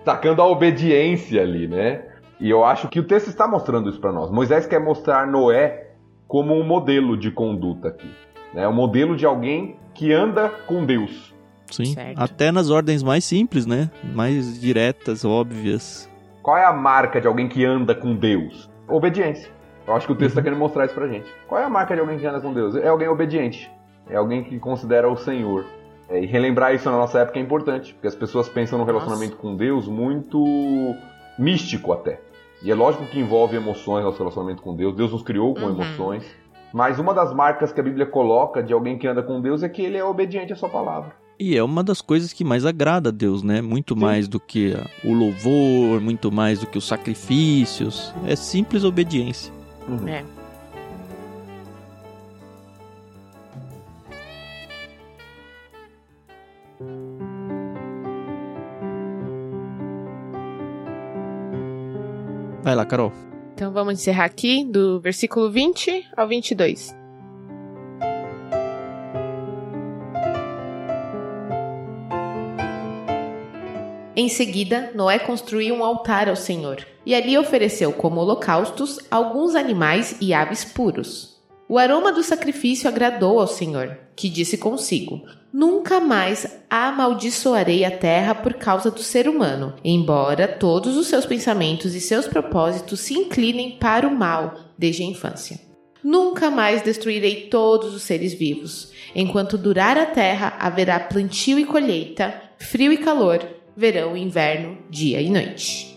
Destacando 0.04 0.42
a 0.42 0.48
obediência 0.48 1.42
ali, 1.42 1.68
né? 1.68 2.04
E 2.40 2.50
eu 2.50 2.66
acho 2.66 2.88
que 2.88 3.00
o 3.00 3.04
texto 3.04 3.28
está 3.28 3.48
mostrando 3.48 3.90
isso 3.90 4.02
para 4.02 4.12
nós. 4.12 4.32
Moisés 4.32 4.66
quer 4.66 4.80
mostrar 4.80 5.28
Noé 5.28 5.92
como 6.28 6.56
um 6.56 6.66
modelo 6.66 7.16
de 7.16 7.30
conduta 7.30 7.90
aqui. 7.90 8.10
Né? 8.52 8.68
Um 8.68 8.74
modelo 8.74 9.16
de 9.16 9.26
alguém 9.26 9.78
que 9.94 10.12
anda 10.12 10.50
com 10.66 10.84
Deus. 10.84 11.36
Sim. 11.70 11.86
Certo. 11.86 12.18
Até 12.18 12.52
nas 12.52 12.70
ordens 12.70 13.04
mais 13.04 13.24
simples, 13.24 13.66
né? 13.66 13.92
Mais 14.14 14.60
diretas, 14.60 15.24
óbvias. 15.24 16.10
Qual 16.42 16.58
é 16.58 16.66
a 16.66 16.74
marca 16.74 17.22
de 17.22 17.28
alguém 17.28 17.48
que 17.48 17.64
anda 17.64 17.94
com 17.94 18.16
Deus? 18.16 18.70
Obediência. 18.88 19.52
Eu 19.88 19.96
acho 19.96 20.08
que 20.08 20.14
o 20.14 20.16
texto 20.16 20.32
está 20.32 20.42
querendo 20.42 20.60
mostrar 20.60 20.86
isso 20.86 20.96
pra 20.96 21.08
gente. 21.08 21.32
Qual 21.48 21.62
é 21.62 21.64
a 21.64 21.70
marca 21.70 21.94
de 21.94 22.02
alguém 22.02 22.18
que 22.18 22.26
anda 22.26 22.42
com 22.42 22.54
Deus? 22.54 22.76
É 22.76 22.88
alguém 22.88 23.08
obediente. 23.08 23.72
É 24.10 24.16
alguém 24.16 24.44
que 24.44 24.58
considera 24.60 25.10
o 25.10 25.16
Senhor. 25.16 25.66
É, 26.12 26.22
e 26.22 26.26
relembrar 26.26 26.76
isso 26.76 26.92
na 26.92 26.98
nossa 26.98 27.20
época 27.20 27.40
é 27.40 27.42
importante, 27.42 27.94
porque 27.94 28.08
as 28.08 28.16
pessoas 28.16 28.50
pensam 28.50 28.78
no 28.78 28.84
relacionamento 28.84 29.38
com 29.38 29.56
Deus 29.56 29.88
muito 29.88 30.44
místico 31.40 31.94
até. 31.94 32.20
E 32.62 32.70
é 32.70 32.76
lógico 32.76 33.06
que 33.06 33.20
envolve 33.20 33.56
emoções 33.56 34.04
nosso 34.04 34.18
relacionamento 34.20 34.62
com 34.62 34.76
Deus. 34.76 34.96
Deus 34.96 35.12
nos 35.12 35.24
criou 35.24 35.54
com 35.56 35.62
Uhum. 35.62 35.70
emoções. 35.82 36.24
Mas 36.74 37.00
uma 37.00 37.14
das 37.14 37.34
marcas 37.34 37.72
que 37.74 37.80
a 37.80 37.84
Bíblia 37.84 38.06
coloca 38.06 38.62
de 38.62 38.72
alguém 38.74 38.98
que 38.98 39.08
anda 39.08 39.24
com 39.24 39.42
Deus 39.42 39.64
é 39.64 39.70
que 39.70 39.82
ele 39.82 39.98
é 39.98 40.04
obediente 40.04 40.54
à 40.54 40.56
sua 40.56 40.70
palavra. 40.70 41.14
E 41.40 41.58
é 41.58 41.64
uma 41.64 41.84
das 41.84 42.02
coisas 42.02 42.32
que 42.32 42.44
mais 42.44 42.66
agrada 42.66 43.10
a 43.10 43.12
Deus, 43.12 43.42
né? 43.42 43.62
Muito 43.62 43.96
mais 43.96 44.28
do 44.28 44.40
que 44.40 44.76
o 45.04 45.12
louvor, 45.14 46.00
muito 46.00 46.32
mais 46.32 46.60
do 46.60 46.68
que 46.68 46.78
os 46.78 46.88
sacrifícios. 46.88 48.14
É 48.28 48.36
simples 48.36 48.84
obediência. 48.84 49.52
É. 50.08 50.24
Vai 62.64 62.76
lá, 62.76 62.86
Carol. 62.86 63.12
Então 63.54 63.72
vamos 63.72 63.94
encerrar 63.94 64.26
aqui 64.26 64.64
do 64.66 65.00
versículo 65.00 65.50
20 65.50 66.10
ao 66.16 66.28
22. 66.28 66.96
Em 74.16 74.30
seguida, 74.30 74.92
Noé 74.94 75.18
construiu 75.18 75.76
um 75.76 75.84
altar 75.84 76.30
ao 76.30 76.36
Senhor 76.36 76.86
e 77.06 77.16
ali 77.16 77.38
ofereceu 77.38 77.92
como 77.92 78.20
holocaustos 78.20 79.00
alguns 79.10 79.56
animais 79.56 80.18
e 80.22 80.34
aves 80.34 80.64
puros. 80.64 81.41
O 81.72 81.78
aroma 81.78 82.12
do 82.12 82.22
sacrifício 82.22 82.90
agradou 82.90 83.40
ao 83.40 83.48
Senhor, 83.48 83.98
que 84.14 84.28
disse 84.28 84.58
consigo: 84.58 85.22
Nunca 85.54 86.02
mais 86.02 86.46
amaldiçoarei 86.70 87.86
a 87.86 87.98
terra 87.98 88.36
por 88.36 88.56
causa 88.56 88.92
do 88.92 89.02
ser 89.02 89.26
humano, 89.26 89.74
embora 89.82 90.50
todos 90.50 90.98
os 90.98 91.08
seus 91.08 91.26
pensamentos 91.26 91.96
e 91.96 92.02
seus 92.02 92.28
propósitos 92.28 93.00
se 93.00 93.14
inclinem 93.14 93.78
para 93.80 94.06
o 94.06 94.14
mal 94.14 94.54
desde 94.78 95.04
a 95.04 95.06
infância. 95.06 95.62
Nunca 96.04 96.52
mais 96.52 96.82
destruirei 96.82 97.48
todos 97.48 97.96
os 97.96 98.02
seres 98.02 98.34
vivos. 98.34 98.92
Enquanto 99.16 99.58
durar 99.58 99.98
a 99.98 100.06
terra, 100.06 100.58
haverá 100.60 101.00
plantio 101.00 101.58
e 101.58 101.64
colheita, 101.64 102.36
frio 102.58 102.92
e 102.92 102.98
calor, 102.98 103.48
verão 103.78 104.18
e 104.18 104.22
inverno, 104.22 104.78
dia 104.90 105.22
e 105.22 105.30
noite. 105.30 105.91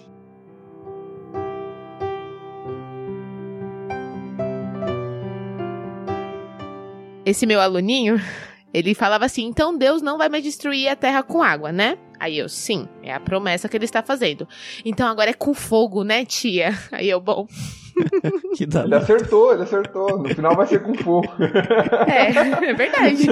Esse 7.24 7.46
meu 7.46 7.60
aluninho, 7.60 8.20
ele 8.72 8.94
falava 8.94 9.24
assim: 9.24 9.44
então 9.44 9.76
Deus 9.76 10.02
não 10.02 10.18
vai 10.18 10.28
mais 10.28 10.42
destruir 10.42 10.88
a 10.88 10.96
terra 10.96 11.22
com 11.22 11.42
água, 11.42 11.72
né? 11.72 11.96
Aí 12.18 12.38
eu, 12.38 12.48
sim, 12.48 12.88
é 13.02 13.12
a 13.12 13.20
promessa 13.20 13.68
que 13.68 13.76
ele 13.76 13.84
está 13.84 14.02
fazendo. 14.02 14.48
Então 14.84 15.06
agora 15.08 15.30
é 15.30 15.34
com 15.34 15.52
fogo, 15.52 16.04
né, 16.04 16.24
tia? 16.24 16.70
Aí 16.92 17.08
eu, 17.08 17.20
bom, 17.20 17.46
Que 18.56 18.66
dá. 18.66 18.84
Ele 18.84 18.94
acertou, 18.94 19.52
ele 19.52 19.62
acertou. 19.62 20.18
No 20.18 20.28
final 20.28 20.54
vai 20.56 20.66
ser 20.66 20.82
com 20.82 20.94
fogo. 20.94 21.32
é, 22.06 22.70
é 22.70 22.74
verdade. 22.74 23.26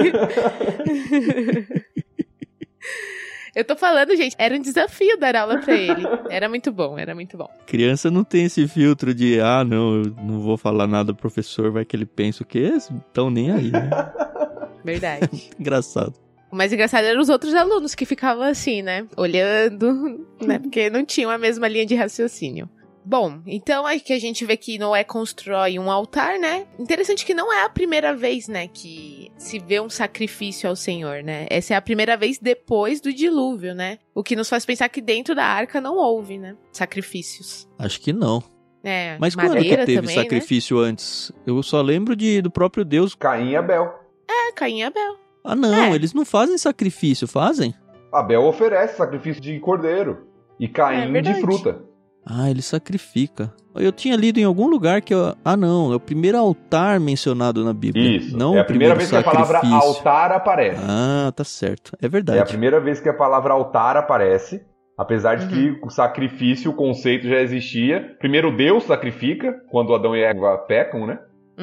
Eu 3.55 3.63
tô 3.63 3.75
falando, 3.75 4.15
gente, 4.15 4.35
era 4.39 4.55
um 4.55 4.59
desafio 4.59 5.17
dar 5.17 5.35
aula 5.35 5.59
pra 5.59 5.75
ele. 5.75 6.03
Era 6.29 6.49
muito 6.49 6.71
bom, 6.71 6.97
era 6.97 7.13
muito 7.13 7.37
bom. 7.37 7.47
Criança 7.67 8.09
não 8.09 8.23
tem 8.23 8.45
esse 8.45 8.67
filtro 8.67 9.13
de, 9.13 9.39
ah, 9.39 9.63
não, 9.63 9.97
eu 9.97 10.15
não 10.23 10.39
vou 10.39 10.57
falar 10.57 10.87
nada 10.87 11.13
pro 11.13 11.21
professor, 11.21 11.71
vai 11.71 11.85
que 11.85 11.95
ele 11.95 12.05
pensa 12.05 12.41
o 12.41 12.45
quê? 12.45 12.71
Então 13.11 13.29
nem 13.29 13.51
aí, 13.51 13.71
né? 13.71 13.89
Verdade. 14.83 15.29
Engraçado. 15.59 16.13
O 16.51 16.55
mais 16.55 16.71
engraçado 16.71 17.05
eram 17.05 17.19
os 17.19 17.29
outros 17.29 17.55
alunos 17.55 17.95
que 17.95 18.05
ficavam 18.05 18.43
assim, 18.43 18.83
né? 18.83 19.07
Olhando, 19.17 20.23
né? 20.39 20.57
Porque 20.61 20.89
não 20.89 21.03
tinham 21.03 21.31
a 21.31 21.37
mesma 21.37 21.67
linha 21.67 21.85
de 21.85 21.95
raciocínio. 21.95 22.69
Bom, 23.05 23.41
então 23.45 23.85
aí 23.85 23.99
que 23.99 24.13
a 24.13 24.19
gente 24.19 24.45
vê 24.45 24.55
que 24.55 24.77
Noé 24.79 25.03
constrói 25.03 25.77
um 25.77 25.91
altar, 25.91 26.39
né? 26.39 26.65
Interessante 26.79 27.25
que 27.25 27.33
não 27.33 27.51
é 27.51 27.63
a 27.63 27.69
primeira 27.69 28.15
vez, 28.15 28.47
né, 28.47 28.67
que 28.67 29.31
se 29.37 29.59
vê 29.59 29.79
um 29.79 29.89
sacrifício 29.89 30.69
ao 30.69 30.75
Senhor, 30.75 31.21
né? 31.21 31.45
Essa 31.49 31.73
é 31.73 31.77
a 31.77 31.81
primeira 31.81 32.15
vez 32.15 32.39
depois 32.39 33.01
do 33.01 33.11
dilúvio, 33.13 33.75
né? 33.75 33.99
O 34.15 34.23
que 34.23 34.35
nos 34.35 34.49
faz 34.49 34.65
pensar 34.65 34.87
que 34.89 35.01
dentro 35.01 35.35
da 35.35 35.43
arca 35.45 35.81
não 35.81 35.95
houve, 35.97 36.37
né? 36.37 36.55
Sacrifícios. 36.71 37.67
Acho 37.77 37.99
que 37.99 38.13
não. 38.13 38.41
É, 38.83 39.17
Mas 39.19 39.33
quando 39.33 39.55
que 39.55 39.63
teve 39.77 39.95
também, 39.95 40.15
né? 40.15 40.23
sacrifício 40.23 40.77
antes? 40.77 41.31
Eu 41.47 41.63
só 41.63 41.81
lembro 41.81 42.15
de, 42.15 42.41
do 42.41 42.51
próprio 42.51 42.83
Deus. 42.83 43.15
Caim 43.15 43.51
e 43.51 43.55
Abel. 43.55 43.93
É, 44.29 44.51
Caim 44.51 44.79
e 44.79 44.83
Abel. 44.83 45.17
Ah, 45.43 45.55
não, 45.55 45.73
É. 45.73 45.95
eles 45.95 46.13
não 46.13 46.25
fazem 46.25 46.57
sacrifício, 46.57 47.27
fazem? 47.27 47.73
Abel 48.11 48.43
oferece 48.43 48.97
sacrifício 48.97 49.41
de 49.41 49.57
cordeiro. 49.59 50.27
E 50.59 50.65
É 50.65 50.67
Caim 50.67 51.05
de 51.07 51.11
verdade. 51.13 51.41
fruta. 51.41 51.81
Ah, 52.25 52.49
ele 52.49 52.61
sacrifica. 52.61 53.53
Eu 53.75 53.91
tinha 53.91 54.15
lido 54.15 54.39
em 54.39 54.43
algum 54.43 54.67
lugar 54.67 55.01
que. 55.01 55.13
eu- 55.13 55.35
Ah, 55.43 55.57
não, 55.57 55.91
é 55.91 55.95
o 55.95 55.99
primeiro 55.99 56.37
altar 56.37 56.99
mencionado 56.99 57.65
na 57.65 57.73
Bíblia. 57.73 58.17
Isso. 58.17 58.37
Não 58.37 58.53
é 58.55 58.59
o 58.59 58.61
a 58.61 58.63
primeira 58.63 58.95
primeiro 58.95 58.97
vez 58.97 59.09
que 59.09 59.15
a 59.15 59.23
palavra 59.23 59.55
sacrifício. 59.59 59.87
altar 59.89 60.31
aparece. 60.31 60.81
Ah, 60.87 61.31
tá 61.35 61.43
certo. 61.43 61.91
É 62.01 62.05
É 62.05 62.07
a 62.07 62.09
verdade. 62.09 62.49
primeira 62.49 62.79
vez 62.79 62.99
que 63.01 63.09
a 63.09 63.13
palavra 63.13 63.53
altar 63.53 63.97
aparece. 63.97 64.61
Apesar 64.95 65.35
de 65.35 65.45
Uhum. 65.45 65.75
que 65.79 65.85
o 65.85 65.89
sacrifício, 65.89 66.69
o 66.69 66.73
conceito 66.75 67.27
já 67.27 67.39
existia. 67.41 68.15
Primeiro 68.19 68.55
Deus 68.55 68.83
sacrifica, 68.83 69.51
quando 69.71 69.93
Adão 69.95 70.15
e 70.15 70.21
Eva 70.23 70.55
pecam, 70.59 71.07
né? 71.07 71.17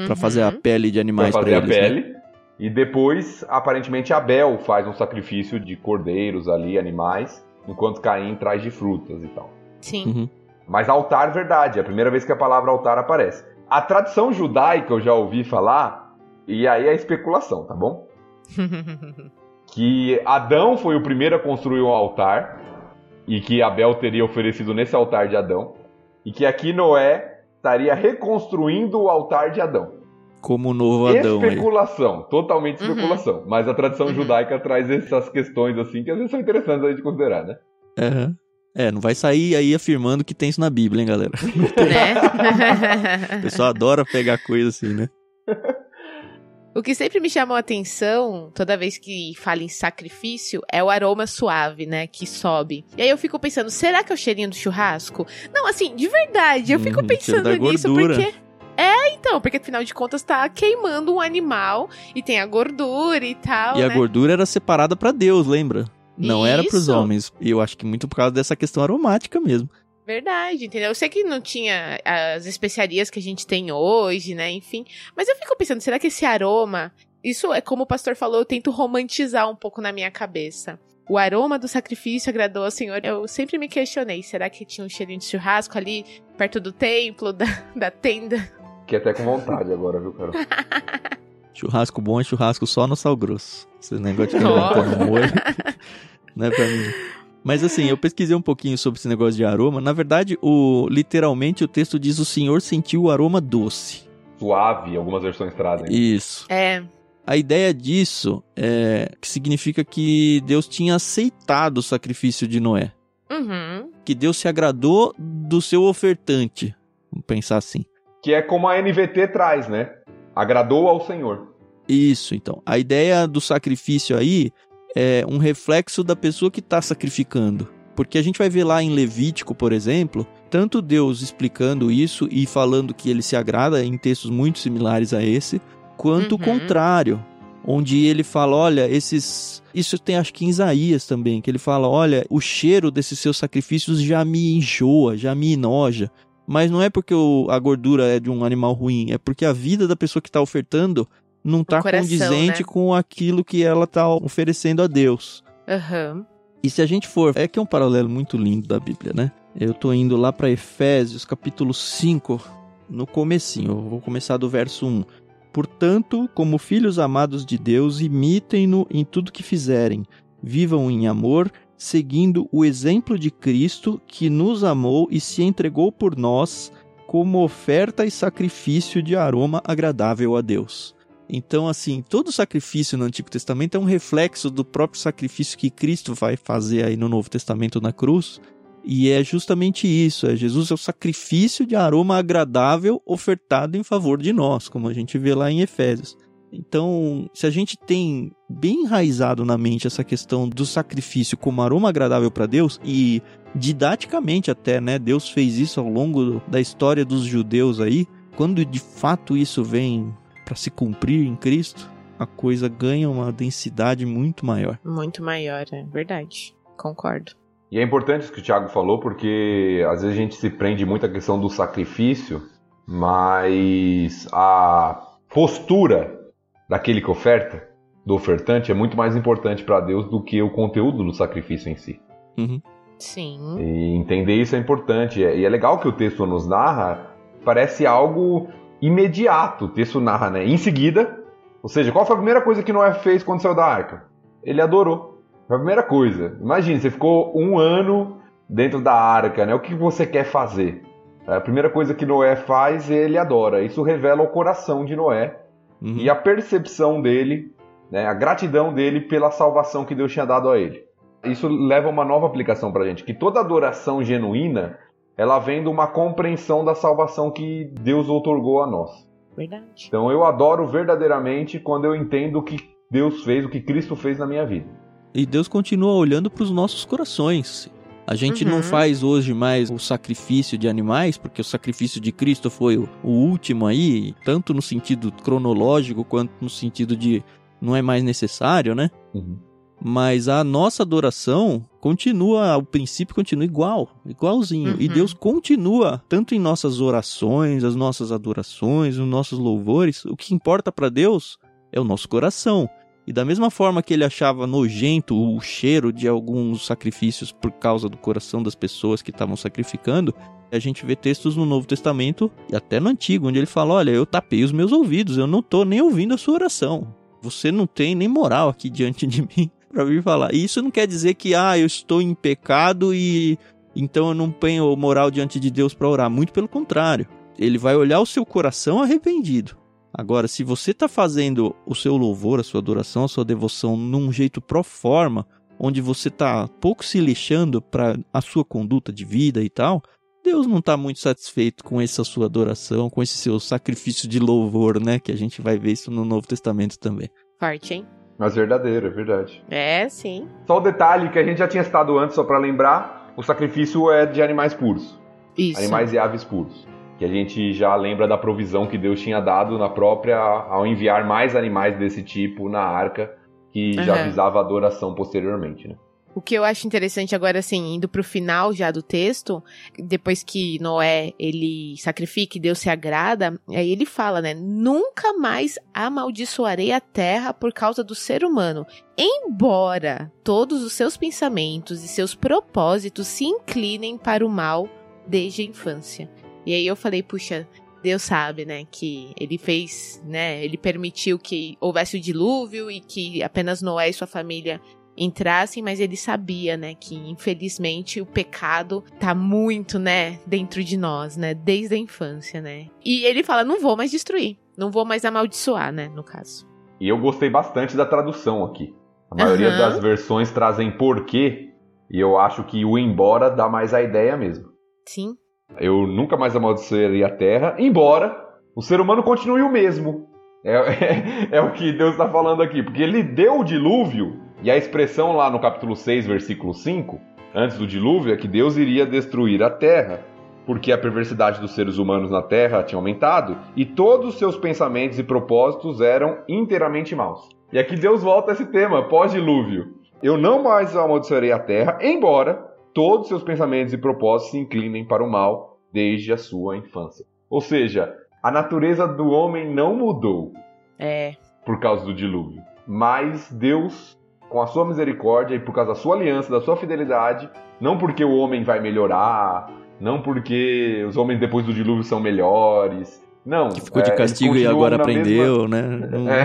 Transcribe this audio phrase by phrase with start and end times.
[0.06, 0.60] Pra fazer a Uhum.
[0.60, 1.68] pele de Pra animais pra, fazer a eles.
[1.68, 1.76] né?
[1.76, 2.14] pele.
[2.58, 8.70] E depois, aparentemente, Abel faz um sacrifício de cordeiros ali, animais, enquanto Caim traz de
[8.70, 9.50] frutas e tal.
[9.80, 10.04] Sim.
[10.06, 10.28] Uhum.
[10.70, 13.44] Mas altar, verdade, é a primeira vez que a palavra altar aparece.
[13.68, 16.14] A tradição judaica, eu já ouvi falar,
[16.46, 18.06] E aí é especulação, tá bom?
[19.66, 22.60] que Adão foi o primeiro a construir um altar
[23.26, 25.74] e que Abel teria oferecido nesse altar de Adão
[26.24, 29.94] e que aqui Noé estaria reconstruindo o altar de Adão.
[30.40, 31.42] Como o novo Adão.
[31.42, 32.30] Especulação, aí.
[32.30, 32.90] totalmente uhum.
[32.90, 33.38] especulação.
[33.38, 33.44] Uhum.
[33.48, 34.14] Mas a tradição uhum.
[34.14, 37.58] judaica traz essas questões assim que às vezes são interessantes a gente considerar, né?
[37.98, 38.36] Uhum.
[38.74, 41.32] É, não vai sair aí afirmando que tem isso na Bíblia, hein, galera?
[41.42, 43.38] Né?
[43.38, 45.08] o pessoal adora pegar coisa assim, né?
[46.72, 50.88] O que sempre me chamou a atenção, toda vez que fala em sacrifício, é o
[50.88, 52.06] aroma suave, né?
[52.06, 52.84] Que sobe.
[52.96, 55.26] E aí eu fico pensando, será que é o cheirinho do churrasco?
[55.52, 58.32] Não, assim, de verdade, eu fico hum, pensando nisso porque.
[58.76, 63.34] É, então, porque afinal de contas tá queimando um animal e tem a gordura e
[63.34, 63.76] tal.
[63.76, 63.86] E né?
[63.86, 65.86] a gordura era separada para Deus, lembra?
[66.20, 66.52] Não Isso.
[66.52, 67.32] era para os homens.
[67.40, 69.68] E eu acho que muito por causa dessa questão aromática mesmo.
[70.06, 70.88] Verdade, entendeu?
[70.88, 74.50] Eu sei que não tinha as especiarias que a gente tem hoje, né?
[74.50, 74.84] Enfim.
[75.16, 76.92] Mas eu fico pensando, será que esse aroma.
[77.22, 80.78] Isso é como o pastor falou, eu tento romantizar um pouco na minha cabeça.
[81.08, 83.04] O aroma do sacrifício agradou ao Senhor.
[83.04, 86.04] Eu sempre me questionei: será que tinha um cheirinho de churrasco ali
[86.36, 88.36] perto do templo, da, da tenda?
[88.86, 90.32] Que até com vontade agora, viu, cara?
[91.54, 93.68] churrasco bom é churrasco só no sal grosso.
[93.80, 95.04] Esse negócio de oh.
[95.04, 95.32] molho.
[96.34, 96.92] não é pra mim.
[97.42, 99.80] Mas assim, eu pesquisei um pouquinho sobre esse negócio de aroma.
[99.80, 104.08] Na verdade, o literalmente o texto diz o Senhor sentiu o aroma doce.
[104.38, 105.86] Suave, algumas versões trazem.
[105.90, 106.46] Isso.
[106.48, 106.82] É.
[107.26, 112.92] A ideia disso é que significa que Deus tinha aceitado o sacrifício de Noé.
[113.30, 113.90] Uhum.
[114.04, 116.74] Que Deus se agradou do seu ofertante.
[117.12, 117.84] Vamos pensar assim.
[118.22, 119.90] Que é como a NVT traz, né?
[120.34, 121.54] Agradou ao Senhor.
[121.88, 122.62] Isso, então.
[122.64, 124.50] A ideia do sacrifício aí
[124.96, 127.68] é um reflexo da pessoa que está sacrificando.
[127.94, 132.46] Porque a gente vai ver lá em Levítico, por exemplo, tanto Deus explicando isso e
[132.46, 135.60] falando que ele se agrada em textos muito similares a esse,
[135.96, 136.40] quanto uhum.
[136.40, 137.24] o contrário,
[137.64, 141.88] onde ele fala, olha, esses isso tem acho que em Isaías também, que ele fala,
[141.88, 146.10] olha, o cheiro desses seus sacrifícios já me enjoa, já me enoja.
[146.46, 147.14] Mas não é porque
[147.48, 150.40] a gordura é de um animal ruim, é porque a vida da pessoa que está
[150.40, 151.06] ofertando
[151.42, 152.66] não tá coração, condizente né?
[152.66, 155.42] com aquilo que ela tá oferecendo a Deus.
[155.66, 156.24] Uhum.
[156.62, 159.32] E se a gente for, é que é um paralelo muito lindo da Bíblia, né?
[159.58, 162.40] Eu tô indo lá para Efésios, capítulo 5,
[162.88, 163.70] no comecinho.
[163.70, 165.04] Eu vou começar do verso 1.
[165.52, 170.04] Portanto, como filhos amados de Deus, imitem-no em tudo que fizerem.
[170.42, 176.16] Vivam em amor, seguindo o exemplo de Cristo, que nos amou e se entregou por
[176.16, 176.70] nós
[177.06, 180.94] como oferta e sacrifício de aroma agradável a Deus.
[181.32, 186.12] Então, assim, todo sacrifício no Antigo Testamento é um reflexo do próprio sacrifício que Cristo
[186.12, 188.40] vai fazer aí no Novo Testamento na cruz.
[188.84, 194.20] E é justamente isso, é Jesus é o sacrifício de aroma agradável ofertado em favor
[194.20, 196.16] de nós, como a gente vê lá em Efésios.
[196.52, 201.90] Então, se a gente tem bem enraizado na mente essa questão do sacrifício como aroma
[201.90, 203.22] agradável para Deus e
[203.54, 208.80] didaticamente até, né, Deus fez isso ao longo da história dos judeus aí, quando de
[208.80, 210.12] fato isso vem
[210.44, 214.78] para se cumprir em Cristo, a coisa ganha uma densidade muito maior.
[214.84, 216.54] Muito maior, é verdade.
[216.76, 217.32] Concordo.
[217.70, 220.84] E é importante isso que o Thiago falou, porque às vezes a gente se prende
[220.84, 222.42] muito à questão do sacrifício,
[222.86, 226.18] mas a postura
[226.68, 227.68] daquele que oferta,
[228.04, 231.76] do ofertante, é muito mais importante para Deus do que o conteúdo do sacrifício em
[231.76, 232.00] si.
[232.36, 232.60] Uhum.
[232.98, 233.56] Sim.
[233.58, 235.20] E entender isso é importante.
[235.20, 237.14] E é legal que o texto nos narra,
[237.44, 238.48] parece algo
[238.80, 239.66] imediato.
[239.66, 240.44] O texto narra, né?
[240.44, 241.18] Em seguida,
[241.62, 244.04] ou seja, qual foi a primeira coisa que Noé fez quando saiu da arca?
[244.42, 245.22] Ele adorou.
[245.46, 246.36] Foi a primeira coisa.
[246.40, 248.18] Imagine, você ficou um ano
[248.48, 249.54] dentro da arca, né?
[249.54, 250.82] O que você quer fazer?
[251.26, 253.62] A primeira coisa que Noé faz, ele adora.
[253.62, 255.38] Isso revela o coração de Noé
[255.80, 255.96] uhum.
[255.98, 257.52] e a percepção dele,
[257.90, 258.06] né?
[258.06, 260.82] a gratidão dele pela salvação que Deus tinha dado a ele.
[261.24, 264.78] Isso leva a uma nova aplicação para a gente, que toda adoração genuína
[265.20, 269.06] ela vem de uma compreensão da salvação que Deus outorgou a nós.
[269.36, 269.84] Verdade.
[269.86, 272.56] Então eu adoro verdadeiramente quando eu entendo o que
[272.90, 274.64] Deus fez, o que Cristo fez na minha vida.
[275.14, 277.70] E Deus continua olhando para os nossos corações.
[278.06, 278.50] A gente uhum.
[278.50, 282.88] não faz hoje mais o sacrifício de animais, porque o sacrifício de Cristo foi o,
[283.04, 287.22] o último aí, tanto no sentido cronológico quanto no sentido de
[287.60, 288.90] não é mais necessário, né?
[289.12, 289.36] Uhum
[289.82, 294.72] mas a nossa adoração continua, o princípio continua igual, igualzinho.
[294.72, 294.76] Uhum.
[294.78, 300.34] E Deus continua, tanto em nossas orações, as nossas adorações, os nossos louvores, o que
[300.34, 301.38] importa para Deus
[301.72, 302.68] é o nosso coração.
[303.06, 307.88] E da mesma forma que ele achava nojento o cheiro de alguns sacrifícios por causa
[307.88, 310.14] do coração das pessoas que estavam sacrificando,
[310.52, 313.90] a gente vê textos no Novo Testamento e até no Antigo, onde ele fala: Olha,
[313.90, 316.94] eu tapei os meus ouvidos, eu não tô nem ouvindo a sua oração.
[317.22, 320.34] Você não tem nem moral aqui diante de mim para vir falar.
[320.34, 323.38] E isso não quer dizer que, ah, eu estou em pecado e
[323.74, 326.10] então eu não tenho moral diante de Deus para orar.
[326.10, 327.06] Muito pelo contrário.
[327.38, 329.56] Ele vai olhar o seu coração arrependido.
[329.92, 334.12] Agora, se você está fazendo o seu louvor, a sua adoração, a sua devoção num
[334.12, 335.26] jeito pro forma,
[335.58, 339.82] onde você está pouco se lixando para a sua conduta de vida e tal,
[340.22, 344.80] Deus não está muito satisfeito com essa sua adoração, com esse seu sacrifício de louvor,
[344.80, 344.98] né?
[344.98, 347.08] Que a gente vai ver isso no Novo Testamento também.
[347.38, 347.86] Forte, hein?
[348.20, 349.42] Mas verdadeiro, é verdade.
[349.50, 350.28] É, sim.
[350.46, 353.90] Só o detalhe que a gente já tinha citado antes, só para lembrar, o sacrifício
[353.90, 355.00] é de animais puros.
[355.38, 355.58] Isso.
[355.58, 356.68] Animais e aves puros.
[356.98, 361.02] Que a gente já lembra da provisão que Deus tinha dado na própria ao enviar
[361.06, 363.10] mais animais desse tipo na arca,
[363.52, 364.04] que já Uhum.
[364.04, 365.76] visava a adoração posteriormente, né?
[366.12, 369.42] O que eu acho interessante agora, assim, indo pro final já do texto,
[369.78, 375.56] depois que Noé, ele sacrifica e Deus se agrada, aí ele fala, né, nunca mais
[375.72, 378.66] amaldiçoarei a terra por causa do ser humano,
[378.98, 384.68] embora todos os seus pensamentos e seus propósitos se inclinem para o mal
[385.06, 386.10] desde a infância.
[386.44, 387.46] E aí eu falei, puxa,
[387.84, 393.22] Deus sabe, né, que ele fez, né, ele permitiu que houvesse o dilúvio e que
[393.22, 394.60] apenas Noé e sua família
[395.00, 401.16] entrassem, mas ele sabia, né, que infelizmente o pecado tá muito, né, dentro de nós,
[401.16, 402.66] né, desde a infância, né.
[402.84, 406.46] E ele fala, não vou mais destruir, não vou mais amaldiçoar, né, no caso.
[406.78, 408.74] E eu gostei bastante da tradução aqui.
[409.10, 409.58] A maioria Aham.
[409.58, 411.48] das versões trazem porquê,
[411.90, 414.44] e eu acho que o embora dá mais a ideia mesmo.
[414.86, 415.14] Sim.
[415.58, 418.14] Eu nunca mais amaldiçoarei a terra, embora
[418.54, 420.08] o ser humano continue o mesmo.
[420.44, 420.54] É,
[421.34, 424.56] é- é o que Deus está falando aqui, porque ele deu o dilúvio, e a
[424.56, 426.98] expressão lá no capítulo 6, versículo 5,
[427.34, 430.04] antes do dilúvio, é que Deus iria destruir a terra,
[430.46, 434.98] porque a perversidade dos seres humanos na terra tinha aumentado, e todos os seus pensamentos
[434.98, 437.28] e propósitos eram inteiramente maus.
[437.52, 439.74] E aqui Deus volta a esse tema, pós-dilúvio.
[440.02, 445.04] Eu não mais amaldiçoarei a terra, embora todos seus pensamentos e propósitos se inclinem para
[445.04, 447.04] o mal desde a sua infância.
[447.28, 450.32] Ou seja, a natureza do homem não mudou
[450.78, 451.14] É.
[451.44, 453.98] por causa do dilúvio, mas Deus,
[454.30, 457.28] com a sua misericórdia e por causa da sua aliança, da sua fidelidade,
[457.60, 463.04] não porque o homem vai melhorar, não porque os homens depois do dilúvio são melhores,
[463.26, 463.50] não.
[463.50, 465.62] Que ficou de é, castigo e agora na mesma- aprendeu, né?
[465.62, 466.24] Não- é,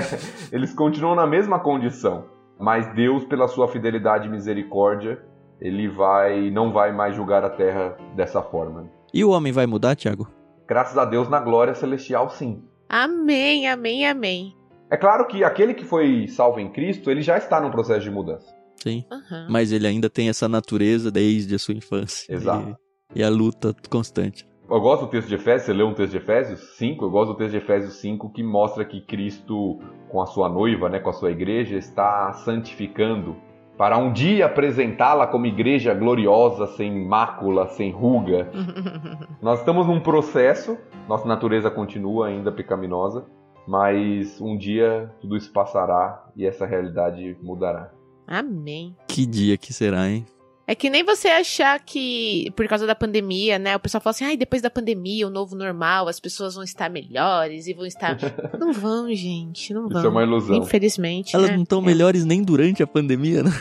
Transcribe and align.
eles 0.51 0.73
continuam 0.73 1.15
na 1.15 1.25
mesma 1.27 1.59
condição, 1.59 2.25
mas 2.59 2.85
Deus, 2.93 3.25
pela 3.25 3.47
sua 3.47 3.67
fidelidade 3.67 4.27
e 4.27 4.31
misericórdia, 4.31 5.19
ele 5.59 5.87
vai, 5.87 6.51
não 6.51 6.71
vai 6.71 6.91
mais 6.91 7.15
julgar 7.15 7.43
a 7.43 7.49
terra 7.49 7.97
dessa 8.15 8.41
forma. 8.41 8.89
E 9.13 9.23
o 9.25 9.31
homem 9.31 9.51
vai 9.51 9.65
mudar, 9.65 9.95
Tiago? 9.95 10.27
Graças 10.67 10.97
a 10.97 11.05
Deus 11.05 11.27
na 11.29 11.39
glória 11.39 11.73
celestial, 11.73 12.29
sim. 12.29 12.63
Amém, 12.87 13.67
amém, 13.67 14.07
amém. 14.07 14.54
É 14.89 14.97
claro 14.97 15.27
que 15.27 15.43
aquele 15.43 15.73
que 15.73 15.83
foi 15.83 16.27
salvo 16.27 16.59
em 16.59 16.71
Cristo, 16.71 17.09
ele 17.09 17.21
já 17.21 17.37
está 17.37 17.59
num 17.59 17.71
processo 17.71 18.01
de 18.01 18.11
mudança. 18.11 18.53
Sim. 18.77 19.03
Aham. 19.11 19.47
Mas 19.49 19.71
ele 19.71 19.87
ainda 19.87 20.09
tem 20.09 20.29
essa 20.29 20.47
natureza 20.47 21.11
desde 21.11 21.55
a 21.55 21.59
sua 21.59 21.73
infância. 21.73 22.31
Exato. 22.31 22.77
E, 23.13 23.21
e 23.21 23.23
a 23.23 23.29
luta 23.29 23.75
constante. 23.89 24.47
Eu 24.69 24.81
gosto 24.81 25.05
do 25.05 25.11
texto 25.11 25.27
de 25.27 25.35
Efésios, 25.35 25.63
você 25.63 25.73
leu 25.73 25.87
um 25.87 25.93
texto 25.93 26.11
de 26.11 26.17
Efésios 26.17 26.59
5, 26.77 27.05
eu 27.05 27.09
gosto 27.09 27.33
do 27.33 27.37
texto 27.37 27.51
de 27.51 27.57
Efésios 27.57 27.93
5 27.97 28.31
que 28.31 28.41
mostra 28.41 28.83
que 28.83 28.99
Cristo, 29.01 29.79
com 30.09 30.21
a 30.21 30.25
sua 30.25 30.49
noiva, 30.49 30.89
né, 30.89 30.99
com 30.99 31.11
a 31.11 31.13
sua 31.13 31.31
igreja, 31.31 31.77
está 31.77 32.33
santificando 32.33 33.35
para 33.77 33.97
um 33.97 34.11
dia 34.11 34.47
apresentá-la 34.47 35.27
como 35.27 35.45
igreja 35.45 35.93
gloriosa, 35.93 36.65
sem 36.65 37.05
mácula, 37.05 37.67
sem 37.69 37.91
ruga. 37.91 38.49
Nós 39.41 39.59
estamos 39.59 39.85
num 39.85 39.99
processo, 39.99 40.77
nossa 41.07 41.27
natureza 41.27 41.69
continua 41.69 42.27
ainda 42.27 42.51
pecaminosa, 42.51 43.25
mas 43.67 44.39
um 44.39 44.57
dia 44.57 45.11
tudo 45.21 45.35
isso 45.35 45.51
passará 45.51 46.25
e 46.35 46.45
essa 46.45 46.65
realidade 46.65 47.37
mudará. 47.41 47.91
amém. 48.27 48.95
Que 49.07 49.25
dia 49.25 49.57
que 49.57 49.73
será, 49.73 50.09
hein? 50.09 50.25
É 50.67 50.73
que 50.73 50.89
nem 50.89 51.03
você 51.03 51.27
achar 51.27 51.79
que, 51.79 52.51
por 52.55 52.67
causa 52.67 52.87
da 52.87 52.95
pandemia, 52.95 53.59
né? 53.59 53.75
O 53.75 53.79
pessoal 53.79 54.01
fala 54.01 54.11
assim, 54.11 54.25
ai, 54.25 54.35
depois 54.35 54.63
da 54.63 54.69
pandemia, 54.69 55.27
o 55.27 55.29
novo 55.29 55.55
normal, 55.55 56.07
as 56.07 56.19
pessoas 56.19 56.55
vão 56.55 56.63
estar 56.63 56.89
melhores 56.89 57.67
e 57.67 57.73
vão 57.73 57.85
estar. 57.85 58.17
não 58.59 58.73
vão, 58.73 59.13
gente, 59.13 59.71
não 59.75 59.87
vão. 59.87 59.99
Isso 59.99 60.07
é 60.07 60.09
uma 60.09 60.23
ilusão. 60.23 60.57
Infelizmente. 60.57 61.35
Elas 61.35 61.51
né? 61.51 61.55
não 61.55 61.63
estão 61.63 61.81
É, 61.81 61.85
melhores 61.85 62.25
nem 62.25 62.41
durante 62.41 62.81
a 62.81 62.87
pandemia, 62.87 63.43
né? 63.43 63.51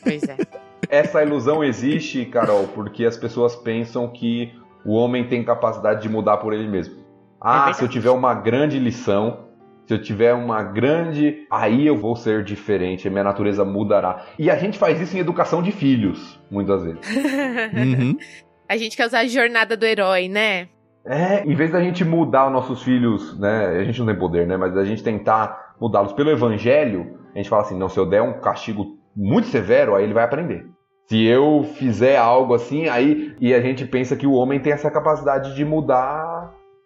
Pois 0.00 0.22
é. 0.22 0.36
Essa 0.88 1.22
ilusão 1.22 1.64
existe, 1.64 2.24
Carol, 2.26 2.68
porque 2.68 3.04
as 3.04 3.16
pessoas 3.16 3.56
pensam 3.56 4.08
que 4.08 4.52
o 4.84 4.92
homem 4.92 5.26
tem 5.26 5.42
capacidade 5.44 6.02
de 6.02 6.08
mudar 6.08 6.36
por 6.36 6.52
ele 6.52 6.68
mesmo. 6.68 7.01
Ah, 7.42 7.56
verdade. 7.56 7.76
se 7.78 7.84
eu 7.84 7.88
tiver 7.88 8.10
uma 8.10 8.34
grande 8.34 8.78
lição, 8.78 9.48
se 9.86 9.94
eu 9.94 10.00
tiver 10.00 10.32
uma 10.32 10.62
grande. 10.62 11.46
Aí 11.50 11.86
eu 11.86 11.96
vou 11.96 12.14
ser 12.14 12.44
diferente, 12.44 13.08
a 13.08 13.10
minha 13.10 13.24
natureza 13.24 13.64
mudará. 13.64 14.24
E 14.38 14.50
a 14.50 14.56
gente 14.56 14.78
faz 14.78 15.00
isso 15.00 15.16
em 15.16 15.20
educação 15.20 15.62
de 15.62 15.72
filhos, 15.72 16.40
muitas 16.50 16.82
vezes. 16.82 17.00
Uhum. 17.74 18.16
A 18.68 18.76
gente 18.76 18.96
quer 18.96 19.06
usar 19.06 19.20
a 19.20 19.26
jornada 19.26 19.76
do 19.76 19.84
herói, 19.84 20.28
né? 20.28 20.68
É, 21.04 21.44
em 21.44 21.54
vez 21.54 21.70
da 21.70 21.80
gente 21.80 22.04
mudar 22.04 22.46
os 22.46 22.52
nossos 22.52 22.82
filhos, 22.82 23.38
né? 23.38 23.66
A 23.66 23.84
gente 23.84 23.98
não 23.98 24.06
tem 24.06 24.16
poder, 24.16 24.46
né? 24.46 24.56
Mas 24.56 24.76
a 24.76 24.84
gente 24.84 25.02
tentar 25.02 25.74
mudá-los 25.80 26.12
pelo 26.12 26.30
evangelho, 26.30 27.18
a 27.34 27.38
gente 27.38 27.48
fala 27.50 27.62
assim: 27.62 27.76
não, 27.76 27.88
se 27.88 27.98
eu 27.98 28.06
der 28.06 28.22
um 28.22 28.40
castigo 28.40 28.96
muito 29.14 29.48
severo, 29.48 29.94
aí 29.94 30.04
ele 30.04 30.14
vai 30.14 30.24
aprender. 30.24 30.64
Se 31.08 31.22
eu 31.22 31.64
fizer 31.74 32.16
algo 32.16 32.54
assim, 32.54 32.88
aí. 32.88 33.34
E 33.40 33.52
a 33.52 33.60
gente 33.60 33.84
pensa 33.84 34.16
que 34.16 34.26
o 34.26 34.32
homem 34.32 34.60
tem 34.60 34.72
essa 34.72 34.90
capacidade 34.90 35.54
de 35.54 35.64
mudar 35.64 36.31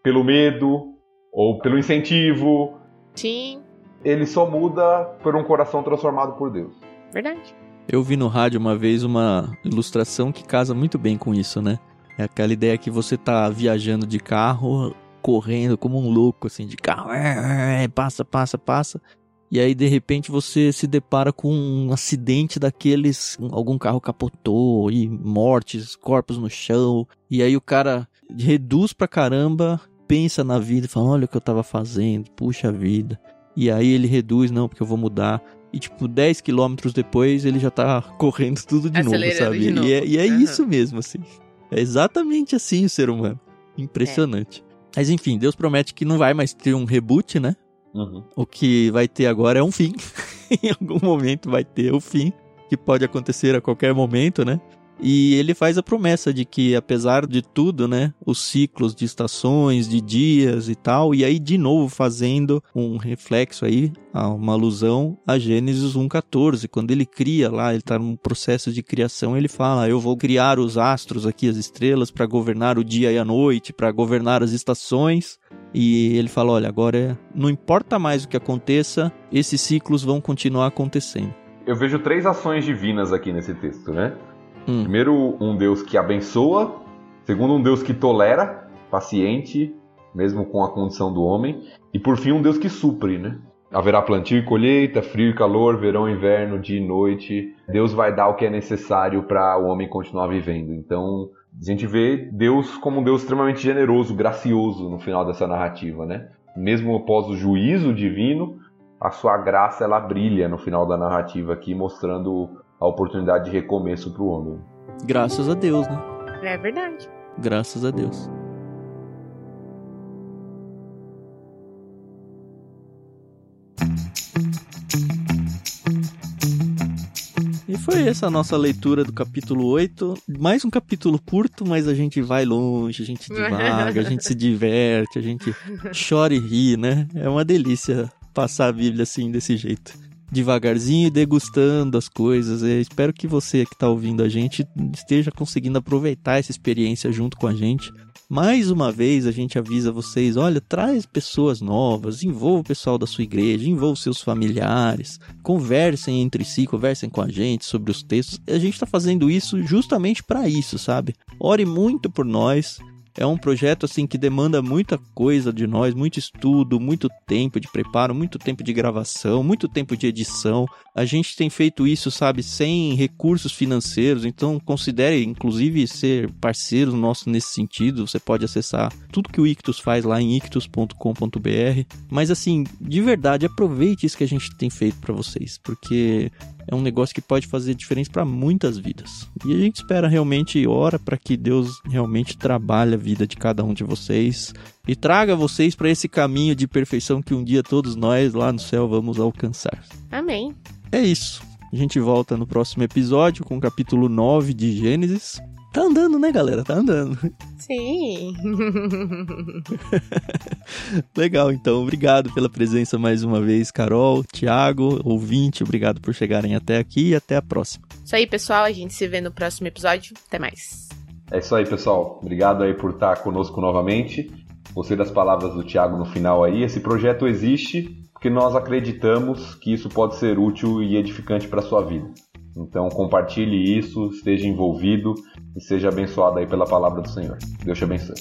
pelo 0.07 0.23
medo 0.23 0.95
ou 1.33 1.59
pelo 1.59 1.77
incentivo. 1.77 2.79
Sim, 3.17 3.61
Ele 4.05 4.25
só 4.25 4.49
muda 4.49 5.03
por 5.21 5.35
um 5.35 5.43
coração 5.43 5.83
transformado 5.83 6.37
por 6.39 6.49
Deus. 6.49 6.73
verdade. 7.13 7.53
Eu 7.89 8.05
vi 8.05 8.17
no 8.17 8.29
rádio 8.29 8.61
uma 8.61 8.77
vez 8.77 9.03
uma 9.03 9.51
ilustração 9.65 10.31
que 10.31 10.45
casa 10.45 10.73
muito 10.75 10.97
bem 10.97 11.19
com 11.19 11.35
isso, 11.35 11.61
né? 11.61 11.81
É 12.17 12.23
aquela 12.23 12.53
ideia 12.53 12.79
que 12.79 12.89
você 12.89 13.17
tá 13.17 13.49
viajando 13.49 14.07
de 14.07 14.21
carro, 14.21 14.95
correndo 15.21 15.77
como 15.77 15.99
um 15.99 16.09
louco, 16.09 16.47
assim, 16.47 16.69
de 16.69 16.77
carro, 16.77 17.11
é, 17.11 17.83
é, 17.83 17.89
passa, 17.89 18.25
passa, 18.25 18.57
passa. 18.57 19.03
E 19.51 19.59
aí, 19.59 19.75
de 19.75 19.87
repente, 19.87 20.31
você 20.31 20.73
se 20.73 20.87
depara 20.87 21.33
com 21.33 21.53
um 21.53 21.93
acidente 21.93 22.61
daqueles. 22.61 23.37
Algum 23.51 23.77
carro 23.77 24.01
capotou 24.01 24.89
e 24.89 25.09
mortes, 25.09 25.97
corpos 25.97 26.39
no 26.39 26.51
chão. 26.51 27.07
E 27.29 27.43
aí 27.43 27.57
o 27.57 27.61
cara 27.61 28.09
reduz 28.37 28.93
pra 28.93 29.07
caramba, 29.07 29.81
pensa 30.07 30.43
na 30.45 30.59
vida 30.59 30.87
e 30.87 30.89
fala: 30.89 31.11
Olha 31.11 31.25
o 31.25 31.29
que 31.29 31.37
eu 31.37 31.41
tava 31.41 31.63
fazendo, 31.63 32.31
puxa 32.31 32.71
vida. 32.73 33.19
E 33.57 33.71
aí 33.71 33.89
ele 33.89 34.07
reduz, 34.07 34.51
não, 34.51 34.69
porque 34.69 34.83
eu 34.83 34.87
vou 34.87 34.99
mudar. 34.99 35.43
E, 35.73 35.79
tipo, 35.79 36.07
10 36.07 36.41
quilômetros 36.41 36.93
depois 36.93 37.45
ele 37.45 37.59
já 37.59 37.71
tá 37.71 38.03
correndo 38.19 38.63
tudo 38.65 38.89
de 38.91 39.03
novo, 39.03 39.17
sabe? 39.33 39.59
De 39.59 39.71
novo. 39.71 39.87
E 39.87 39.93
é, 39.93 40.05
e 40.05 40.19
é 40.19 40.27
uhum. 40.27 40.41
isso 40.41 40.67
mesmo, 40.67 40.99
assim. 40.99 41.19
É 41.71 41.81
exatamente 41.81 42.55
assim 42.55 42.85
o 42.85 42.89
ser 42.89 43.11
humano. 43.11 43.39
Impressionante. 43.77 44.63
É. 44.63 44.67
Mas 44.97 45.11
enfim, 45.11 45.39
Deus 45.39 45.55
promete 45.55 45.93
que 45.93 46.05
não 46.05 46.19
vai 46.19 46.33
mais 46.33 46.55
ter 46.55 46.75
um 46.75 46.85
reboot, 46.85 47.39
né? 47.41 47.55
Uhum. 47.95 48.23
O 48.35 48.47
que 48.47 48.91
vai 48.91 49.09
ter 49.09 49.27
agora 49.27 49.59
é 49.59 49.63
um 49.63 49.73
fim. 49.73 49.95
em 50.63 50.71
algum 50.71 51.05
momento 51.05 51.51
vai 51.51 51.65
ter 51.65 51.93
o 51.93 52.01
fim, 52.01 52.33
que 52.69 52.77
pode 52.77 53.05
acontecer 53.05 53.55
a 53.55 53.61
qualquer 53.61 53.93
momento, 53.95 54.45
né? 54.45 54.61
E 55.01 55.35
ele 55.35 55.55
faz 55.55 55.77
a 55.77 55.83
promessa 55.83 56.33
de 56.33 56.45
que, 56.45 56.75
apesar 56.75 57.27
de 57.27 57.43
tudo, 57.43 57.87
né, 57.87 58.15
os 58.25 58.43
ciclos 58.43 58.95
de 58.95 59.05
estações, 59.05 59.89
de 59.89 60.01
dias 60.01 60.69
e 60.69 60.75
tal, 60.75 61.15
e 61.15 61.25
aí 61.25 61.39
de 61.39 61.59
novo 61.59 61.89
fazendo 61.89 62.63
um 62.75 62.97
reflexo 62.97 63.65
aí, 63.65 63.93
uma 64.15 64.55
alusão 64.55 65.19
a 65.27 65.39
Gênesis 65.39 65.95
1:14, 65.95 66.67
quando 66.69 66.91
ele 66.91 67.05
cria 67.05 67.51
lá, 67.51 67.71
ele 67.71 67.81
está 67.81 67.99
num 67.99 68.17
processo 68.17 68.73
de 68.73 68.83
criação, 68.83 69.37
ele 69.37 69.49
fala: 69.49 69.89
"Eu 69.89 70.01
vou 70.01 70.17
criar 70.17 70.59
os 70.59 70.79
astros 70.79 71.27
aqui, 71.27 71.49
as 71.49 71.57
estrelas, 71.57 72.11
para 72.11 72.25
governar 72.25 72.79
o 72.79 72.85
dia 72.85 73.13
e 73.13 73.19
a 73.19 73.25
noite, 73.25 73.73
para 73.73 73.93
governar 73.93 74.43
as 74.43 74.53
estações". 74.53 75.39
E 75.75 76.17
ele 76.17 76.29
fala: 76.29 76.53
"Olha, 76.53 76.69
agora 76.69 77.19
não 77.35 77.51
importa 77.51 77.99
mais 77.99 78.25
o 78.25 78.29
que 78.29 78.37
aconteça, 78.37 79.13
esses 79.31 79.61
ciclos 79.61 80.03
vão 80.03 80.21
continuar 80.21 80.69
acontecendo". 80.69 81.35
Eu 81.67 81.77
vejo 81.77 81.99
três 81.99 82.25
ações 82.25 82.65
divinas 82.65 83.13
aqui 83.13 83.33
nesse 83.33 83.53
texto, 83.55 83.93
né? 83.93 84.17
Hum. 84.69 84.83
Primeiro, 84.83 85.37
um 85.41 85.57
Deus 85.57 85.83
que 85.83 85.97
abençoa. 85.97 86.83
Segundo, 87.25 87.55
um 87.55 87.63
Deus 87.63 87.83
que 87.83 87.95
tolera, 87.95 88.69
paciente, 88.91 89.75
mesmo 90.15 90.47
com 90.47 90.65
a 90.65 90.71
condição 90.71 91.13
do 91.13 91.23
homem. 91.23 91.63
E 91.93 91.99
por 91.99 92.17
fim, 92.17 92.33
um 92.33 92.43
Deus 92.43 92.59
que 92.59 92.69
supre, 92.69 93.19
né? 93.19 93.39
Haverá 93.73 94.01
plantio 94.01 94.39
e 94.39 94.45
colheita, 94.45 95.03
frio 95.03 95.31
e 95.31 95.35
calor, 95.35 95.77
verão 95.77 96.09
e 96.09 96.13
inverno, 96.13 96.59
dia 96.59 96.81
e 96.81 96.87
noite. 96.87 97.55
Deus 97.69 97.93
vai 97.93 98.15
dar 98.15 98.29
o 98.29 98.35
que 98.35 98.47
é 98.47 98.51
necessário 98.51 99.25
para 99.25 99.59
o 99.59 99.67
homem 99.67 99.89
continuar 99.89 100.29
vivendo. 100.29 100.73
Então, 100.73 101.31
a 101.61 101.65
gente 101.65 101.87
vê 101.87 102.17
Deus 102.33 102.77
como 102.79 103.01
um 103.01 103.05
Deus 103.05 103.23
extremamente 103.23 103.61
generoso, 103.61 104.15
gracioso 104.15 104.89
no 104.89 104.99
final 104.99 105.25
dessa 105.25 105.47
narrativa, 105.47 106.07
né? 106.07 106.29
Mesmo 106.57 106.97
após 106.97 107.27
o 107.29 107.37
juízo 107.37 107.93
divino, 107.93 108.59
a 109.01 109.11
sua 109.11 109.37
graça 109.37 109.85
ela 109.85 110.01
brilha 110.01 110.49
no 110.49 110.59
final 110.59 110.87
da 110.87 110.97
narrativa 110.97 111.53
aqui, 111.53 111.75
mostrando 111.75 112.49
a 112.81 112.87
oportunidade 112.87 113.47
de 113.47 113.51
recomeço 113.51 114.13
para 114.13 114.23
o 114.23 114.29
homem. 114.29 114.61
Graças 115.05 115.49
a 115.49 115.55
Deus, 115.55 115.87
né? 115.89 115.99
É 116.43 116.59
verdade. 116.59 117.09
Graças 117.39 117.85
a 117.85 117.91
Deus. 117.91 118.31
E 127.69 127.77
foi 127.79 128.07
essa 128.07 128.27
a 128.27 128.31
nossa 128.31 128.57
leitura 128.57 129.05
do 129.05 129.13
capítulo 129.13 129.67
8. 129.67 130.15
Mais 130.39 130.65
um 130.65 130.71
capítulo 130.71 131.19
curto, 131.19 131.67
mas 131.67 131.89
a 131.89 131.95
gente 131.95 132.23
vai 132.23 132.45
longe, 132.45 133.03
a 133.03 133.07
gente 133.07 133.29
divaga, 133.29 134.01
a 134.01 134.05
gente 134.05 134.25
se 134.25 134.35
diverte, 134.37 135.19
a 135.19 135.23
gente 135.23 135.55
chora 136.09 136.35
e 136.35 136.39
ri, 136.39 136.77
né? 136.77 137.09
É 137.15 137.29
uma 137.29 137.45
delícia 137.45 138.11
passar 138.33 138.69
a 138.69 138.73
Bíblia 138.73 139.03
assim, 139.03 139.31
desse 139.31 139.57
jeito 139.57 140.07
devagarzinho 140.31 141.07
e 141.07 141.11
degustando 141.11 141.97
as 141.97 142.09
coisas. 142.09 142.63
Eu 142.63 142.81
espero 142.81 143.13
que 143.13 143.27
você 143.27 143.65
que 143.65 143.75
está 143.75 143.89
ouvindo 143.89 144.23
a 144.23 144.29
gente 144.29 144.67
esteja 144.95 145.31
conseguindo 145.31 145.79
aproveitar 145.79 146.39
essa 146.39 146.51
experiência 146.51 147.13
junto 147.13 147.37
com 147.37 147.47
a 147.47 147.55
gente. 147.55 147.93
Mais 148.29 148.73
uma 148.73 148.91
vez 148.91 149.25
a 149.25 149.31
gente 149.31 149.57
avisa 149.57 149.93
vocês, 149.93 150.37
olha, 150.37 150.61
traz 150.61 151.07
pessoas 151.07 151.61
novas, 151.61 152.25
envolva 152.25 152.61
o 152.61 152.65
pessoal 152.65 152.99
da 152.99 153.07
sua 153.07 153.23
igreja, 153.23 153.69
envolva 153.69 153.95
seus 153.95 154.21
familiares, 154.21 155.21
conversem 155.45 156.23
entre 156.23 156.45
si, 156.45 156.67
conversem 156.67 157.09
com 157.09 157.23
a 157.23 157.29
gente 157.29 157.65
sobre 157.65 157.93
os 157.93 158.03
textos. 158.03 158.41
A 158.49 158.59
gente 158.59 158.75
está 158.75 158.87
fazendo 158.87 159.31
isso 159.31 159.63
justamente 159.63 160.25
para 160.25 160.49
isso, 160.49 160.77
sabe? 160.77 161.15
Ore 161.39 161.65
muito 161.65 162.11
por 162.11 162.25
nós, 162.25 162.79
é 163.17 163.27
um 163.27 163.37
projeto 163.37 163.85
assim 163.87 164.07
que 164.07 164.19
demanda 164.19 164.61
muita 164.61 164.99
coisa 165.15 165.53
de 165.53 165.67
nós, 165.67 165.95
muito 165.95 166.19
estudo, 166.19 166.79
muito 166.79 167.09
tempo 167.27 167.59
de 167.59 167.69
preparo, 167.69 168.15
muito 168.15 168.39
tempo 168.39 168.63
de 168.63 168.73
gravação, 168.73 169.43
muito 169.43 169.69
tempo 169.69 169.97
de 169.97 170.07
edição. 170.07 170.67
A 170.95 171.05
gente 171.05 171.37
tem 171.37 171.49
feito 171.49 171.87
isso, 171.87 172.11
sabe, 172.11 172.43
sem 172.43 172.95
recursos 172.95 173.53
financeiros, 173.53 174.25
então 174.25 174.61
considere 174.61 175.25
inclusive 175.25 175.87
ser 175.87 176.31
parceiro 176.41 176.97
nosso 176.97 177.31
nesse 177.31 177.49
sentido. 177.55 178.07
Você 178.07 178.19
pode 178.19 178.45
acessar 178.45 178.93
tudo 179.11 179.31
que 179.31 179.41
o 179.41 179.47
Ictus 179.47 179.79
faz 179.79 180.05
lá 180.05 180.21
em 180.21 180.37
ictus.com.br. 180.37 181.95
Mas 182.11 182.31
assim, 182.31 182.65
de 182.81 183.01
verdade, 183.01 183.47
aproveite 183.47 184.07
isso 184.07 184.17
que 184.17 184.25
a 184.25 184.29
gente 184.29 184.55
tem 184.57 184.71
feito 184.71 184.99
para 184.99 185.15
vocês, 185.15 185.59
porque 185.63 186.31
é 186.69 186.75
um 186.75 186.81
negócio 186.81 187.15
que 187.15 187.21
pode 187.21 187.47
fazer 187.47 187.75
diferença 187.75 188.11
para 188.11 188.25
muitas 188.25 188.77
vidas. 188.77 189.29
E 189.45 189.53
a 189.53 189.59
gente 189.59 189.77
espera 189.77 190.09
realmente, 190.09 190.67
ora 190.67 190.99
para 190.99 191.17
que 191.17 191.37
Deus 191.37 191.81
realmente 191.85 192.37
trabalhe 192.37 192.95
a 192.95 192.99
vida 192.99 193.27
de 193.27 193.37
cada 193.37 193.63
um 193.65 193.73
de 193.73 193.85
vocês 193.85 194.53
e 194.87 194.97
traga 194.97 195.37
vocês 195.37 195.75
para 195.75 195.91
esse 195.91 196.09
caminho 196.09 196.55
de 196.55 196.67
perfeição 196.67 197.23
que 197.23 197.35
um 197.35 197.45
dia 197.45 197.63
todos 197.63 197.95
nós 197.95 198.35
lá 198.35 198.53
no 198.53 198.59
céu 198.59 198.89
vamos 198.89 199.19
alcançar. 199.19 199.85
Amém. 200.11 200.55
É 200.91 201.01
isso. 201.01 201.43
A 201.73 201.77
gente 201.77 201.99
volta 201.99 202.37
no 202.37 202.47
próximo 202.47 202.83
episódio 202.83 203.45
com 203.45 203.59
o 203.59 203.61
capítulo 203.61 204.09
9 204.09 204.55
de 204.55 204.73
Gênesis. 204.73 205.41
Tá 205.77 205.83
andando, 205.83 206.19
né, 206.19 206.33
galera? 206.33 206.65
Tá 206.65 206.73
andando. 206.73 207.19
Sim. 207.59 208.35
Legal, 211.15 211.53
então. 211.53 211.83
Obrigado 211.83 212.33
pela 212.33 212.49
presença 212.49 212.99
mais 212.99 213.23
uma 213.23 213.43
vez, 213.43 213.71
Carol, 213.71 214.25
Thiago, 214.25 215.03
ouvinte. 215.05 215.63
Obrigado 215.63 216.01
por 216.01 216.15
chegarem 216.15 216.57
até 216.57 216.79
aqui 216.79 217.11
e 217.11 217.15
até 217.15 217.37
a 217.37 217.43
próxima. 217.43 217.85
Isso 218.03 218.17
aí, 218.17 218.27
pessoal. 218.27 218.65
A 218.65 218.73
gente 218.73 218.95
se 218.95 219.07
vê 219.07 219.21
no 219.21 219.31
próximo 219.31 219.67
episódio. 219.67 220.15
Até 220.27 220.39
mais. 220.39 220.89
É 221.31 221.41
isso 221.41 221.55
aí, 221.55 221.67
pessoal. 221.67 222.21
Obrigado 222.23 222.65
aí 222.65 222.73
por 222.73 222.93
estar 222.93 223.17
conosco 223.17 223.61
novamente. 223.61 224.33
Gostei 224.73 224.97
das 224.97 225.11
palavras 225.11 225.53
do 225.53 225.63
Thiago 225.63 225.99
no 225.99 226.07
final 226.07 226.43
aí. 226.43 226.63
Esse 226.63 226.81
projeto 226.81 227.27
existe 227.27 228.03
porque 228.15 228.31
nós 228.31 228.57
acreditamos 228.57 229.55
que 229.57 229.75
isso 229.75 229.91
pode 229.91 230.17
ser 230.17 230.39
útil 230.39 230.83
e 230.83 230.97
edificante 230.97 231.47
para 231.47 231.61
a 231.61 231.63
sua 231.63 231.85
vida. 231.85 232.09
Então 232.57 232.89
compartilhe 232.89 233.79
isso, 233.79 234.09
esteja 234.09 234.47
envolvido 234.47 235.15
e 235.55 235.61
seja 235.61 235.89
abençoado 235.89 236.39
aí 236.39 236.47
pela 236.47 236.65
palavra 236.65 237.03
do 237.03 237.09
Senhor. 237.09 237.37
Deus 237.65 237.79
te 237.79 237.85
abençoe. 237.85 238.17